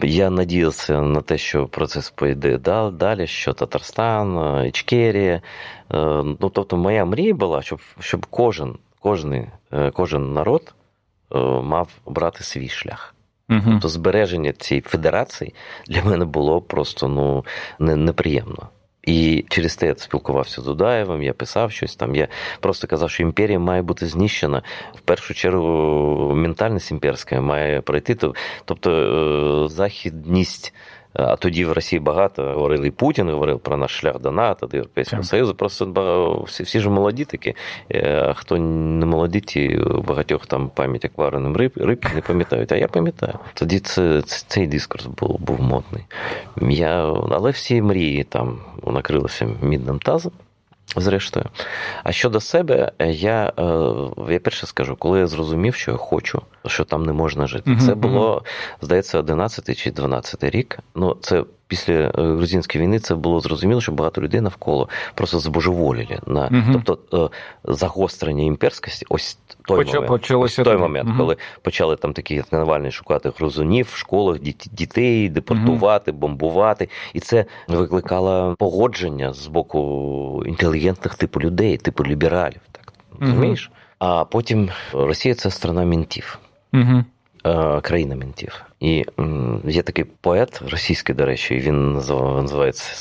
я 0.00 0.30
надіявся 0.30 1.00
на 1.00 1.20
те, 1.20 1.38
що 1.38 1.66
процес 1.66 2.10
пойде 2.10 2.58
далі, 2.92 3.26
що 3.26 3.52
Татарстан, 3.52 4.66
Ічкерія. 4.66 5.34
Е, 5.34 5.42
ну, 6.40 6.50
Тобто, 6.54 6.76
моя 6.76 7.04
мрія 7.04 7.34
була, 7.34 7.62
щоб 7.62 7.80
щоб 8.00 8.26
кожен 8.26 8.74
кожен, 9.06 9.46
е, 9.72 9.90
кожен 9.90 10.32
народ 10.32 10.74
е, 11.34 11.38
мав 11.38 11.88
брати 12.06 12.44
свій 12.44 12.68
шлях. 12.68 13.14
Угу. 13.50 13.62
Тобто 13.64 13.88
збереження 13.88 14.52
цієї 14.52 14.82
федерації 14.82 15.54
для 15.86 16.02
мене 16.02 16.24
було 16.24 16.60
просто 16.60 17.08
ну 17.08 17.44
не, 17.78 17.96
неприємно. 17.96 18.68
І 19.06 19.44
через 19.48 19.76
те 19.76 19.86
я 19.86 19.94
спілкувався 19.96 20.60
з 20.60 20.64
Дудаєвим, 20.64 21.22
я 21.22 21.32
писав 21.32 21.72
щось 21.72 21.96
там. 21.96 22.14
Я 22.14 22.28
просто 22.60 22.86
казав, 22.86 23.10
що 23.10 23.22
імперія 23.22 23.58
має 23.58 23.82
бути 23.82 24.06
знищена. 24.06 24.62
В 24.94 25.00
першу 25.00 25.34
чергу 25.34 26.32
ментальність 26.34 26.90
імперська 26.90 27.40
має 27.40 27.80
пройти. 27.80 28.16
Тобто 28.64 28.90
е, 28.90 29.68
західність 29.68 30.74
а 31.18 31.36
тоді 31.36 31.64
в 31.64 31.72
Росії 31.72 32.00
багато 32.00 32.42
говорили 32.42 32.88
і 32.88 32.90
Путін 32.90 33.30
говорив 33.30 33.60
про 33.60 33.76
наш 33.76 33.90
шлях 33.90 34.20
до 34.20 34.30
НАТО, 34.30 34.66
до 34.66 34.76
Європейського 34.76 35.22
так. 35.22 35.28
Союзу. 35.28 35.54
Просто 35.54 36.44
всі 36.46 36.62
всі 36.62 36.80
ж 36.80 36.90
молоді 36.90 37.24
такі. 37.24 37.54
Е, 37.90 38.24
а 38.28 38.34
хто 38.34 38.58
не 38.58 39.06
молоді, 39.06 39.40
ті 39.40 39.80
багатьох 40.08 40.46
там 40.46 40.70
пам'ять 40.74 41.04
акваріумним 41.04 41.56
риб, 41.56 41.72
риб 41.76 42.06
не 42.14 42.20
пам'ятають. 42.20 42.72
А 42.72 42.76
я 42.76 42.88
пам'ятаю. 42.88 43.38
Тоді 43.54 43.78
це, 43.78 44.22
цей 44.22 44.66
дискурс 44.66 45.06
був 45.06 45.40
був 45.40 45.60
модний. 45.60 46.04
Я, 46.60 47.14
Але 47.30 47.50
всі 47.50 47.82
мрії 47.82 48.24
там 48.24 48.58
накрилися 48.86 49.48
мідним 49.62 49.98
тазом. 49.98 50.32
Зрештою, 50.96 51.46
а 52.04 52.12
щодо 52.12 52.40
себе, 52.40 52.92
я 53.06 53.52
е, 53.58 54.32
я 54.32 54.40
перше 54.40 54.66
скажу, 54.66 54.96
коли 54.96 55.18
я 55.18 55.26
зрозумів, 55.26 55.74
що 55.74 55.90
я 55.90 55.96
хочу, 55.96 56.42
що 56.66 56.84
там 56.84 57.06
не 57.06 57.12
можна 57.12 57.46
жити. 57.46 57.78
Це 57.86 57.94
було, 57.94 58.42
здається, 58.80 59.18
11 59.18 59.78
чи 59.78 59.90
12 59.90 60.44
рік. 60.44 60.78
Ну, 60.94 61.16
це 61.20 61.44
після 61.68 61.94
е, 61.94 62.10
грузинської 62.14 62.84
війни 62.84 62.98
це 62.98 63.14
було 63.14 63.40
зрозуміло, 63.40 63.80
що 63.80 63.92
багато 63.92 64.22
людей 64.22 64.40
навколо 64.40 64.88
просто 65.14 65.38
збожеволіли 65.38 66.18
на 66.26 66.46
угу. 66.46 66.80
тобто 66.84 67.30
е, 67.64 67.72
загострення 67.72 68.44
імперськості. 68.44 69.06
Ось 69.08 69.38
той 69.64 69.84
Поч... 69.84 69.94
момент, 69.94 70.30
ось 70.30 70.56
той 70.56 70.76
момент, 70.76 71.08
угу. 71.08 71.18
коли 71.18 71.36
почали 71.62 71.96
там 71.96 72.12
такі 72.12 72.34
як 72.34 72.52
Навальний 72.52 72.90
шукати 72.90 73.32
грузунів 73.38 73.88
в 73.92 73.96
школах, 73.96 74.38
дітей 74.72 75.28
депортувати, 75.28 76.10
угу. 76.10 76.20
бомбувати, 76.20 76.88
і 77.14 77.20
це 77.20 77.44
викликало 77.68 78.56
погодження 78.58 79.32
з 79.32 79.46
боку 79.46 80.42
інтелігентних 80.46 81.14
типу 81.14 81.40
людей, 81.40 81.76
типу 81.76 82.04
лібералів. 82.04 82.60
Так 82.72 82.92
розумієш? 83.20 83.70
А 83.98 84.24
потім 84.24 84.68
Росія 84.92 85.34
це 85.34 85.50
страна 85.50 85.84
мінтів. 85.84 86.38
Угу. 86.72 87.04
Країна 87.82 88.14
мінтів. 88.14 88.64
І 88.80 89.04
є 89.64 89.82
такий 89.82 90.04
поет 90.20 90.62
російський, 90.70 91.14
до 91.14 91.26
речі, 91.26 91.56
він 91.56 91.92
називається 91.92 92.92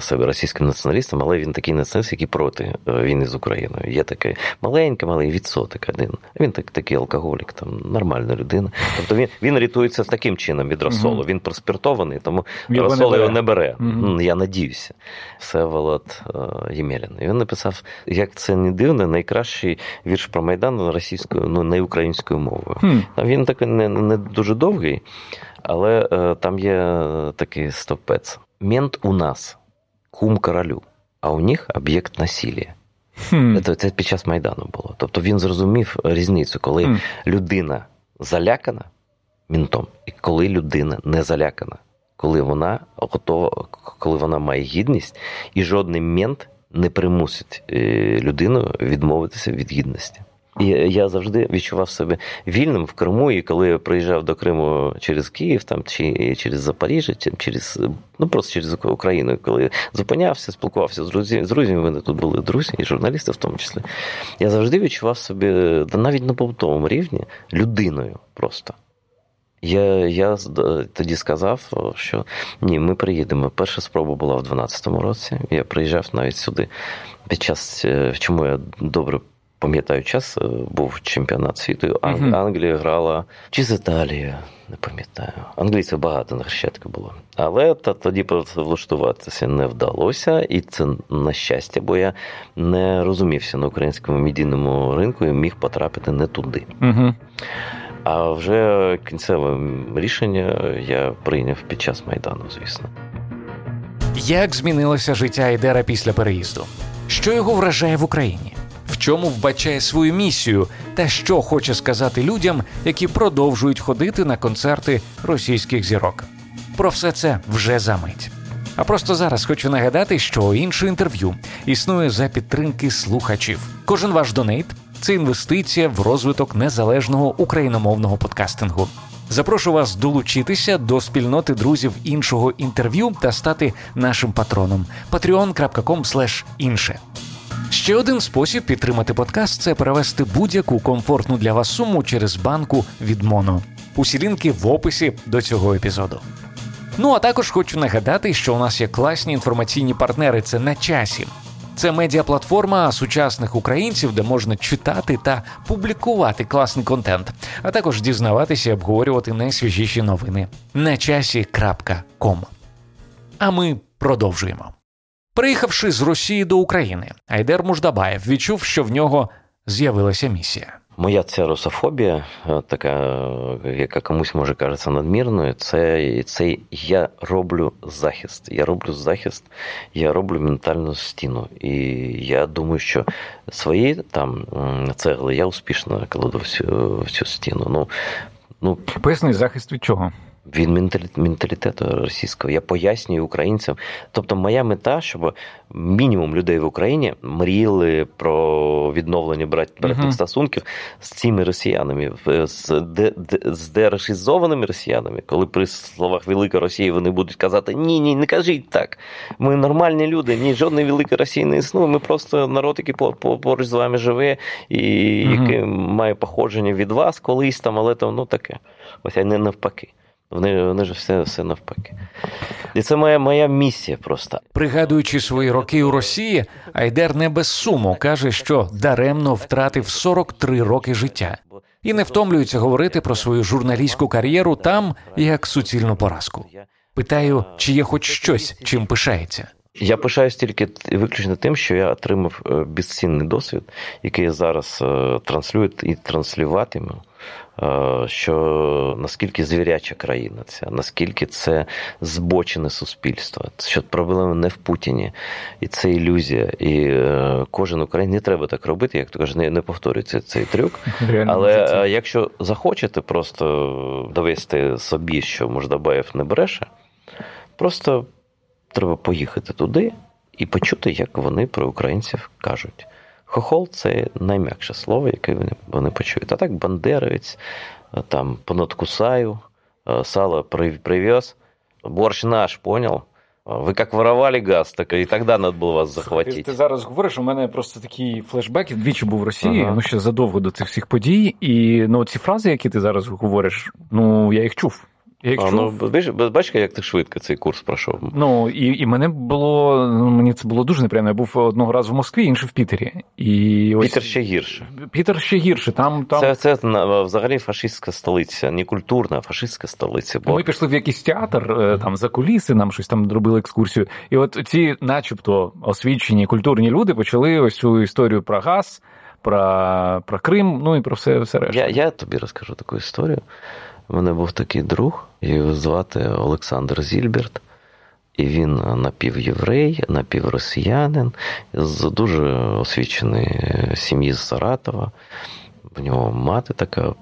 себе 0.00 0.26
російським 0.26 0.66
націоналістом, 0.66 1.22
але 1.22 1.38
він 1.38 1.52
такий 1.52 1.74
націоналіст, 1.74 2.12
який 2.12 2.26
проти 2.26 2.74
е, 2.88 3.02
війни 3.02 3.26
з 3.26 3.34
Україною. 3.34 3.92
Є 3.92 4.02
такий 4.02 4.36
маленький, 4.62 5.08
малий 5.08 5.30
відсоток 5.30 5.86
один. 5.88 6.10
Він 6.40 6.52
так, 6.52 6.70
такий 6.70 6.96
алкоголік, 6.96 7.52
там 7.52 7.80
нормальна 7.84 8.36
людина. 8.36 8.70
Тобто 8.96 9.14
він 9.14 9.28
він 9.42 9.58
рятується 9.58 10.04
таким 10.04 10.36
чином 10.36 10.68
від 10.68 10.82
розсолу. 10.82 11.22
Він 11.22 11.40
проспіртований, 11.40 12.18
тому 12.22 12.46
його 12.68 12.88
розсол 12.88 13.16
його 13.16 13.28
не 13.28 13.42
бере. 13.42 13.76
Угу. 13.80 14.20
Я 14.20 14.34
надіюся. 14.34 14.94
Всеволод 15.38 16.22
е, 16.34 16.74
Ємелін. 16.74 17.16
І 17.20 17.28
він 17.28 17.38
написав, 17.38 17.82
як 18.06 18.34
це 18.34 18.56
не 18.56 18.72
дивно, 18.72 19.06
найкращий 19.06 19.78
вірш 20.06 20.26
про 20.26 20.42
Майдан 20.42 20.90
російською, 20.90 21.48
ну 21.48 21.62
не 21.62 21.80
українською 21.80 22.40
мовою. 22.40 22.76
Хм. 22.80 22.98
Він 23.18 23.44
такий 23.44 23.68
не, 23.68 23.88
не 23.88 24.16
дуже 24.16 24.54
довгий. 24.54 25.02
Але 25.62 26.08
е, 26.12 26.34
там 26.34 26.58
є 26.58 27.04
такий 27.36 27.70
стовпець. 27.70 28.38
Мент 28.60 28.98
у 29.02 29.12
нас 29.12 29.58
кум 30.10 30.38
королю, 30.38 30.82
а 31.20 31.30
у 31.30 31.40
них 31.40 31.66
об'єкт 31.74 32.18
насилля. 32.18 32.74
Хм. 33.30 33.58
Це, 33.64 33.74
це 33.74 33.90
під 33.90 34.06
час 34.06 34.26
Майдану 34.26 34.68
було. 34.72 34.94
Тобто 34.98 35.20
він 35.20 35.38
зрозумів 35.38 35.96
різницю, 36.04 36.60
коли 36.60 36.84
хм. 36.84 36.96
людина 37.26 37.86
залякана 38.20 38.84
мінтом, 39.48 39.86
і 40.06 40.12
коли 40.20 40.48
людина 40.48 40.98
не 41.04 41.22
залякана, 41.22 41.76
коли 42.16 42.42
вона 42.42 42.80
готова, 42.96 43.68
коли 43.98 44.18
вона 44.18 44.38
має 44.38 44.62
гідність, 44.62 45.18
і 45.54 45.64
жодний 45.64 46.00
мент 46.00 46.48
не 46.70 46.90
примусить 46.90 47.62
е, 47.70 47.80
людину 48.20 48.72
відмовитися 48.80 49.52
від 49.52 49.72
гідності. 49.72 50.20
І 50.60 50.66
я 50.66 51.08
завжди 51.08 51.48
відчував 51.50 51.90
себе 51.90 52.18
вільним 52.46 52.84
в 52.84 52.92
Криму. 52.92 53.30
І 53.30 53.42
коли 53.42 53.68
я 53.68 53.78
приїжджав 53.78 54.24
до 54.24 54.34
Криму 54.34 54.94
через 55.00 55.28
Київ, 55.28 55.64
там 55.64 55.82
чи 55.82 56.34
через 56.34 56.60
Запоріжжя, 56.60 57.14
чи 57.14 57.32
через 57.38 57.78
ну 58.18 58.28
просто 58.28 58.52
через 58.52 58.76
Україну, 58.84 59.38
коли 59.42 59.70
зупинявся, 59.92 60.52
спілкувався 60.52 61.04
з 61.04 61.10
друзями, 61.10 61.44
з 61.44 61.48
друзями, 61.48 61.82
мене 61.82 62.00
тут 62.00 62.16
були 62.16 62.40
друзі, 62.40 62.72
і 62.78 62.84
журналісти 62.84 63.32
в 63.32 63.36
тому 63.36 63.56
числі. 63.56 63.80
Я 64.40 64.50
завжди 64.50 64.78
відчував 64.78 65.18
себе 65.18 65.86
навіть 65.94 66.24
на 66.24 66.34
побутовому 66.34 66.88
рівні 66.88 67.20
людиною 67.52 68.18
просто. 68.34 68.74
Я 69.62 70.06
я 70.06 70.36
тоді 70.92 71.16
сказав, 71.16 71.72
що 71.96 72.24
ні, 72.60 72.78
ми 72.78 72.94
приїдемо. 72.94 73.50
Перша 73.50 73.80
спроба 73.80 74.14
була 74.14 74.36
в 74.36 74.42
2012 74.42 74.86
році. 74.86 75.40
Я 75.50 75.64
приїжджав 75.64 76.06
навіть 76.12 76.36
сюди 76.36 76.68
під 77.28 77.42
час, 77.42 77.84
е, 77.84 78.14
чому 78.18 78.46
я 78.46 78.58
добре 78.80 79.20
пам'ятаю 79.58 80.02
час, 80.02 80.38
е, 80.38 80.44
був 80.70 81.00
чемпіонат 81.02 81.58
світу. 81.58 81.98
Ан- 82.02 82.34
Англія 82.34 82.76
грала 82.76 83.24
чи 83.50 83.62
з 83.64 83.70
Італією, 83.72 84.34
не 84.68 84.76
пам'ятаю. 84.80 85.32
Англійців 85.56 85.98
багато 85.98 86.36
на 86.36 86.42
хрещатку 86.44 86.88
було. 86.88 87.14
Але 87.36 87.74
та 87.74 87.92
тоді 87.92 88.24
влаштуватися 88.56 89.46
не 89.46 89.66
вдалося, 89.66 90.40
і 90.40 90.60
це 90.60 90.86
на 91.10 91.32
щастя, 91.32 91.80
бо 91.80 91.96
я 91.96 92.12
не 92.56 93.04
розумівся 93.04 93.58
на 93.58 93.66
українському 93.66 94.18
медійному 94.18 94.94
ринку 94.94 95.24
і 95.24 95.32
міг 95.32 95.54
потрапити 95.56 96.12
не 96.12 96.26
туди. 96.26 96.62
Угу. 96.82 97.14
А 98.04 98.30
вже 98.32 98.98
кінцеве 99.08 99.58
рішення 99.96 100.74
я 100.88 101.12
прийняв 101.22 101.56
під 101.68 101.82
час 101.82 102.02
майдану, 102.06 102.44
звісно. 102.58 102.88
Як 104.16 104.54
змінилося 104.54 105.14
життя 105.14 105.42
Айдера 105.42 105.82
після 105.82 106.12
переїзду? 106.12 106.64
Що 107.08 107.32
його 107.32 107.54
вражає 107.54 107.96
в 107.96 108.04
Україні? 108.04 108.52
В 108.88 108.96
чому 108.96 109.28
вбачає 109.28 109.80
свою 109.80 110.14
місію 110.14 110.68
та 110.94 111.08
що 111.08 111.42
хоче 111.42 111.74
сказати 111.74 112.22
людям, 112.22 112.62
які 112.84 113.06
продовжують 113.06 113.80
ходити 113.80 114.24
на 114.24 114.36
концерти 114.36 115.00
російських 115.22 115.84
зірок. 115.84 116.24
Про 116.76 116.88
все 116.88 117.12
це 117.12 117.40
вже 117.48 117.78
за 117.78 117.96
мить. 117.96 118.30
А 118.76 118.84
просто 118.84 119.14
зараз 119.14 119.44
хочу 119.44 119.70
нагадати, 119.70 120.18
що 120.18 120.54
інше 120.54 120.86
інтерв'ю 120.86 121.34
існує 121.66 122.10
за 122.10 122.28
підтримки 122.28 122.90
слухачів. 122.90 123.60
Кожен 123.84 124.12
ваш 124.12 124.32
донейт 124.32 124.66
це 125.00 125.14
інвестиція 125.14 125.88
в 125.88 126.00
розвиток 126.00 126.54
незалежного 126.54 127.34
україномовного 127.38 128.16
подкастингу. 128.16 128.88
Запрошу 129.30 129.72
вас 129.72 129.96
долучитися 129.96 130.78
до 130.78 131.00
спільноти 131.00 131.54
друзів 131.54 131.92
іншого 132.04 132.50
інтерв'ю 132.50 133.12
та 133.20 133.32
стати 133.32 133.72
нашим 133.94 134.32
патроном. 134.32 134.86
patreon.com 135.12 136.44
інше. 136.58 136.98
Ще 137.70 137.96
один 137.96 138.20
спосіб 138.20 138.62
підтримати 138.62 139.14
подкаст 139.14 139.62
це 139.62 139.74
перевести 139.74 140.24
будь-яку 140.24 140.80
комфортну 140.80 141.36
для 141.38 141.52
вас 141.52 141.68
суму 141.68 142.02
через 142.02 142.36
банку 142.36 142.84
від 143.00 143.22
Моно. 143.22 143.62
Усі 143.96 144.18
лінки 144.18 144.52
в 144.52 144.66
описі 144.66 145.12
до 145.26 145.42
цього 145.42 145.74
епізоду. 145.74 146.20
Ну 146.98 147.12
а 147.12 147.18
також 147.18 147.50
хочу 147.50 147.80
нагадати, 147.80 148.34
що 148.34 148.54
у 148.54 148.58
нас 148.58 148.80
є 148.80 148.88
класні 148.88 149.32
інформаційні 149.32 149.94
партнери. 149.94 150.42
Це 150.42 150.58
на 150.58 150.74
часі. 150.74 151.26
Це 151.76 151.92
медіаплатформа 151.92 152.92
сучасних 152.92 153.54
українців, 153.54 154.12
де 154.12 154.22
можна 154.22 154.56
читати 154.56 155.18
та 155.22 155.42
публікувати 155.66 156.44
класний 156.44 156.84
контент, 156.84 157.32
а 157.62 157.70
також 157.70 158.02
дізнаватися 158.02 158.70
і 158.70 158.72
обговорювати 158.72 159.32
найсвіжіші 159.32 160.02
новини. 160.02 160.48
На 160.74 160.96
часі.ком. 160.96 162.44
А 163.38 163.50
ми 163.50 163.76
продовжуємо. 163.98 164.72
Приїхавши 165.36 165.90
з 165.90 166.02
Росії 166.02 166.44
до 166.44 166.58
України, 166.58 167.12
Айдер 167.26 167.64
Муждабаєв 167.64 168.28
відчув, 168.28 168.62
що 168.62 168.82
в 168.82 168.90
нього 168.90 169.28
з'явилася 169.66 170.28
місія. 170.28 170.78
Моя 170.96 171.22
ця 171.22 171.46
русофобія, 171.46 172.24
е, 172.48 172.62
така, 172.66 172.88
е, 173.64 173.76
яка 173.78 174.00
комусь 174.00 174.34
може 174.34 174.54
кажеться 174.54 174.90
надмірною, 174.90 175.52
це 175.52 176.22
це 176.22 176.56
я 176.70 177.08
роблю 177.20 177.72
захист. 177.82 178.48
Я 178.52 178.64
роблю 178.64 178.92
захист, 178.92 179.44
я 179.94 180.12
роблю 180.12 180.40
ментальну 180.40 180.94
стіну. 180.94 181.48
І 181.60 181.76
я 182.26 182.46
думаю, 182.46 182.78
що 182.78 183.04
свої 183.50 183.94
там 183.94 184.46
цегли 184.96 185.34
я 185.34 185.46
успішно 185.46 186.06
кладу 186.08 186.38
всю, 186.38 186.98
всю 186.98 187.26
стіну. 187.26 187.66
Ну, 187.70 187.88
ну, 188.60 188.76
Поясни 188.76 189.32
захист 189.32 189.72
від 189.72 189.84
чого? 189.84 190.12
Він 190.54 190.90
менталітету 191.16 191.84
російського. 191.84 192.50
Я 192.52 192.60
пояснюю 192.60 193.24
українцям. 193.24 193.76
Тобто, 194.12 194.36
моя 194.36 194.64
мета, 194.64 195.00
щоб 195.00 195.34
мінімум 195.74 196.36
людей 196.36 196.58
в 196.58 196.64
Україні 196.64 197.14
мріяли 197.22 198.06
про 198.16 198.92
відновлення 198.92 199.46
братних 199.46 199.98
uh-huh. 199.98 200.12
стосунків 200.12 200.62
з 201.00 201.10
цими 201.10 201.44
росіянами, 201.44 202.12
з 202.44 202.80
де, 202.80 203.12
де, 203.16 203.38
з 203.44 203.68
дерешизованими 203.68 204.66
росіянами, 204.66 205.22
коли 205.26 205.46
при 205.46 205.66
словах 205.66 206.26
Велика 206.26 206.60
Росія 206.60 206.92
вони 206.92 207.10
будуть 207.10 207.36
казати 207.36 207.74
Ні, 207.74 208.00
ні, 208.00 208.16
не 208.16 208.26
кажіть 208.26 208.70
так. 208.70 208.98
Ми 209.38 209.56
нормальні 209.56 210.06
люди, 210.06 210.36
ні, 210.36 210.54
жодної 210.54 210.86
великої 210.86 211.16
Росії 211.16 211.46
не 211.46 211.56
існує. 211.56 211.86
Ми 211.86 211.98
просто 211.98 212.48
народ, 212.48 212.76
який 212.78 212.94
поруч 213.20 213.66
з 213.66 213.72
вами 213.72 213.98
живе, 213.98 214.36
і 214.68 214.78
uh-huh. 214.78 215.42
який 215.42 215.64
має 215.64 216.14
походження 216.14 216.72
від 216.72 216.92
вас 216.92 217.20
колись 217.20 217.60
там, 217.60 217.78
але 217.78 217.94
там 217.94 218.14
ну 218.14 218.26
таке. 218.26 218.58
Ось 219.02 219.16
а 219.16 219.24
не 219.24 219.38
навпаки. 219.38 219.88
Вони 220.30 220.62
вони 220.62 220.84
ж 220.84 220.92
все 220.92 221.22
все 221.22 221.44
навпаки. 221.44 221.94
І 222.74 222.82
це 222.82 222.96
моя 222.96 223.18
моя 223.18 223.46
місія 223.46 223.96
просто. 223.96 224.40
Пригадуючи 224.52 225.20
свої 225.20 225.50
роки 225.50 225.82
у 225.82 225.90
Росії, 225.90 226.44
Айдер 226.72 227.16
не 227.16 227.28
без 227.28 227.48
суму 227.48 227.96
каже, 228.00 228.32
що 228.32 228.68
даремно 228.72 229.34
втратив 229.34 229.88
43 229.88 230.62
роки 230.62 230.94
життя, 230.94 231.38
і 231.82 231.92
не 231.92 232.02
втомлюється 232.02 232.58
говорити 232.58 233.00
про 233.00 233.14
свою 233.14 233.44
журналістську 233.44 234.08
кар'єру 234.08 234.56
там 234.56 234.94
як 235.16 235.46
суцільну 235.46 235.96
поразку. 235.96 236.46
Питаю, 236.94 237.44
чи 237.56 237.72
є 237.72 237.82
хоч 237.82 238.04
щось, 238.04 238.58
чим 238.64 238.86
пишається. 238.86 239.48
Я 239.80 239.96
пишаюсь 239.96 240.36
тільки 240.36 240.68
виключно 240.92 241.36
тим, 241.36 241.56
що 241.56 241.74
я 241.74 241.90
отримав 241.92 242.42
е, 242.46 242.64
безцінний 242.64 243.28
досвід, 243.28 243.62
який 244.02 244.24
я 244.24 244.32
зараз 244.32 244.78
е, 244.82 245.18
транслюю 245.24 245.70
і 245.82 245.94
транслюватиму. 245.94 247.02
Е, 247.62 248.04
що 248.08 248.96
наскільки 248.98 249.44
звіряча 249.44 249.94
країна 249.94 250.42
ця, 250.46 250.68
наскільки 250.70 251.26
це 251.26 251.66
збочене 252.00 252.70
суспільство, 252.70 253.44
що 253.58 253.82
проблема 253.82 254.34
не 254.34 254.48
в 254.48 254.56
Путіні, 254.56 255.12
і 255.60 255.66
це 255.66 255.90
ілюзія. 255.90 256.52
І 256.58 257.02
кожен 257.50 257.80
українець 257.80 258.14
не 258.14 258.20
треба 258.20 258.46
так 258.46 258.66
робити, 258.66 258.98
як 258.98 259.10
то 259.10 259.18
каже, 259.18 259.38
не, 259.38 259.50
не 259.50 259.60
повторюється 259.60 260.20
цей 260.20 260.44
трюк. 260.44 260.80
Реально 261.10 261.32
Але 261.32 261.66
це. 261.66 261.90
якщо 261.90 262.30
захочете 262.40 263.00
просто 263.00 264.10
довести 264.14 264.78
собі, 264.78 265.22
що 265.22 265.48
Мождабаєв 265.48 266.10
не 266.14 266.24
бреше, 266.24 266.66
просто 267.56 268.06
треба 268.68 268.96
поїхати 268.96 269.52
туди 269.52 269.92
і 270.38 270.46
почути, 270.46 270.90
як 270.90 271.18
вони 271.18 271.46
про 271.46 271.68
українців 271.68 272.30
кажуть. 272.38 272.86
Хохол 273.26 273.68
це 273.68 274.06
найм'якше 274.14 274.74
слово, 274.74 275.06
яке 275.06 275.34
вони 275.34 275.50
вони 275.66 275.90
почують. 275.90 276.32
А 276.32 276.36
так 276.36 276.52
бандеровець, 276.52 277.38
там 278.08 278.38
понадкусаю, 278.44 279.38
сало 280.02 280.44
привез, 280.82 281.36
борщ 281.84 282.24
наш, 282.24 282.56
понял? 282.56 283.02
Ви 283.46 283.74
як 283.78 283.92
воровали 283.92 284.40
газ, 284.40 284.72
так 284.72 284.92
і 284.92 285.06
тоді 285.06 285.24
треба 285.24 285.50
було 285.50 285.72
вас 285.72 285.94
захватити. 285.94 286.36
Ти, 286.36 286.42
ти 286.42 286.52
зараз 286.52 286.84
говориш, 286.84 287.18
у 287.18 287.22
мене 287.22 287.48
просто 287.48 287.80
такі 287.80 288.22
флешбеки, 288.28 288.74
двічі 288.74 289.06
був 289.06 289.20
в 289.20 289.22
Росії, 289.22 289.62
ага. 289.62 289.72
ну 289.74 289.80
ще 289.80 289.98
задовго 289.98 290.40
до 290.40 290.50
цих 290.50 290.66
всіх 290.66 290.86
подій. 290.86 291.36
І 291.40 291.84
ну, 291.88 292.04
ці 292.04 292.18
фрази, 292.18 292.50
які 292.50 292.68
ти 292.68 292.80
зараз 292.80 293.08
говориш, 293.08 293.72
ну 293.90 294.32
я 294.32 294.42
їх 294.42 294.54
чув. 294.54 294.84
Якщо... 295.30 295.48
А, 295.48 295.50
ну, 295.50 295.70
бачиш, 295.70 296.08
бачиш, 296.08 296.54
як 296.54 296.72
ти 296.72 296.82
швидко 296.82 297.20
цей 297.20 297.36
курс 297.36 297.62
пройшов. 297.62 297.98
Ну, 298.14 298.48
і 298.48 298.78
і 298.82 298.86
мене 298.86 299.08
було, 299.08 299.76
ну, 299.98 300.10
мені 300.10 300.32
це 300.32 300.48
було 300.48 300.64
дуже 300.64 300.82
неприємно. 300.82 301.10
Я 301.10 301.14
був 301.14 301.32
одного 301.34 301.72
разу 301.72 301.92
в 301.92 301.96
Москві, 301.96 302.24
інший 302.24 302.48
в 302.48 302.52
Пітері. 302.52 302.92
І 303.16 303.74
ось... 303.74 303.86
Пітер 303.86 304.02
ще 304.02 304.20
гірше. 304.20 304.66
Пітер 304.90 305.20
ще 305.20 305.36
гірше. 305.36 305.72
Там, 305.72 306.04
там... 306.04 306.20
Це 306.20 306.34
це 306.34 306.54
взагалі 307.02 307.38
фашистська 307.38 307.92
столиця, 307.92 308.50
не 308.50 308.64
культурна, 308.64 309.18
а 309.18 309.20
фашистська 309.20 309.66
столиця. 309.66 310.20
Бо... 310.20 310.34
Ми 310.34 310.42
пішли 310.42 310.68
в 310.68 310.72
якийсь 310.72 311.02
театр, 311.02 311.52
е, 311.52 311.78
там 311.78 311.96
за 311.96 312.08
куліси, 312.08 312.54
нам 312.54 312.72
щось 312.72 312.88
там 312.88 313.12
робили 313.12 313.38
екскурсію. 313.38 313.86
І 314.10 314.16
от 314.16 314.42
ці, 314.46 314.76
начебто, 314.80 315.52
освічені 315.62 316.26
культурні 316.26 316.70
люди 316.70 316.94
почали 316.94 317.40
ось 317.40 317.56
цю 317.56 317.82
історію 317.82 318.22
про 318.22 318.40
газ, 318.40 318.82
про 319.22 320.02
про 320.06 320.18
Крим, 320.18 320.60
ну 320.64 320.76
і 320.76 320.80
про 320.80 320.94
все 320.94 321.18
все 321.18 321.38
решта. 321.38 321.60
Я, 321.60 321.68
Я 321.68 321.90
тобі 321.90 322.16
розкажу 322.16 322.54
таку 322.54 322.76
історію. 322.76 323.22
У 323.88 323.96
мене 323.96 324.12
був 324.12 324.32
такий 324.32 324.62
друг, 324.62 325.04
його 325.20 325.54
звати 325.54 326.08
Олександр 326.08 326.82
Зільберт, 326.82 327.40
і 328.16 328.26
він 328.26 328.54
напівєврей, 328.54 329.84
напівросіянин, 329.88 331.12
з 331.54 331.90
дуже 331.90 332.22
освіченої 332.34 333.72
сім'ї 333.74 334.12
з 334.12 334.20
Саратова. 334.20 334.90
В 335.76 335.80
нього 335.80 336.12
мати 336.12 336.54
така, 336.54 336.94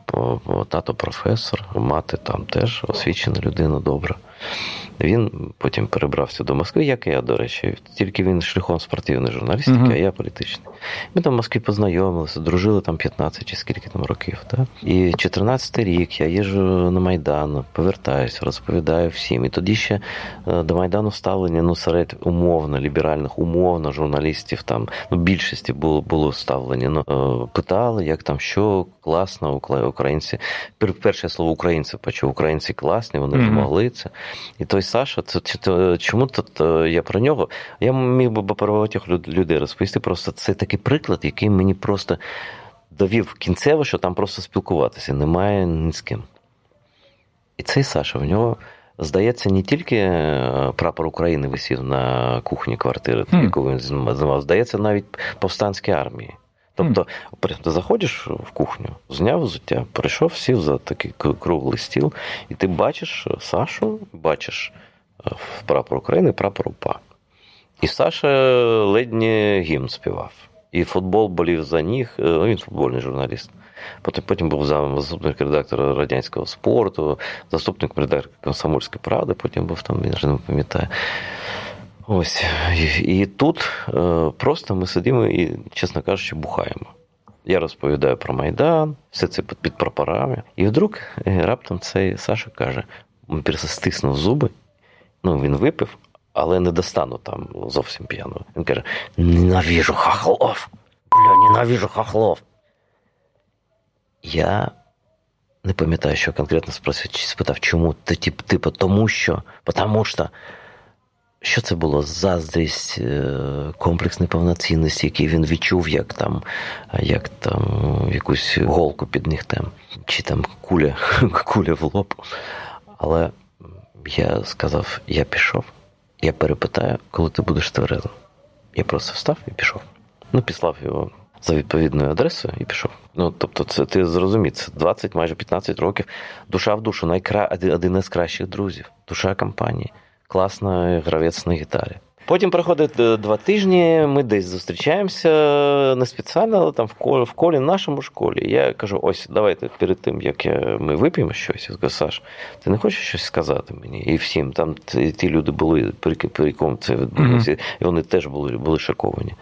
тато 0.68 0.94
професор, 0.94 1.64
мати 1.75 2.16
там 2.16 2.44
теж 2.44 2.85
освічена 2.88 3.37
людина 3.40 3.81
добра. 3.81 4.14
Він 5.00 5.52
потім 5.59 5.87
перебрався 5.87 6.44
до 6.44 6.54
Москви, 6.54 6.85
як 6.85 7.07
і 7.07 7.11
я, 7.11 7.22
до 7.22 7.37
речі, 7.37 7.76
тільки 7.94 8.24
він 8.24 8.42
шляхом 8.42 8.80
спортивної 8.80 9.33
журналістики, 9.33 9.78
uh-huh. 9.78 9.92
а 9.92 9.96
я 9.96 10.12
політичний. 10.12 10.66
Ми 11.14 11.22
там 11.22 11.33
в 11.33 11.37
Москві 11.37 11.61
познайомилися, 11.61 12.40
дружили 12.40 12.80
там 12.80 12.96
15 12.96 13.44
чи 13.44 13.57
скільки 13.57 13.90
там 13.90 14.02
років. 14.02 14.44
Так? 14.46 14.61
І 14.83 14.94
14-й 14.94 15.85
рік 15.85 16.20
я 16.20 16.26
їжджу 16.26 16.90
на 16.90 17.00
Майдан, 17.00 17.64
повертаюся, 17.72 18.40
розповідаю 18.42 19.09
всім. 19.09 19.44
І 19.44 19.48
тоді 19.48 19.74
ще 19.74 20.00
е, 20.46 20.62
до 20.62 20.76
Майдану 20.76 21.11
ставлення 21.11 21.62
ну, 21.62 21.76
серед 21.76 22.16
умовно, 22.20 22.80
ліберальних, 22.80 23.38
умовно 23.38 23.92
журналістів, 23.92 24.62
там 24.62 24.88
ну, 25.11 25.18
більшості 25.18 25.72
було 25.72 26.00
було 26.00 26.33
ставлення. 26.33 26.88
Ну, 26.88 27.04
е, 27.44 27.48
Питали, 27.52 28.04
як 28.04 28.22
там, 28.22 28.40
що 28.40 28.87
класно, 29.05 29.61
українці. 29.88 30.38
Перше 31.03 31.29
слово 31.29 31.51
українці 31.51 31.97
почув, 31.97 32.31
українці 32.31 32.73
класні, 32.73 33.21
вони 33.21 33.37
mm-hmm. 33.37 33.49
змогли 33.49 33.90
це. 33.90 34.11
І 34.59 34.64
той 34.64 34.83
Саша, 34.83 35.23
це, 35.23 35.40
це 35.40 35.97
чому 35.99 36.27
тут 36.27 36.61
е, 36.61 36.90
я 36.90 37.03
про 37.03 37.21
нього? 37.21 37.49
Я 37.81 37.93
міг 37.93 38.31
би 38.31 38.55
про 38.55 38.73
багатьох 38.73 39.09
людей 39.09 39.59
розповісти. 39.59 40.01
Просто 40.01 40.33
це 40.33 40.55
такий 40.55 40.79
приклад, 40.79 41.21
який 41.23 41.51
мені 41.51 41.75
просто 41.75 42.19
довів 42.90 43.35
кінцево, 43.38 43.85
що 43.85 43.99
там 43.99 44.14
просто 44.14 44.43
спілкуватися 44.43 45.12
немає 45.12 45.67
ні 45.67 45.93
з 45.93 46.01
ким. 46.01 46.23
І 47.57 47.62
цей 47.62 47.83
Саша 47.83 48.19
в 48.19 48.25
нього. 48.25 48.57
Здається, 48.99 49.51
не 49.51 49.62
тільки 49.62 49.97
е, 49.97 50.73
прапор 50.77 51.07
України 51.07 51.49
висів 51.49 51.83
на 51.83 52.40
кухні 52.40 52.77
квартири, 52.77 53.23
mm. 53.23 53.43
яку 53.43 53.71
він 53.71 53.81
займав, 53.81 54.43
здається, 54.43 54.79
навіть 54.79 55.05
повстанській 55.38 55.93
армії. 55.93 56.35
Тобто, 56.74 57.06
ти 57.62 57.70
заходиш 57.70 58.26
в 58.26 58.50
кухню, 58.50 58.88
зняв 59.08 59.40
взуття, 59.40 59.84
прийшов, 59.92 60.34
сів 60.34 60.60
за 60.60 60.78
такий 60.78 61.12
круглий 61.18 61.78
стіл, 61.78 62.12
і 62.48 62.54
ти 62.54 62.66
бачиш 62.66 63.26
Сашу, 63.40 63.98
бачиш 64.12 64.72
е, 65.26 65.30
прапор 65.66 65.98
України, 65.98 66.32
прапор 66.32 66.68
УПА. 66.68 66.98
І 67.80 67.87
Саша 67.87 68.28
ледь 68.84 69.12
не 69.12 69.60
гімн 69.60 69.88
співав. 69.88 70.32
І 70.72 70.84
футбол 70.84 71.28
болів 71.28 71.64
за 71.64 71.80
ніг, 71.80 72.14
е, 72.18 72.22
ну, 72.22 72.46
він 72.46 72.58
футбольний 72.58 73.00
журналіст. 73.00 73.50
Потім 74.02 74.24
потім 74.26 74.48
був 74.48 74.66
заступник 74.66 75.40
редактора 75.40 75.94
радянського 75.94 76.46
спорту, 76.46 77.18
заступник 77.50 77.92
редактора 77.96 78.34
Комсомольської 78.44 79.00
правди, 79.02 79.34
потім 79.34 79.66
був 79.66 79.82
там, 79.82 80.02
він 80.02 80.12
вже 80.12 80.26
не 80.26 80.38
пам'ятає. 80.46 80.88
Ось. 82.07 82.45
І, 83.01 83.27
тут 83.27 83.71
е, 83.88 84.31
просто 84.37 84.75
ми 84.75 84.87
сидимо 84.87 85.27
і, 85.27 85.59
чесно 85.73 86.03
кажучи, 86.03 86.37
бухаємо. 86.37 86.87
Я 87.45 87.61
розповідаю 87.61 88.17
про 88.17 88.35
Майдан, 88.35 88.97
все 89.11 89.27
це 89.27 89.43
під, 89.43 89.77
прапорами. 89.77 90.43
І 90.57 90.67
вдруг 90.67 90.90
е, 91.27 91.47
раптом 91.47 91.81
цей 91.81 92.19
Саша 92.19 92.51
каже: 92.51 92.85
він 93.29 93.43
стиснув 93.57 94.17
зуби, 94.17 94.51
ну 95.23 95.40
він 95.40 95.57
випив, 95.57 95.99
але 96.33 96.61
не 96.61 96.73
достану 96.73 97.19
там 97.19 97.49
зовсім 97.69 98.07
п'яного. 98.07 98.45
Він 98.57 98.64
каже: 98.64 98.83
Ненавіжу 99.17 99.95
хахлов. 99.95 100.69
Бля, 101.11 101.49
ненавіжу 101.49 101.88
хахлов. 101.88 102.43
Я 104.23 104.71
не 105.64 105.73
пам'ятаю, 105.73 106.17
що 106.17 106.33
конкретно 106.33 106.73
спросив, 106.73 107.12
чи 107.12 107.27
спитав, 107.27 107.61
чому? 107.61 107.93
Типу, 107.93 108.43
типу, 108.43 108.71
тому 108.71 109.09
що, 109.09 109.43
тому 109.75 110.05
що. 110.05 110.29
Що 111.44 111.61
це 111.61 111.74
було? 111.74 112.02
Заздрість, 112.02 112.98
е, 112.98 113.33
комплекс 113.78 114.20
неповноцінності, 114.20 115.07
який 115.07 115.28
він 115.28 115.46
відчув, 115.46 115.88
як 115.88 116.14
там 116.14 116.42
як 116.98 117.28
там 117.28 117.62
якусь 118.12 118.59
голку 118.59 119.07
під 119.07 119.26
нігтем, 119.26 119.66
чи 120.07 120.22
там 120.22 120.44
куля 120.61 120.96
куля 121.44 121.74
в 121.74 121.94
лоб. 121.94 122.14
Але 122.98 123.30
я 124.07 124.44
сказав: 124.44 125.00
я 125.07 125.24
пішов, 125.24 125.64
я 126.22 126.33
перепитаю, 126.33 126.98
коли 127.11 127.30
ти 127.30 127.42
будеш 127.42 127.70
тверезим. 127.70 128.12
Я 128.74 128.85
просто 128.85 129.12
встав 129.12 129.38
і 129.48 129.50
пішов. 129.50 129.83
Ну, 130.33 130.42
післав 130.42 130.76
його 130.85 131.11
за 131.42 131.54
відповідною 131.54 132.11
адресою 132.11 132.54
і 132.59 132.64
пішов. 132.64 132.90
Ну, 133.14 133.35
тобто, 133.38 133.64
це 133.64 133.85
ти 133.85 134.07
зрозумій, 134.07 134.50
це 134.50 134.72
20, 134.72 135.14
майже 135.14 135.35
15 135.35 135.78
років. 135.78 136.07
Душа 136.48 136.74
в 136.74 136.83
душу, 136.83 137.07
найкра... 137.07 137.46
один 137.62 137.96
із 137.96 138.09
кращих 138.09 138.46
друзів, 138.46 138.90
душа 139.09 139.35
компанії 139.35 139.92
класний 140.28 141.00
гравець 141.00 141.46
на 141.46 141.54
гітарі. 141.54 141.96
Потім 142.26 142.50
проходить 142.50 143.00
е, 143.00 143.16
два 143.16 143.37
тижні, 143.37 144.06
ми 144.08 144.22
десь 144.22 144.46
зустрічаємося 144.46 145.28
не 145.98 146.06
спеціально, 146.06 146.56
але 146.56 146.72
там 146.72 146.87
в 146.87 146.92
колі, 146.92 147.24
в 147.24 147.32
колі, 147.32 147.58
нашому 147.58 148.02
школі. 148.02 148.50
Я 148.50 148.72
кажу: 148.72 149.00
ось, 149.02 149.26
давайте 149.30 149.68
перед 149.78 150.00
тим, 150.00 150.20
як 150.20 150.46
я, 150.46 150.76
ми 150.80 150.96
вип'ємо 150.96 151.32
щось, 151.32 151.70
я 151.70 151.76
кажу, 151.76 151.90
Саш, 151.90 152.22
ти 152.62 152.70
не 152.70 152.78
хочеш 152.78 153.08
щось 153.08 153.22
сказати 153.22 153.74
мені? 153.82 154.00
І 154.00 154.16
всім 154.16 154.52
там 154.52 154.74
ті, 154.84 155.12
ті 155.12 155.28
люди 155.28 155.52
були, 155.52 155.92
при, 156.00 156.14
при 156.14 156.46
якому 156.46 156.76
це 156.76 156.96
відбулося, 156.96 157.52
mm-hmm. 157.52 157.76
і 157.80 157.84
вони 157.84 158.02
теж 158.02 158.26
були, 158.26 158.56
були 158.56 158.78
шоковані. 158.78 159.34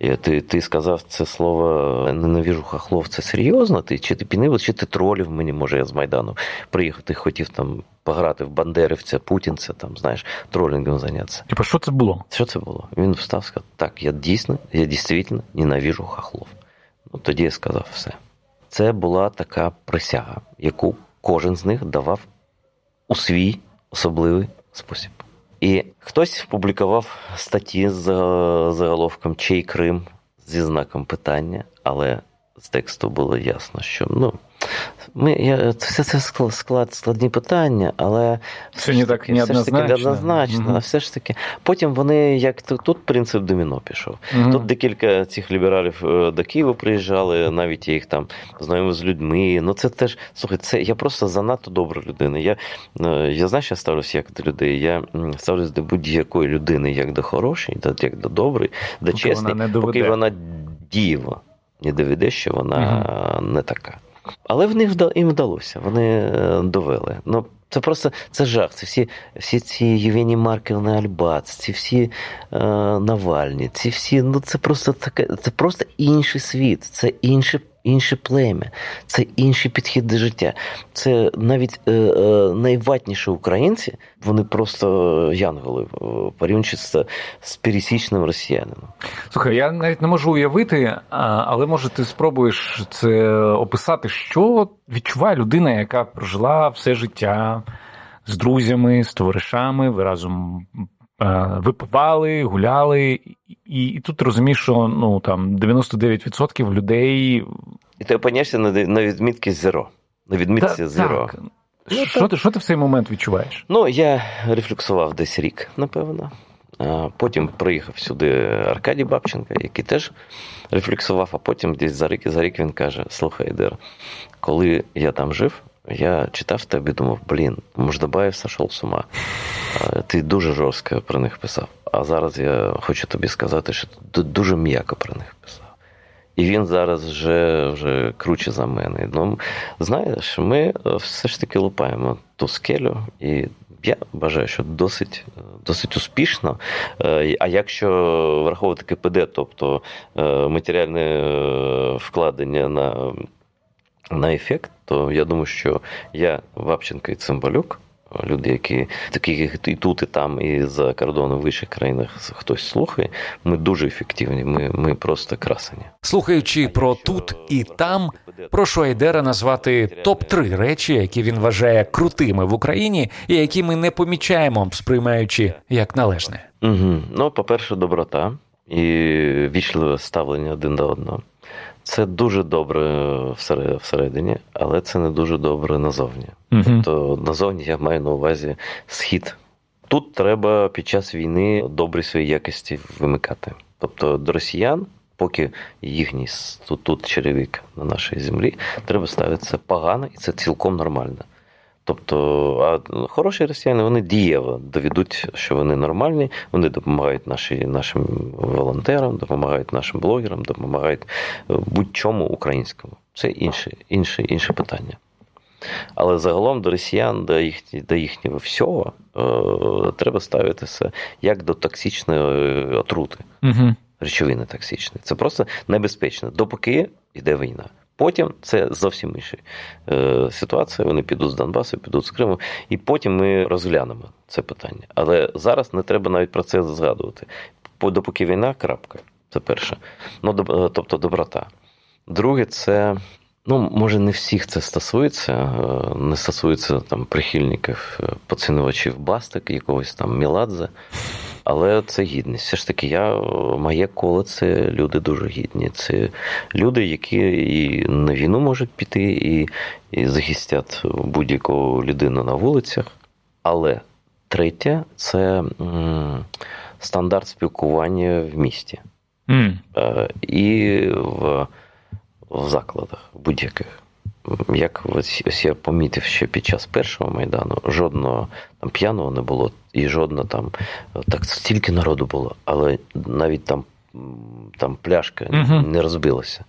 І 0.00 0.16
ти 0.16 0.40
ти 0.40 0.60
сказав 0.60 1.02
це 1.02 1.26
слово 1.26 2.08
ненавіжу 2.12 2.62
хахлов, 2.62 3.08
це 3.08 3.22
серйозно? 3.22 3.82
Ти 3.82 3.98
Чи 3.98 4.14
ти 4.14 4.24
пінив, 4.24 4.60
чи 4.60 4.72
ти 4.72 4.86
тролів 4.86 5.30
мені, 5.30 5.52
може, 5.52 5.76
я 5.78 5.84
з 5.84 5.92
Майдану 5.92 6.36
приїхав, 6.70 7.02
ти 7.02 7.14
хотів 7.14 7.48
там 7.48 7.82
пограти 8.02 8.44
в 8.44 8.50
Бандерівця, 8.50 9.18
Путінця, 9.18 9.72
там, 9.72 9.96
знаєш, 9.96 10.26
тролінгом 10.50 10.98
зайнятися. 10.98 11.44
Типа, 11.46 11.64
що 11.64 11.78
це 11.78 11.90
було? 11.90 12.24
Що 12.30 12.44
це 12.44 12.58
було? 12.58 12.88
Він 12.96 13.12
встав 13.12 13.44
сказав, 13.44 13.64
так, 13.76 14.02
я 14.02 14.12
дійсно, 14.12 14.58
я 14.72 14.84
дійсно 14.84 15.42
ненавіжу 15.54 16.04
хахлов. 16.04 16.46
Ну, 17.12 17.20
Тоді 17.20 17.42
я 17.42 17.50
сказав 17.50 17.86
все. 17.92 18.12
Це 18.68 18.92
була 18.92 19.30
така 19.30 19.72
присяга, 19.84 20.40
яку 20.58 20.96
кожен 21.20 21.56
з 21.56 21.64
них 21.64 21.84
давав 21.84 22.20
у 23.08 23.14
свій 23.14 23.58
особливий 23.90 24.48
спосіб. 24.72 25.10
І 25.60 25.84
хтось 25.98 26.46
публікував 26.50 27.16
статті 27.36 27.88
з 27.88 28.02
заголовком 28.72 29.36
Чий 29.36 29.62
Крим 29.62 30.02
зі 30.46 30.62
знаком 30.62 31.04
питання, 31.04 31.64
але 31.82 32.20
з 32.58 32.68
тексту 32.68 33.10
було 33.10 33.36
ясно, 33.36 33.80
що 33.82 34.06
ну, 34.10 34.32
ми, 35.14 35.32
я, 35.32 35.74
Все 35.78 36.04
це 36.04 36.20
склад, 36.50 36.94
складні 36.94 37.28
питання, 37.28 37.92
але 37.96 38.38
все 38.74 38.92
не 38.92 39.06
так 39.06 39.28
все 39.28 39.54
ж 39.54 39.64
таки 39.64 39.94
однозначно. 39.94 40.64
Угу. 40.68 40.78
Все 40.78 41.00
ж 41.00 41.14
таки, 41.14 41.34
потім 41.62 41.94
вони, 41.94 42.38
як 42.38 42.62
тут 42.62 43.04
принцип 43.04 43.42
доміно 43.42 43.80
пішов. 43.84 44.18
Угу. 44.40 44.52
Тут 44.52 44.66
декілька 44.66 45.24
цих 45.24 45.50
лібералів 45.50 46.02
е, 46.04 46.30
до 46.30 46.44
Києва 46.44 46.74
приїжджали, 46.74 47.50
навіть 47.50 47.88
я 47.88 47.94
їх 47.94 48.06
там 48.06 48.26
знайомив 48.60 48.94
з 48.94 49.04
людьми. 49.04 49.60
Ну 49.62 49.72
це 49.72 49.88
теж 49.88 50.18
слухай, 50.34 50.58
це 50.58 50.82
я 50.82 50.94
просто 50.94 51.28
занадто 51.28 51.70
добра 51.70 52.02
людина. 52.06 52.38
Я 52.38 52.56
е, 53.00 53.32
я 53.32 53.48
знаю, 53.48 53.62
що 53.62 53.72
я 53.72 53.76
ставлюся 53.76 54.18
як 54.18 54.26
до 54.32 54.42
людей. 54.42 54.80
Я 54.80 55.02
ставлюсь 55.38 55.70
до 55.70 55.82
будь-якої 55.82 56.48
людини, 56.48 56.92
як 56.92 57.12
до 57.12 57.22
хорошої, 57.22 57.78
як 58.02 58.16
до 58.16 58.28
доброї, 58.28 58.70
до 59.00 59.12
чесної, 59.12 59.68
поки 59.72 60.02
вона 60.02 60.32
дієва. 60.92 61.40
Не 61.82 61.92
доведе, 61.92 62.30
що 62.30 62.50
вона 62.52 63.04
угу. 63.40 63.46
не 63.46 63.62
така. 63.62 63.98
Але 64.44 64.66
в 64.66 64.76
них 64.76 64.90
їм 65.16 65.28
вдалося, 65.28 65.80
вони 65.84 66.08
е, 66.08 66.60
довели. 66.64 67.18
Ну, 67.24 67.44
Це 67.68 67.80
просто 67.80 68.12
це 68.30 68.44
жах. 68.44 68.70
Це 68.74 68.86
всі 68.86 69.08
всі 69.36 69.60
ці 69.60 69.84
Євгеній 69.84 70.36
Марківни 70.36 70.92
Альбац, 70.92 71.50
ці 71.50 71.72
всі 71.72 72.10
е, 72.52 72.58
Навальні, 73.00 73.70
ці 73.72 73.88
всі, 73.88 74.22
ну 74.22 74.40
це 74.40 74.58
просто 74.58 74.92
таке, 74.92 75.28
це 75.42 75.50
просто 75.50 75.84
інший 75.96 76.40
світ, 76.40 76.84
це 76.84 77.08
інший 77.08 77.60
інше 77.84 78.16
плем'я, 78.16 78.70
це 79.06 79.22
інший 79.36 79.70
підхід 79.70 80.06
до 80.06 80.18
життя. 80.18 80.52
Це 80.92 81.30
навіть 81.34 81.80
е, 81.88 81.92
е, 81.92 82.54
найватніші 82.54 83.30
українці, 83.30 83.94
вони 84.24 84.44
просто 84.44 85.32
янголи 85.32 85.82
е, 85.82 86.06
порівнюючи 86.38 86.76
з, 86.76 87.04
пересічним 87.60 88.24
росіянином. 88.24 88.88
Слухай, 89.30 89.56
я 89.56 89.72
навіть 89.72 90.02
не 90.02 90.08
можу 90.08 90.32
уявити, 90.32 90.96
але 91.08 91.66
може 91.66 91.88
ти 91.88 92.04
спробуєш 92.04 92.84
це 92.90 93.30
описати, 93.38 94.08
що 94.08 94.68
відчуває 94.88 95.36
людина, 95.36 95.70
яка 95.70 96.04
прожила 96.04 96.68
все 96.68 96.94
життя 96.94 97.62
з 98.26 98.36
друзями, 98.36 99.04
з 99.04 99.14
товаришами, 99.14 99.90
ви 99.90 100.04
разом 100.04 100.66
випивали, 101.60 102.44
гуляли, 102.44 103.20
і 103.64 103.86
і 103.86 104.00
тут 104.00 104.22
розумієш, 104.22 104.58
що 104.58 104.88
ну 104.88 105.20
там 105.20 105.56
99% 105.56 106.72
людей. 106.72 107.44
І 107.98 108.04
ти 108.04 108.16
опиняєшся 108.16 108.58
на 108.58 108.70
на 108.72 109.02
відмітки 109.02 109.52
зеро. 109.52 109.88
На 110.28 110.36
відмітці 110.36 110.86
зеро. 110.86 111.28
Так. 111.32 111.40
Ну, 111.90 112.06
що, 112.06 112.28
ти, 112.28 112.36
що 112.36 112.50
ти 112.50 112.58
в 112.58 112.62
цей 112.62 112.76
момент 112.76 113.10
відчуваєш? 113.10 113.64
Ну, 113.68 113.88
я 113.88 114.22
рефлексував 114.48 115.14
десь 115.14 115.38
рік, 115.38 115.70
напевно. 115.76 116.30
Потім 117.16 117.48
приїхав 117.48 117.98
сюди 117.98 118.32
Аркадій 118.66 119.04
Бабченко, 119.04 119.54
який 119.60 119.84
теж 119.84 120.12
рефлексував, 120.70 121.28
а 121.32 121.38
потім 121.38 121.74
десь 121.74 121.94
за 121.94 122.08
рік 122.08 122.28
за 122.28 122.42
рік 122.42 122.58
він 122.58 122.70
каже: 122.70 123.04
Слухай, 123.08 123.50
Дер, 123.52 123.76
коли 124.40 124.84
я 124.94 125.12
там 125.12 125.34
жив, 125.34 125.62
я 125.88 126.28
читав 126.32 126.64
тебе 126.64 126.90
і 126.90 126.94
думав, 126.94 127.18
блін, 127.28 127.56
Мождабаєв 127.76 128.34
сошов 128.34 128.72
з 128.72 128.84
ума. 128.84 129.04
Ти 130.06 130.22
дуже 130.22 130.52
жорстко 130.52 131.00
про 131.00 131.20
них 131.20 131.38
писав. 131.38 131.68
А 131.92 132.04
зараз 132.04 132.38
я 132.38 132.74
хочу 132.80 133.06
тобі 133.06 133.28
сказати, 133.28 133.72
що 133.72 133.88
ти 134.10 134.22
дуже 134.22 134.56
м'яко 134.56 134.96
про 134.96 135.14
них 135.14 135.36
писав. 135.40 135.66
І 136.36 136.44
він 136.44 136.66
зараз 136.66 137.10
вже 137.10 137.68
вже 137.70 138.14
круче 138.16 138.50
за 138.50 138.66
мене. 138.66 139.08
Ну, 139.12 139.38
Знаєш, 139.80 140.38
ми 140.38 140.72
все 140.84 141.28
ж 141.28 141.40
таки 141.40 141.58
лупаємо 141.58 142.16
ту 142.36 142.48
скелю, 142.48 142.96
і 143.20 143.48
я 143.82 143.96
вважаю, 144.12 144.46
що 144.46 144.62
досить 144.62 145.24
досить 145.66 145.96
успішно. 145.96 146.58
А 147.40 147.46
якщо 147.46 147.88
враховувати 148.44 148.94
КПД, 148.94 149.32
тобто 149.32 149.82
е, 150.16 150.48
матеріальне 150.48 151.00
е, 151.00 151.96
вкладення 151.96 152.68
на 152.68 153.12
на 154.10 154.34
ефект, 154.34 154.70
то 154.84 155.12
я 155.12 155.24
думаю, 155.24 155.46
що 155.46 155.80
я 156.12 156.40
Вапченко 156.54 157.12
і 157.12 157.14
Цимбалюк, 157.14 157.80
люди, 158.24 158.50
які 158.50 158.86
такі 159.10 159.50
і 159.66 159.76
тут, 159.76 160.02
і 160.02 160.06
там, 160.06 160.40
і 160.40 160.64
за 160.64 160.92
кордоном 160.92 161.40
в 161.40 161.46
інших 161.46 161.68
країнах 161.68 162.10
хтось 162.34 162.68
слухає. 162.68 163.08
Ми 163.44 163.56
дуже 163.56 163.86
ефективні. 163.86 164.44
Ми 164.44 164.70
ми 164.74 164.94
просто 164.94 165.36
красені. 165.36 165.82
Слухаючи 166.02 166.68
про 166.68 166.94
тут 166.94 167.34
і 167.48 167.64
там, 167.64 168.10
прошу 168.50 168.82
Айдера 168.82 169.22
назвати 169.22 169.86
топ 169.86 170.24
3 170.24 170.56
речі, 170.56 170.94
які 170.94 171.22
він 171.22 171.38
вважає 171.38 171.84
крутими 171.84 172.44
в 172.44 172.54
Україні, 172.54 173.10
і 173.28 173.36
які 173.36 173.62
ми 173.62 173.76
не 173.76 173.90
помічаємо, 173.90 174.68
сприймаючи 174.72 175.52
як 175.68 175.96
належне. 175.96 176.46
Угу. 176.62 177.02
Ну, 177.16 177.30
по 177.30 177.44
перше, 177.44 177.76
доброта 177.76 178.32
і 178.68 178.82
вічливе 179.54 179.98
ставлення 179.98 180.52
один 180.52 180.76
до 180.76 180.88
одного. 180.88 181.22
Це 181.82 182.06
дуже 182.06 182.42
добре 182.42 183.16
всередині, 183.80 184.36
але 184.52 184.80
це 184.80 184.98
не 184.98 185.10
дуже 185.10 185.38
добре 185.38 185.78
назовні. 185.78 186.26
uh 186.50 186.64
Тобто 186.64 187.22
назовні 187.26 187.64
я 187.64 187.78
маю 187.78 188.00
на 188.00 188.10
увазі 188.10 188.56
схід. 188.86 189.36
Тут 189.88 190.14
треба 190.14 190.68
під 190.68 190.88
час 190.88 191.14
війни 191.14 191.64
добрі 191.70 192.02
свої 192.02 192.26
якості 192.26 192.80
вимикати. 192.98 193.52
Тобто 193.78 194.16
до 194.16 194.32
росіян, 194.32 194.86
поки 195.16 195.50
їхній 195.82 196.26
тут, 196.68 196.82
тут 196.82 197.06
черевик 197.06 197.64
на 197.76 197.84
нашій 197.84 198.20
землі, 198.20 198.54
треба 198.84 199.06
ставитися 199.06 199.58
погано, 199.58 200.08
і 200.14 200.16
це 200.16 200.32
цілком 200.32 200.76
нормально. 200.76 201.16
Тобто, 201.90 202.82
а 202.88 203.08
хороші 203.08 203.46
росіяни 203.46 203.82
вони 203.82 204.00
дієво 204.00 204.60
доведуть, 204.64 205.26
що 205.34 205.54
вони 205.54 205.76
нормальні, 205.76 206.30
вони 206.52 206.68
допомагають 206.68 207.26
наші, 207.26 207.54
нашим 207.54 208.06
волонтерам, 208.38 209.16
допомагають 209.16 209.72
нашим 209.72 210.00
блогерам, 210.00 210.42
допомагають 210.42 211.02
е, 211.02 211.54
будь-чому 211.66 212.24
українському. 212.24 212.94
Це 213.14 213.28
інше, 213.28 213.72
інше, 213.88 214.22
інше 214.22 214.52
питання. 214.52 214.96
Але 215.94 216.18
загалом 216.18 216.62
до 216.62 216.70
росіян, 216.70 217.24
до 217.24 217.38
їх, 217.38 217.56
до 217.72 217.94
їхнього 217.94 218.36
всього, 218.36 218.92
е, 219.16 219.92
треба 219.96 220.20
ставитися 220.20 220.92
як 221.22 221.42
до 221.42 221.54
токсичної 221.54 222.64
отрути, 222.64 223.16
угу. 223.42 223.74
речовини 224.00 224.46
токсичної. 224.46 225.00
Це 225.02 225.14
просто 225.14 225.46
небезпечно, 225.68 226.30
допоки 226.30 226.88
йде 227.14 227.36
війна. 227.36 227.64
Потім 228.00 228.34
це 228.42 228.68
зовсім 228.70 229.12
інша 229.14 229.36
е, 229.88 230.28
ситуація. 230.30 230.88
Вони 230.88 231.02
підуть 231.02 231.30
з 231.30 231.34
Донбасу, 231.34 231.78
підуть 231.78 232.04
з 232.04 232.10
Криму, 232.10 232.40
і 232.68 232.76
потім 232.76 233.16
ми 233.16 233.44
розглянемо 233.44 234.04
це 234.26 234.42
питання. 234.42 234.86
Але 234.94 235.30
зараз 235.34 235.74
не 235.74 235.82
треба 235.82 236.10
навіть 236.10 236.32
про 236.32 236.42
це 236.42 236.62
згадувати. 236.62 237.26
Допоки 237.80 238.26
війна, 238.26 238.54
крапка. 238.54 238.98
Це 239.30 239.40
перше. 239.40 239.76
Ну, 240.22 240.30
е, 240.30 240.70
тобто 240.72 240.96
доброта. 240.96 241.46
Друге, 242.06 242.44
це. 242.44 242.96
Ну, 243.46 243.70
може, 243.72 243.98
не 243.98 244.10
всіх 244.10 244.46
це 244.46 244.60
стосується, 244.60 245.32
е, 245.32 245.94
не 245.98 246.16
стосується 246.16 246.80
там 246.80 247.04
прихильників, 247.04 248.00
поцінувачів 248.26 248.98
Бастик, 248.98 249.50
якогось 249.50 249.94
там 249.94 250.18
Міладзе. 250.18 250.68
Але 251.44 251.82
це 251.86 252.02
гідність. 252.02 252.46
Все 252.46 252.56
ж 252.56 252.66
таки, 252.66 252.86
я 252.86 253.16
моє 253.58 253.86
коло 253.86 254.22
це 254.22 254.70
люди 254.70 255.00
дуже 255.00 255.26
гідні. 255.28 255.70
Це 255.74 256.08
люди, 256.54 256.86
які 256.86 257.16
і 257.62 257.88
на 257.88 258.14
війну 258.14 258.40
можуть 258.40 258.70
піти, 258.70 259.02
і 259.12 259.48
і 259.90 260.06
захистять 260.06 260.82
будь-яку 260.84 261.84
людину 261.84 262.24
на 262.24 262.34
вулицях. 262.34 262.86
Але 263.42 263.80
третє 264.28 264.84
це 264.96 265.44
м, 265.60 266.24
стандарт 266.78 267.26
спілкування 267.26 268.20
в 268.34 268.38
місті 268.38 268.80
mm. 269.28 269.52
і 270.22 270.80
в, 270.88 271.46
в 272.30 272.48
закладах 272.48 273.10
будь-яких. 273.14 273.66
Як 274.54 274.82
ось, 274.84 275.44
я 275.44 275.54
помітив, 275.54 276.02
що 276.02 276.28
під 276.28 276.46
час 276.46 276.66
першого 276.66 277.10
майдану 277.10 277.58
жодного 277.64 278.28
там 278.60 278.70
п'яного 278.70 279.10
не 279.10 279.20
було, 279.20 279.50
і 279.72 279.88
жодного 279.88 280.28
там 280.28 280.50
так 281.08 281.24
стільки 281.24 281.72
народу 281.72 282.06
було, 282.06 282.34
але 282.44 282.78
навіть 282.94 283.44
там 283.44 283.64
там 284.56 284.76
пляшка 284.82 285.26
угу. 285.30 285.60
не 285.60 285.82
розбилася. 285.82 286.44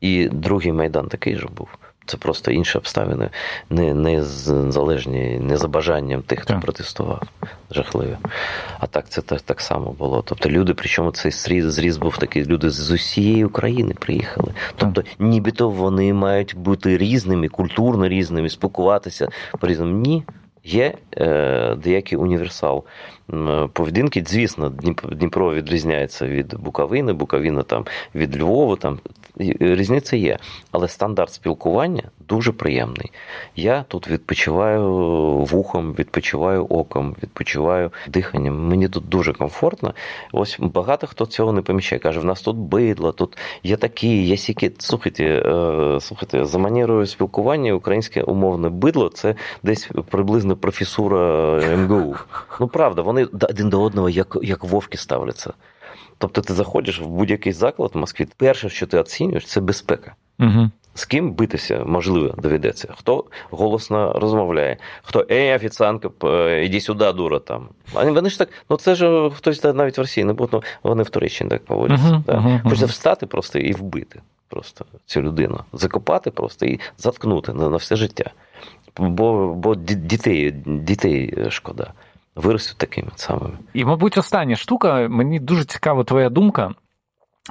І 0.00 0.28
другий 0.28 0.72
майдан 0.72 1.08
такий 1.08 1.36
же 1.36 1.46
був. 1.56 1.68
Це 2.08 2.16
просто 2.16 2.50
інші 2.50 2.78
обставини, 2.78 3.30
не 3.70 3.94
не 3.94 4.22
залежні, 4.22 5.38
не 5.42 5.56
за 5.56 5.68
бажанням 5.68 6.22
тих, 6.22 6.40
хто 6.40 6.54
так. 6.54 6.62
протестував. 6.62 7.22
Жахливі. 7.70 8.16
А 8.78 8.86
так 8.86 9.08
це 9.08 9.22
так 9.22 9.40
так 9.40 9.60
само 9.60 9.92
було. 9.92 10.22
Тобто 10.22 10.50
люди, 10.50 10.74
причому 10.74 11.10
цей 11.10 11.32
зріз, 11.32 11.64
зріз 11.64 11.96
був 11.96 12.18
такий, 12.18 12.44
люди 12.44 12.70
з 12.70 12.90
усієї 12.90 13.44
України 13.44 13.94
приїхали. 13.98 14.52
Тобто, 14.76 15.02
нібито 15.18 15.70
вони 15.70 16.12
мають 16.12 16.56
бути 16.56 16.98
різними, 16.98 17.48
культурно 17.48 18.08
різними, 18.08 18.48
спілкуватися 18.48 19.28
по 19.60 19.66
різному. 19.66 19.92
Ні. 19.92 20.24
Є 20.64 20.94
е, 21.16 21.74
деякий 21.74 22.18
універсал 22.18 22.84
поведінки. 23.72 24.24
Звісно, 24.26 24.68
Дніпро 25.12 25.54
відрізняється 25.54 26.26
від 26.26 26.54
Буковини, 26.54 27.12
Буковина 27.12 27.62
там 27.62 27.84
від 28.14 28.40
Львова. 28.40 28.76
Там 28.76 28.98
різниця 29.60 30.16
є, 30.16 30.38
але 30.70 30.88
стандарт 30.88 31.32
спілкування 31.32 32.02
дуже 32.28 32.52
приємний. 32.52 33.12
Я 33.56 33.84
тут 33.88 34.08
відпочиваю 34.08 34.92
вухом, 35.44 35.94
відпочиваю 35.98 36.64
оком, 36.64 37.16
відпочиваю 37.22 37.92
диханням. 38.08 38.68
Мені 38.68 38.88
тут 38.88 39.08
дуже 39.08 39.32
комфортно. 39.32 39.94
Ось 40.32 40.56
багато 40.60 41.06
хто 41.06 41.26
цього 41.26 41.52
не 41.52 41.62
помічає. 41.62 42.00
Каже, 42.00 42.20
в 42.20 42.24
нас 42.24 42.42
тут 42.42 42.56
бидло, 42.56 43.12
тут 43.12 43.38
є 43.62 43.76
такі, 43.76 44.22
є 44.22 44.36
сіки. 44.36 44.72
Слухайте, 44.78 45.24
е, 45.24 46.00
слухайте, 46.00 46.44
за 46.44 46.58
манерою 46.58 47.06
спілкування 47.06 47.72
українське 47.72 48.22
умовне 48.22 48.68
бидло 48.68 49.08
це 49.08 49.34
десь 49.62 49.90
приблизно 50.10 50.56
професура 50.56 51.18
МГУ. 51.76 52.16
Ну 52.60 52.68
правда, 52.68 53.02
вони 53.02 53.24
один 53.24 53.68
до 53.68 53.82
одного 53.82 54.08
як, 54.08 54.38
як 54.42 54.64
вовки 54.64 54.98
ставляться. 54.98 55.52
Тобто 56.18 56.40
ти 56.40 56.54
заходиш 56.54 57.00
в 57.00 57.06
будь-який 57.06 57.52
заклад 57.52 57.90
в 57.94 57.98
Москві, 57.98 58.26
перше, 58.36 58.68
що 58.68 58.86
ти 58.86 58.98
оцінюєш, 58.98 59.46
це 59.46 59.60
безпека. 59.60 60.14
Угу. 60.38 60.70
З 60.94 61.04
ким 61.04 61.32
битися 61.32 61.84
можливо 61.86 62.34
доведеться? 62.38 62.94
Хто 62.98 63.24
голосно 63.50 64.12
розмовляє, 64.12 64.76
хто 65.02 65.26
ей, 65.30 65.56
офіціантка, 65.56 66.08
іди 66.50 66.80
сюди, 66.80 67.12
дура 67.12 67.38
там. 67.38 67.68
Вони 67.92 68.30
ж 68.30 68.38
так, 68.38 68.48
ну 68.70 68.76
це 68.76 68.94
ж 68.94 69.30
хтось 69.34 69.64
навіть 69.64 69.98
в 69.98 70.00
Росії 70.00 70.24
не 70.24 70.32
буде, 70.32 70.50
ну, 70.52 70.62
вони 70.82 71.02
в 71.02 71.10
Туреччині 71.10 71.50
так 71.50 71.64
поводяться. 71.64 72.06
Uh-huh, 72.06 72.24
uh-huh, 72.24 72.62
Хочеться 72.62 72.86
встати 72.86 73.26
просто 73.26 73.58
і 73.58 73.72
вбити 73.72 74.20
просто 74.48 74.84
цю 75.06 75.22
людину, 75.22 75.60
закопати 75.72 76.30
просто 76.30 76.66
і 76.66 76.80
заткнути 76.96 77.52
на, 77.52 77.68
на 77.68 77.76
все 77.76 77.96
життя. 77.96 78.30
Бо 78.98 79.54
бо 79.54 79.74
дітей, 79.74 80.50
дітей 80.66 81.46
шкода 81.50 81.92
виростуть 82.34 82.78
такими 82.78 83.08
самими. 83.16 83.58
І, 83.74 83.84
мабуть, 83.84 84.18
остання 84.18 84.56
штука, 84.56 85.08
мені 85.08 85.40
дуже 85.40 85.64
цікава 85.64 86.04
твоя 86.04 86.30
думка. 86.30 86.74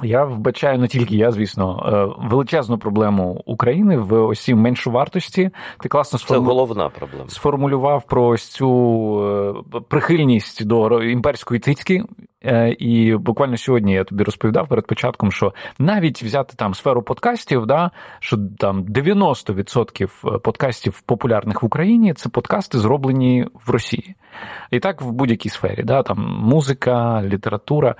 Я 0.02 0.24
вбачаю 0.24 0.78
не 0.78 0.88
тільки 0.88 1.16
я, 1.16 1.30
звісно, 1.30 1.82
е, 1.86 2.26
величезну 2.28 2.78
проблему 2.78 3.42
України 3.46 3.96
в 3.96 4.26
осі 4.26 4.54
меншовартості. 4.54 5.50
Ти 5.80 5.88
класно 5.88 6.18
сформу... 6.18 6.42
Це 6.42 6.48
головна 6.48 6.88
проблема. 6.88 7.28
сформулював 7.28 8.06
про 8.06 8.26
ось 8.26 8.48
цю 8.48 9.64
е, 9.74 9.80
прихильність 9.88 10.66
до 10.66 11.02
імперської 11.02 11.60
цицьки. 11.60 12.04
Е, 12.44 12.70
і 12.78 13.16
буквально 13.16 13.56
сьогодні 13.56 13.92
я 13.92 14.04
тобі 14.04 14.24
розповідав 14.24 14.68
перед 14.68 14.86
початком, 14.86 15.32
що 15.32 15.52
навіть 15.78 16.22
взяти 16.22 16.54
там 16.56 16.74
сферу 16.74 17.02
подкастів, 17.02 17.66
да, 17.66 17.90
що 18.20 18.38
там 18.58 18.84
90% 18.84 20.38
подкастів 20.38 21.00
популярних 21.00 21.62
в 21.62 21.66
Україні 21.66 22.14
це 22.14 22.28
подкасти, 22.28 22.78
зроблені 22.78 23.46
в 23.66 23.70
Росії. 23.70 24.14
І 24.70 24.80
так 24.80 25.02
в 25.02 25.10
будь-якій 25.10 25.48
сфері, 25.48 25.82
да, 25.82 26.02
там 26.02 26.38
музика, 26.40 27.22
література. 27.22 27.94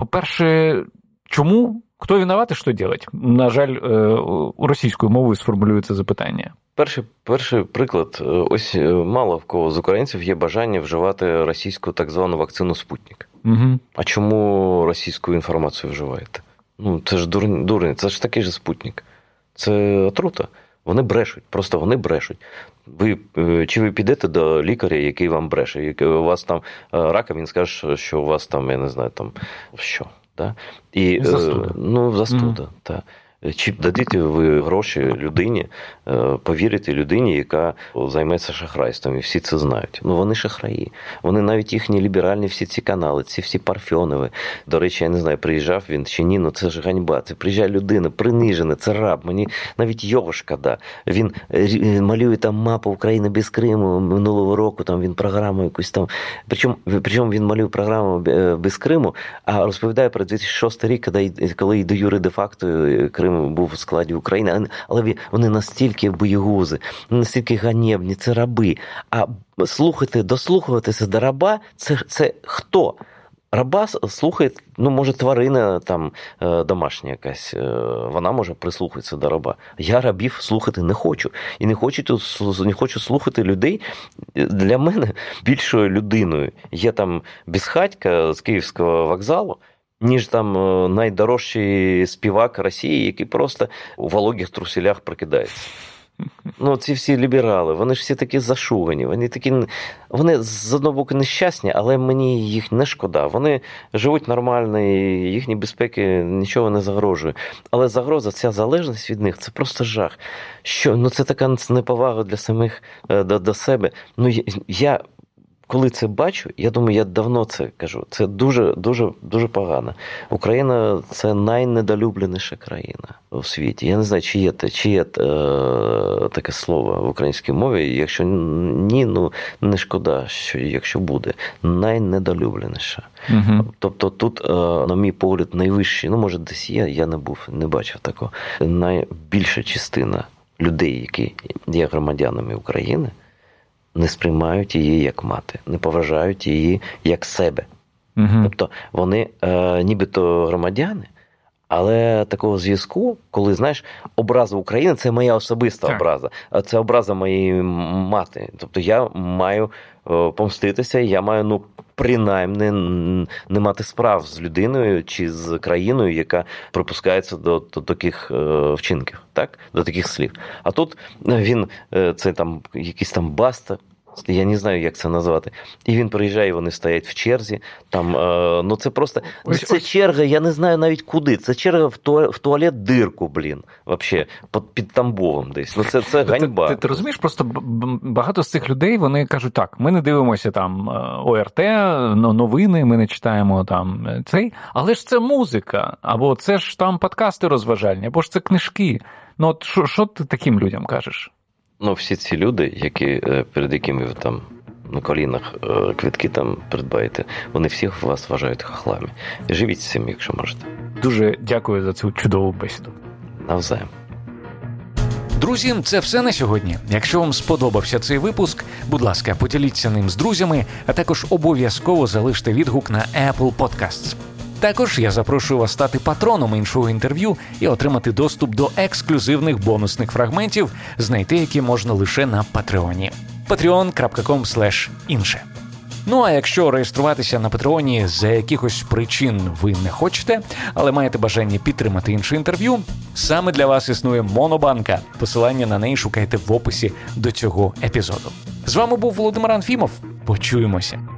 По-перше, 0.00 0.76
чому? 1.24 1.82
Хто 1.98 2.18
винуватий, 2.18 2.56
що 2.56 2.70
робити? 2.70 3.06
На 3.12 3.50
жаль, 3.50 3.74
е, 3.74 4.18
російською 4.58 5.10
мовою 5.10 5.36
сформулюється 5.36 5.94
запитання. 5.94 6.54
Перший 6.74 7.04
перший 7.24 7.64
приклад: 7.64 8.18
е, 8.20 8.24
ось 8.24 8.74
е, 8.74 8.92
мало 8.92 9.36
в 9.36 9.44
кого 9.44 9.70
з 9.70 9.78
українців 9.78 10.22
є 10.22 10.34
бажання 10.34 10.80
вживати 10.80 11.44
російську 11.44 11.92
так 11.92 12.10
звану 12.10 12.38
вакцину 12.38 12.74
Спутник. 12.74 13.28
Угу. 13.44 13.78
А 13.94 14.04
чому 14.04 14.84
російську 14.86 15.34
інформацію 15.34 15.90
вживаєте? 15.92 16.40
Ну 16.78 17.00
це 17.04 17.18
ж 17.18 17.28
дурні, 17.28 17.64
дурні, 17.64 17.94
це 17.94 18.08
ж 18.08 18.22
такий 18.22 18.42
же 18.42 18.52
спутник. 18.52 19.04
Це 19.54 19.98
отрута. 19.98 20.48
Вони 20.84 21.02
брешуть, 21.02 21.42
просто 21.50 21.78
вони 21.78 21.96
брешуть. 21.96 22.38
Ви 22.86 23.18
чи 23.66 23.80
ви 23.80 23.92
підете 23.92 24.28
до 24.28 24.62
лікаря, 24.62 24.96
який 24.96 25.28
вам 25.28 25.48
бреше, 25.48 25.84
який 25.84 26.08
у 26.08 26.24
вас 26.24 26.44
там 26.44 26.62
рака, 26.92 27.34
він 27.34 27.46
скаже, 27.46 27.96
що 27.96 28.20
у 28.20 28.24
вас 28.24 28.46
там, 28.46 28.70
я 28.70 28.76
не 28.76 28.88
знаю, 28.88 29.10
там 29.10 29.32
що. 29.74 30.06
Да? 30.36 30.54
І, 30.92 31.20
Застуда. 31.22 31.70
Ну, 31.76 32.12
застуда, 32.12 32.62
mm. 32.62 32.68
так. 32.82 33.00
Чи 33.56 33.72
дадите 33.72 34.22
ви 34.22 34.60
гроші 34.60 35.00
людині, 35.00 35.66
е, 36.08 36.38
повірите 36.42 36.92
людині, 36.92 37.36
яка 37.36 37.74
займеться 37.94 38.52
шахрайством, 38.52 39.16
і 39.16 39.20
всі 39.20 39.40
це 39.40 39.58
знають. 39.58 40.00
Ну 40.04 40.16
вони 40.16 40.34
шахраї. 40.34 40.92
Вони 41.22 41.40
навіть 41.40 41.72
їхні 41.72 42.00
ліберальні 42.00 42.46
всі 42.46 42.66
ці 42.66 42.80
канали, 42.80 43.22
ці 43.22 43.40
всі 43.40 43.58
парфьонові. 43.58 44.30
До 44.66 44.78
речі, 44.78 45.04
я 45.04 45.10
не 45.10 45.20
знаю, 45.20 45.38
приїжджав 45.38 45.84
він 45.88 46.06
чи 46.06 46.22
ні, 46.22 46.38
ну 46.38 46.50
це 46.50 46.70
ж 46.70 46.80
ганьба. 46.80 47.20
Це 47.20 47.34
приїжджає 47.34 47.68
людина, 47.68 48.10
принижена, 48.10 48.74
це 48.74 48.92
раб. 48.92 49.20
Мені 49.24 49.48
навіть 49.78 50.04
його 50.04 50.32
шкода. 50.32 50.78
Він 51.06 51.32
малює 52.00 52.36
там 52.36 52.54
мапу 52.54 52.90
України 52.90 53.28
без 53.28 53.50
Криму 53.50 54.00
минулого 54.00 54.56
року. 54.56 54.84
Там 54.84 55.00
він 55.00 55.14
програму 55.14 55.64
якусь 55.64 55.90
там. 55.90 56.08
Причому 56.48 56.76
причому 56.84 57.30
він 57.30 57.46
малює 57.46 57.68
програму 57.68 58.24
е, 58.28 58.56
без 58.56 58.76
Криму, 58.76 59.14
а 59.44 59.64
розповідає 59.64 60.08
про 60.08 60.24
2006 60.24 60.84
рік, 60.84 61.04
коли 61.04 61.32
коли 61.56 61.84
до 61.84 61.94
Юри 61.94 62.18
де 62.18 62.30
факто 62.30 62.66
е, 62.66 63.08
Крим. 63.08 63.29
Крим 63.30 63.54
був 63.54 63.70
у 63.74 63.76
складі 63.76 64.14
України, 64.14 64.68
але 64.88 65.14
вони 65.32 65.48
настільки 65.48 66.10
боєгузи, 66.10 66.78
настільки 67.10 67.56
ганебні, 67.56 68.14
це 68.14 68.34
раби. 68.34 68.76
А 69.10 69.26
слухати, 69.66 70.22
дослухуватися 70.22 71.06
до 71.06 71.20
раба 71.20 71.60
це, 71.76 71.98
це 72.08 72.32
хто? 72.42 72.94
Раба 73.52 73.86
слухає, 73.86 74.50
ну, 74.78 74.90
може, 74.90 75.12
тварина 75.12 75.80
там 75.80 76.12
е, 76.42 76.64
домашня 76.64 77.10
якась, 77.10 77.54
е, 77.54 77.62
вона 78.12 78.32
може 78.32 78.54
прислухатися 78.54 79.16
до 79.16 79.28
раба. 79.28 79.54
Я 79.78 80.00
рабів 80.00 80.38
слухати 80.40 80.82
не 80.82 80.94
хочу. 80.94 81.30
І 81.58 81.66
не 81.66 81.74
хочу 81.74 82.18
не 82.64 82.72
хочу 82.72 83.00
слухати 83.00 83.42
людей. 83.42 83.80
Для 84.34 84.78
мене 84.78 85.12
більшою 85.44 85.90
людиною 85.90 86.52
є 86.72 86.92
там 86.92 87.22
безхатька 87.46 88.32
з 88.32 88.40
Київського 88.40 89.06
вокзалу 89.06 89.56
ніж 90.00 90.28
там 90.28 90.56
е, 90.56 90.88
найдорожчий 90.88 92.06
співак 92.06 92.58
Росії, 92.58 93.06
який 93.06 93.26
просто 93.26 93.68
у 93.96 94.08
вологих 94.08 94.50
труселях 94.50 95.00
прокидається. 95.00 95.70
Ну, 96.58 96.76
ці 96.76 96.92
всі 96.92 97.16
ліберали, 97.16 97.74
вони 97.74 97.94
ж 97.94 98.00
всі 98.00 98.14
такі 98.14 98.38
зашугані, 98.38 99.06
вони 99.06 99.28
такі, 99.28 99.54
вони 100.08 100.42
з 100.42 100.74
одного 100.74 100.94
боку 100.94 101.14
нещасні, 101.14 101.72
але 101.74 101.98
мені 101.98 102.50
їх 102.50 102.72
не 102.72 102.86
шкода. 102.86 103.26
Вони 103.26 103.60
живуть 103.94 104.28
нормально, 104.28 104.80
і 104.80 104.92
їхній 105.32 105.56
безпеки 105.56 106.06
нічого 106.24 106.70
не 106.70 106.80
загрожує. 106.80 107.34
Але 107.70 107.88
загроза, 107.88 108.32
ця 108.32 108.50
залежність 108.50 109.10
від 109.10 109.20
них 109.20 109.38
це 109.38 109.50
просто 109.50 109.84
жах. 109.84 110.18
Що 110.62 110.96
ну 110.96 111.10
це 111.10 111.24
така 111.24 111.56
неповага 111.70 112.22
для 112.22 112.36
самих 112.36 112.82
е, 113.08 113.24
до, 113.24 113.38
до 113.38 113.54
себе. 113.54 113.90
Ну 114.16 114.30
я 114.68 115.00
коли 115.70 115.90
це 115.90 116.06
бачу, 116.06 116.50
я 116.56 116.70
думаю, 116.70 116.96
я 116.96 117.04
давно 117.04 117.44
це 117.44 117.70
кажу. 117.76 118.06
Це 118.10 118.26
дуже 118.26 118.74
дуже 118.76 119.08
дуже 119.22 119.48
погано. 119.48 119.94
Україна 120.30 121.02
це 121.10 121.34
найнедолюбленіша 121.34 122.56
країна 122.56 123.08
у 123.30 123.42
світі. 123.42 123.86
Я 123.86 123.96
не 123.96 124.02
знаю, 124.02 124.22
чи 124.22 124.38
є 124.38 124.52
чи 124.72 124.90
є 124.90 125.00
е, 125.02 125.04
таке 126.32 126.52
слово 126.52 127.02
в 127.02 127.08
українській 127.08 127.52
мові. 127.52 127.96
Якщо 127.96 128.24
ні, 128.24 129.04
ну 129.04 129.32
не 129.60 129.76
шкода, 129.76 130.24
що 130.26 130.58
якщо 130.58 130.98
буде 130.98 131.32
найнедолюбленіша. 131.62 133.02
Угу. 133.30 133.64
Тобто, 133.78 134.10
тут, 134.10 134.40
е, 134.44 134.52
на 134.88 134.96
мій 134.96 135.12
погляд, 135.12 135.48
найвищий, 135.52 136.10
ну 136.10 136.16
може, 136.16 136.38
десь 136.38 136.70
є, 136.70 136.88
я 136.88 137.06
не 137.06 137.16
був, 137.16 137.38
не 137.48 137.66
бачив 137.66 138.00
такого. 138.00 138.30
Найбільша 138.60 139.62
частина 139.62 140.24
людей, 140.60 141.00
які 141.00 141.34
є 141.66 141.86
громадянами 141.86 142.54
України 142.54 143.10
не 143.94 144.08
сприймають 144.08 144.74
її 144.74 145.02
як 145.02 145.24
мати, 145.24 145.58
не 145.66 145.78
поважають 145.78 146.46
її 146.46 146.80
як 147.04 147.24
себе. 147.24 147.64
Угу. 148.16 148.40
Тобто 148.42 148.70
вони 148.92 149.28
е, 149.42 149.82
нібито 149.84 150.46
громадяни, 150.46 151.04
Але 151.68 152.24
такого 152.24 152.58
зв'язку, 152.58 153.16
коли 153.30 153.54
знаєш, 153.54 153.84
образа 154.16 154.56
України 154.56 154.94
це 154.94 155.10
моя 155.10 155.34
особиста 155.34 155.86
Так. 155.86 155.96
образа, 155.96 156.30
а 156.50 156.62
це 156.62 156.78
образа 156.78 157.14
моєї 157.14 157.52
мати. 157.62 158.48
Тобто 158.56 158.80
я 158.80 159.08
маю 159.14 159.70
помститися, 160.36 160.98
я 160.98 161.20
маю 161.20 161.44
ну 161.44 161.62
принаймні 161.94 162.70
не 163.48 163.60
мати 163.60 163.84
справ 163.84 164.26
з 164.26 164.40
людиною 164.40 165.04
чи 165.04 165.32
з 165.32 165.58
країною, 165.58 166.14
яка 166.14 166.44
припускається 166.70 167.36
до, 167.36 167.62
до 167.72 167.80
таких 167.80 168.30
е, 168.30 168.74
вчинків, 168.74 169.22
так 169.32 169.58
до 169.74 169.84
таких 169.84 170.06
слів. 170.06 170.32
А 170.62 170.70
тут 170.70 170.96
він 171.26 171.68
е, 171.94 172.14
це 172.14 172.32
там 172.32 172.62
якийсь 172.74 173.12
там 173.12 173.30
баста. 173.30 173.78
Я 174.28 174.44
не 174.44 174.56
знаю, 174.56 174.80
як 174.80 174.96
це 174.96 175.08
назвати. 175.08 175.50
І 175.86 175.96
він 175.96 176.08
приїжджає, 176.08 176.52
вони 176.52 176.70
стоять 176.70 177.06
в 177.06 177.14
черзі. 177.14 177.60
Там, 177.90 178.16
е, 178.16 178.62
ну 178.64 178.76
це 178.76 178.90
просто 178.90 179.22
Ось- 179.44 179.66
це 179.66 179.76
ось- 179.76 179.86
черга, 179.86 180.22
я 180.22 180.40
не 180.40 180.52
знаю 180.52 180.78
навіть 180.78 181.02
куди. 181.02 181.36
Це 181.36 181.54
черга 181.54 181.86
в, 181.86 181.98
туа- 182.04 182.28
в 182.30 182.38
туалет 182.38 182.82
дирку, 182.82 183.28
блін. 183.28 183.62
Вообще, 183.86 184.26
під, 184.52 184.62
під 184.74 184.92
Тамбовом 184.92 185.52
десь. 185.52 185.76
Ну 185.76 185.84
це, 185.84 186.02
це 186.02 186.24
ганьба. 186.24 186.68
ти, 186.68 186.76
ти 186.76 186.88
розумієш, 186.88 187.16
просто 187.16 187.44
багато 188.02 188.42
з 188.42 188.50
цих 188.50 188.70
людей 188.70 188.98
вони 188.98 189.26
кажуть 189.26 189.52
так: 189.52 189.80
ми 189.80 189.90
не 189.90 190.02
дивимося 190.02 190.50
там 190.50 190.90
е, 190.90 190.92
ОРТ, 191.24 191.58
новини, 192.16 192.84
ми 192.84 192.96
не 192.96 193.06
читаємо 193.06 193.64
там 193.64 194.06
е, 194.06 194.22
цей, 194.26 194.52
але 194.74 194.94
ж 194.94 195.06
це 195.06 195.18
музика, 195.18 195.96
або 196.02 196.34
це 196.34 196.58
ж 196.58 196.78
там 196.78 196.98
подкасти 196.98 197.48
розважальні, 197.48 198.06
або 198.06 198.22
ж 198.22 198.30
це 198.30 198.40
книжки. 198.40 199.00
Ну, 199.38 199.48
от 199.48 199.64
що 199.88 200.06
ти 200.06 200.24
таким 200.24 200.60
людям 200.60 200.86
кажеш? 200.86 201.32
Ну, 201.82 201.92
всі 201.92 202.16
ці 202.16 202.36
люди, 202.36 202.72
які, 202.76 203.06
е, 203.06 203.44
перед 203.52 203.72
якими 203.72 204.04
ви 204.04 204.14
там 204.14 204.42
на 204.92 205.00
колінах 205.00 205.54
е, 205.62 205.94
квитки 205.94 206.28
там 206.28 206.56
придбаєте, 206.70 207.24
вони 207.52 207.68
всіх 207.68 208.02
вас 208.02 208.30
вважають 208.30 208.62
хахлами. 208.62 209.08
Живіть 209.48 209.80
з 209.80 209.90
цим, 209.90 210.08
якщо 210.08 210.32
можете. 210.36 210.66
Дуже 211.02 211.36
дякую 211.40 211.82
за 211.84 211.92
цю 211.92 212.12
чудову 212.12 212.52
бесіду. 212.52 212.90
Навзаєм. 213.48 213.88
Друзі, 215.40 215.74
це 215.84 216.00
все 216.00 216.22
на 216.22 216.32
сьогодні. 216.32 216.78
Якщо 216.88 217.20
вам 217.20 217.32
сподобався 217.32 217.98
цей 217.98 218.18
випуск, 218.18 218.64
будь 218.88 219.02
ласка, 219.02 219.34
поділіться 219.34 219.90
ним 219.90 220.10
з 220.10 220.16
друзями, 220.16 220.64
а 220.86 220.92
також 220.92 221.26
обов'язково 221.30 222.06
залиште 222.06 222.52
відгук 222.52 222.90
на 222.90 222.98
Apple 222.98 223.54
Podcasts. 223.54 224.14
Також 224.60 224.98
я 224.98 225.10
запрошую 225.10 225.60
вас 225.60 225.72
стати 225.72 225.98
патроном 225.98 226.56
іншого 226.56 226.90
інтерв'ю 226.90 227.36
і 227.60 227.68
отримати 227.68 228.12
доступ 228.12 228.54
до 228.54 228.70
ексклюзивних 228.76 229.64
бонусних 229.64 230.12
фрагментів, 230.12 230.72
знайти 230.98 231.36
які 231.36 231.60
можна 231.60 231.92
лише 231.92 232.26
на 232.26 232.44
Патреоні. 232.52 233.12
patreon.com 233.48 234.88
інше. 235.08 235.42
Ну 236.06 236.22
а 236.22 236.30
якщо 236.30 236.70
реєструватися 236.70 237.38
на 237.38 237.48
Патреоні 237.48 238.06
за 238.06 238.28
якихось 238.28 238.82
причин 238.82 239.40
ви 239.62 239.74
не 239.84 239.90
хочете, 239.90 240.40
але 240.74 240.92
маєте 240.92 241.18
бажання 241.18 241.58
підтримати 241.58 242.12
інше 242.12 242.36
інтерв'ю, 242.36 242.78
саме 243.14 243.52
для 243.52 243.66
вас 243.66 243.88
існує 243.88 244.22
Монобанка. 244.22 245.00
Посилання 245.18 245.66
на 245.66 245.78
неї 245.78 245.96
шукайте 245.96 246.36
в 246.36 246.52
описі 246.52 246.92
до 247.16 247.32
цього 247.32 247.74
епізоду. 247.82 248.32
З 248.66 248.76
вами 248.76 248.96
був 248.96 249.14
Володимир 249.14 249.52
Анфімов. 249.52 249.90
Почуємося. 250.24 251.09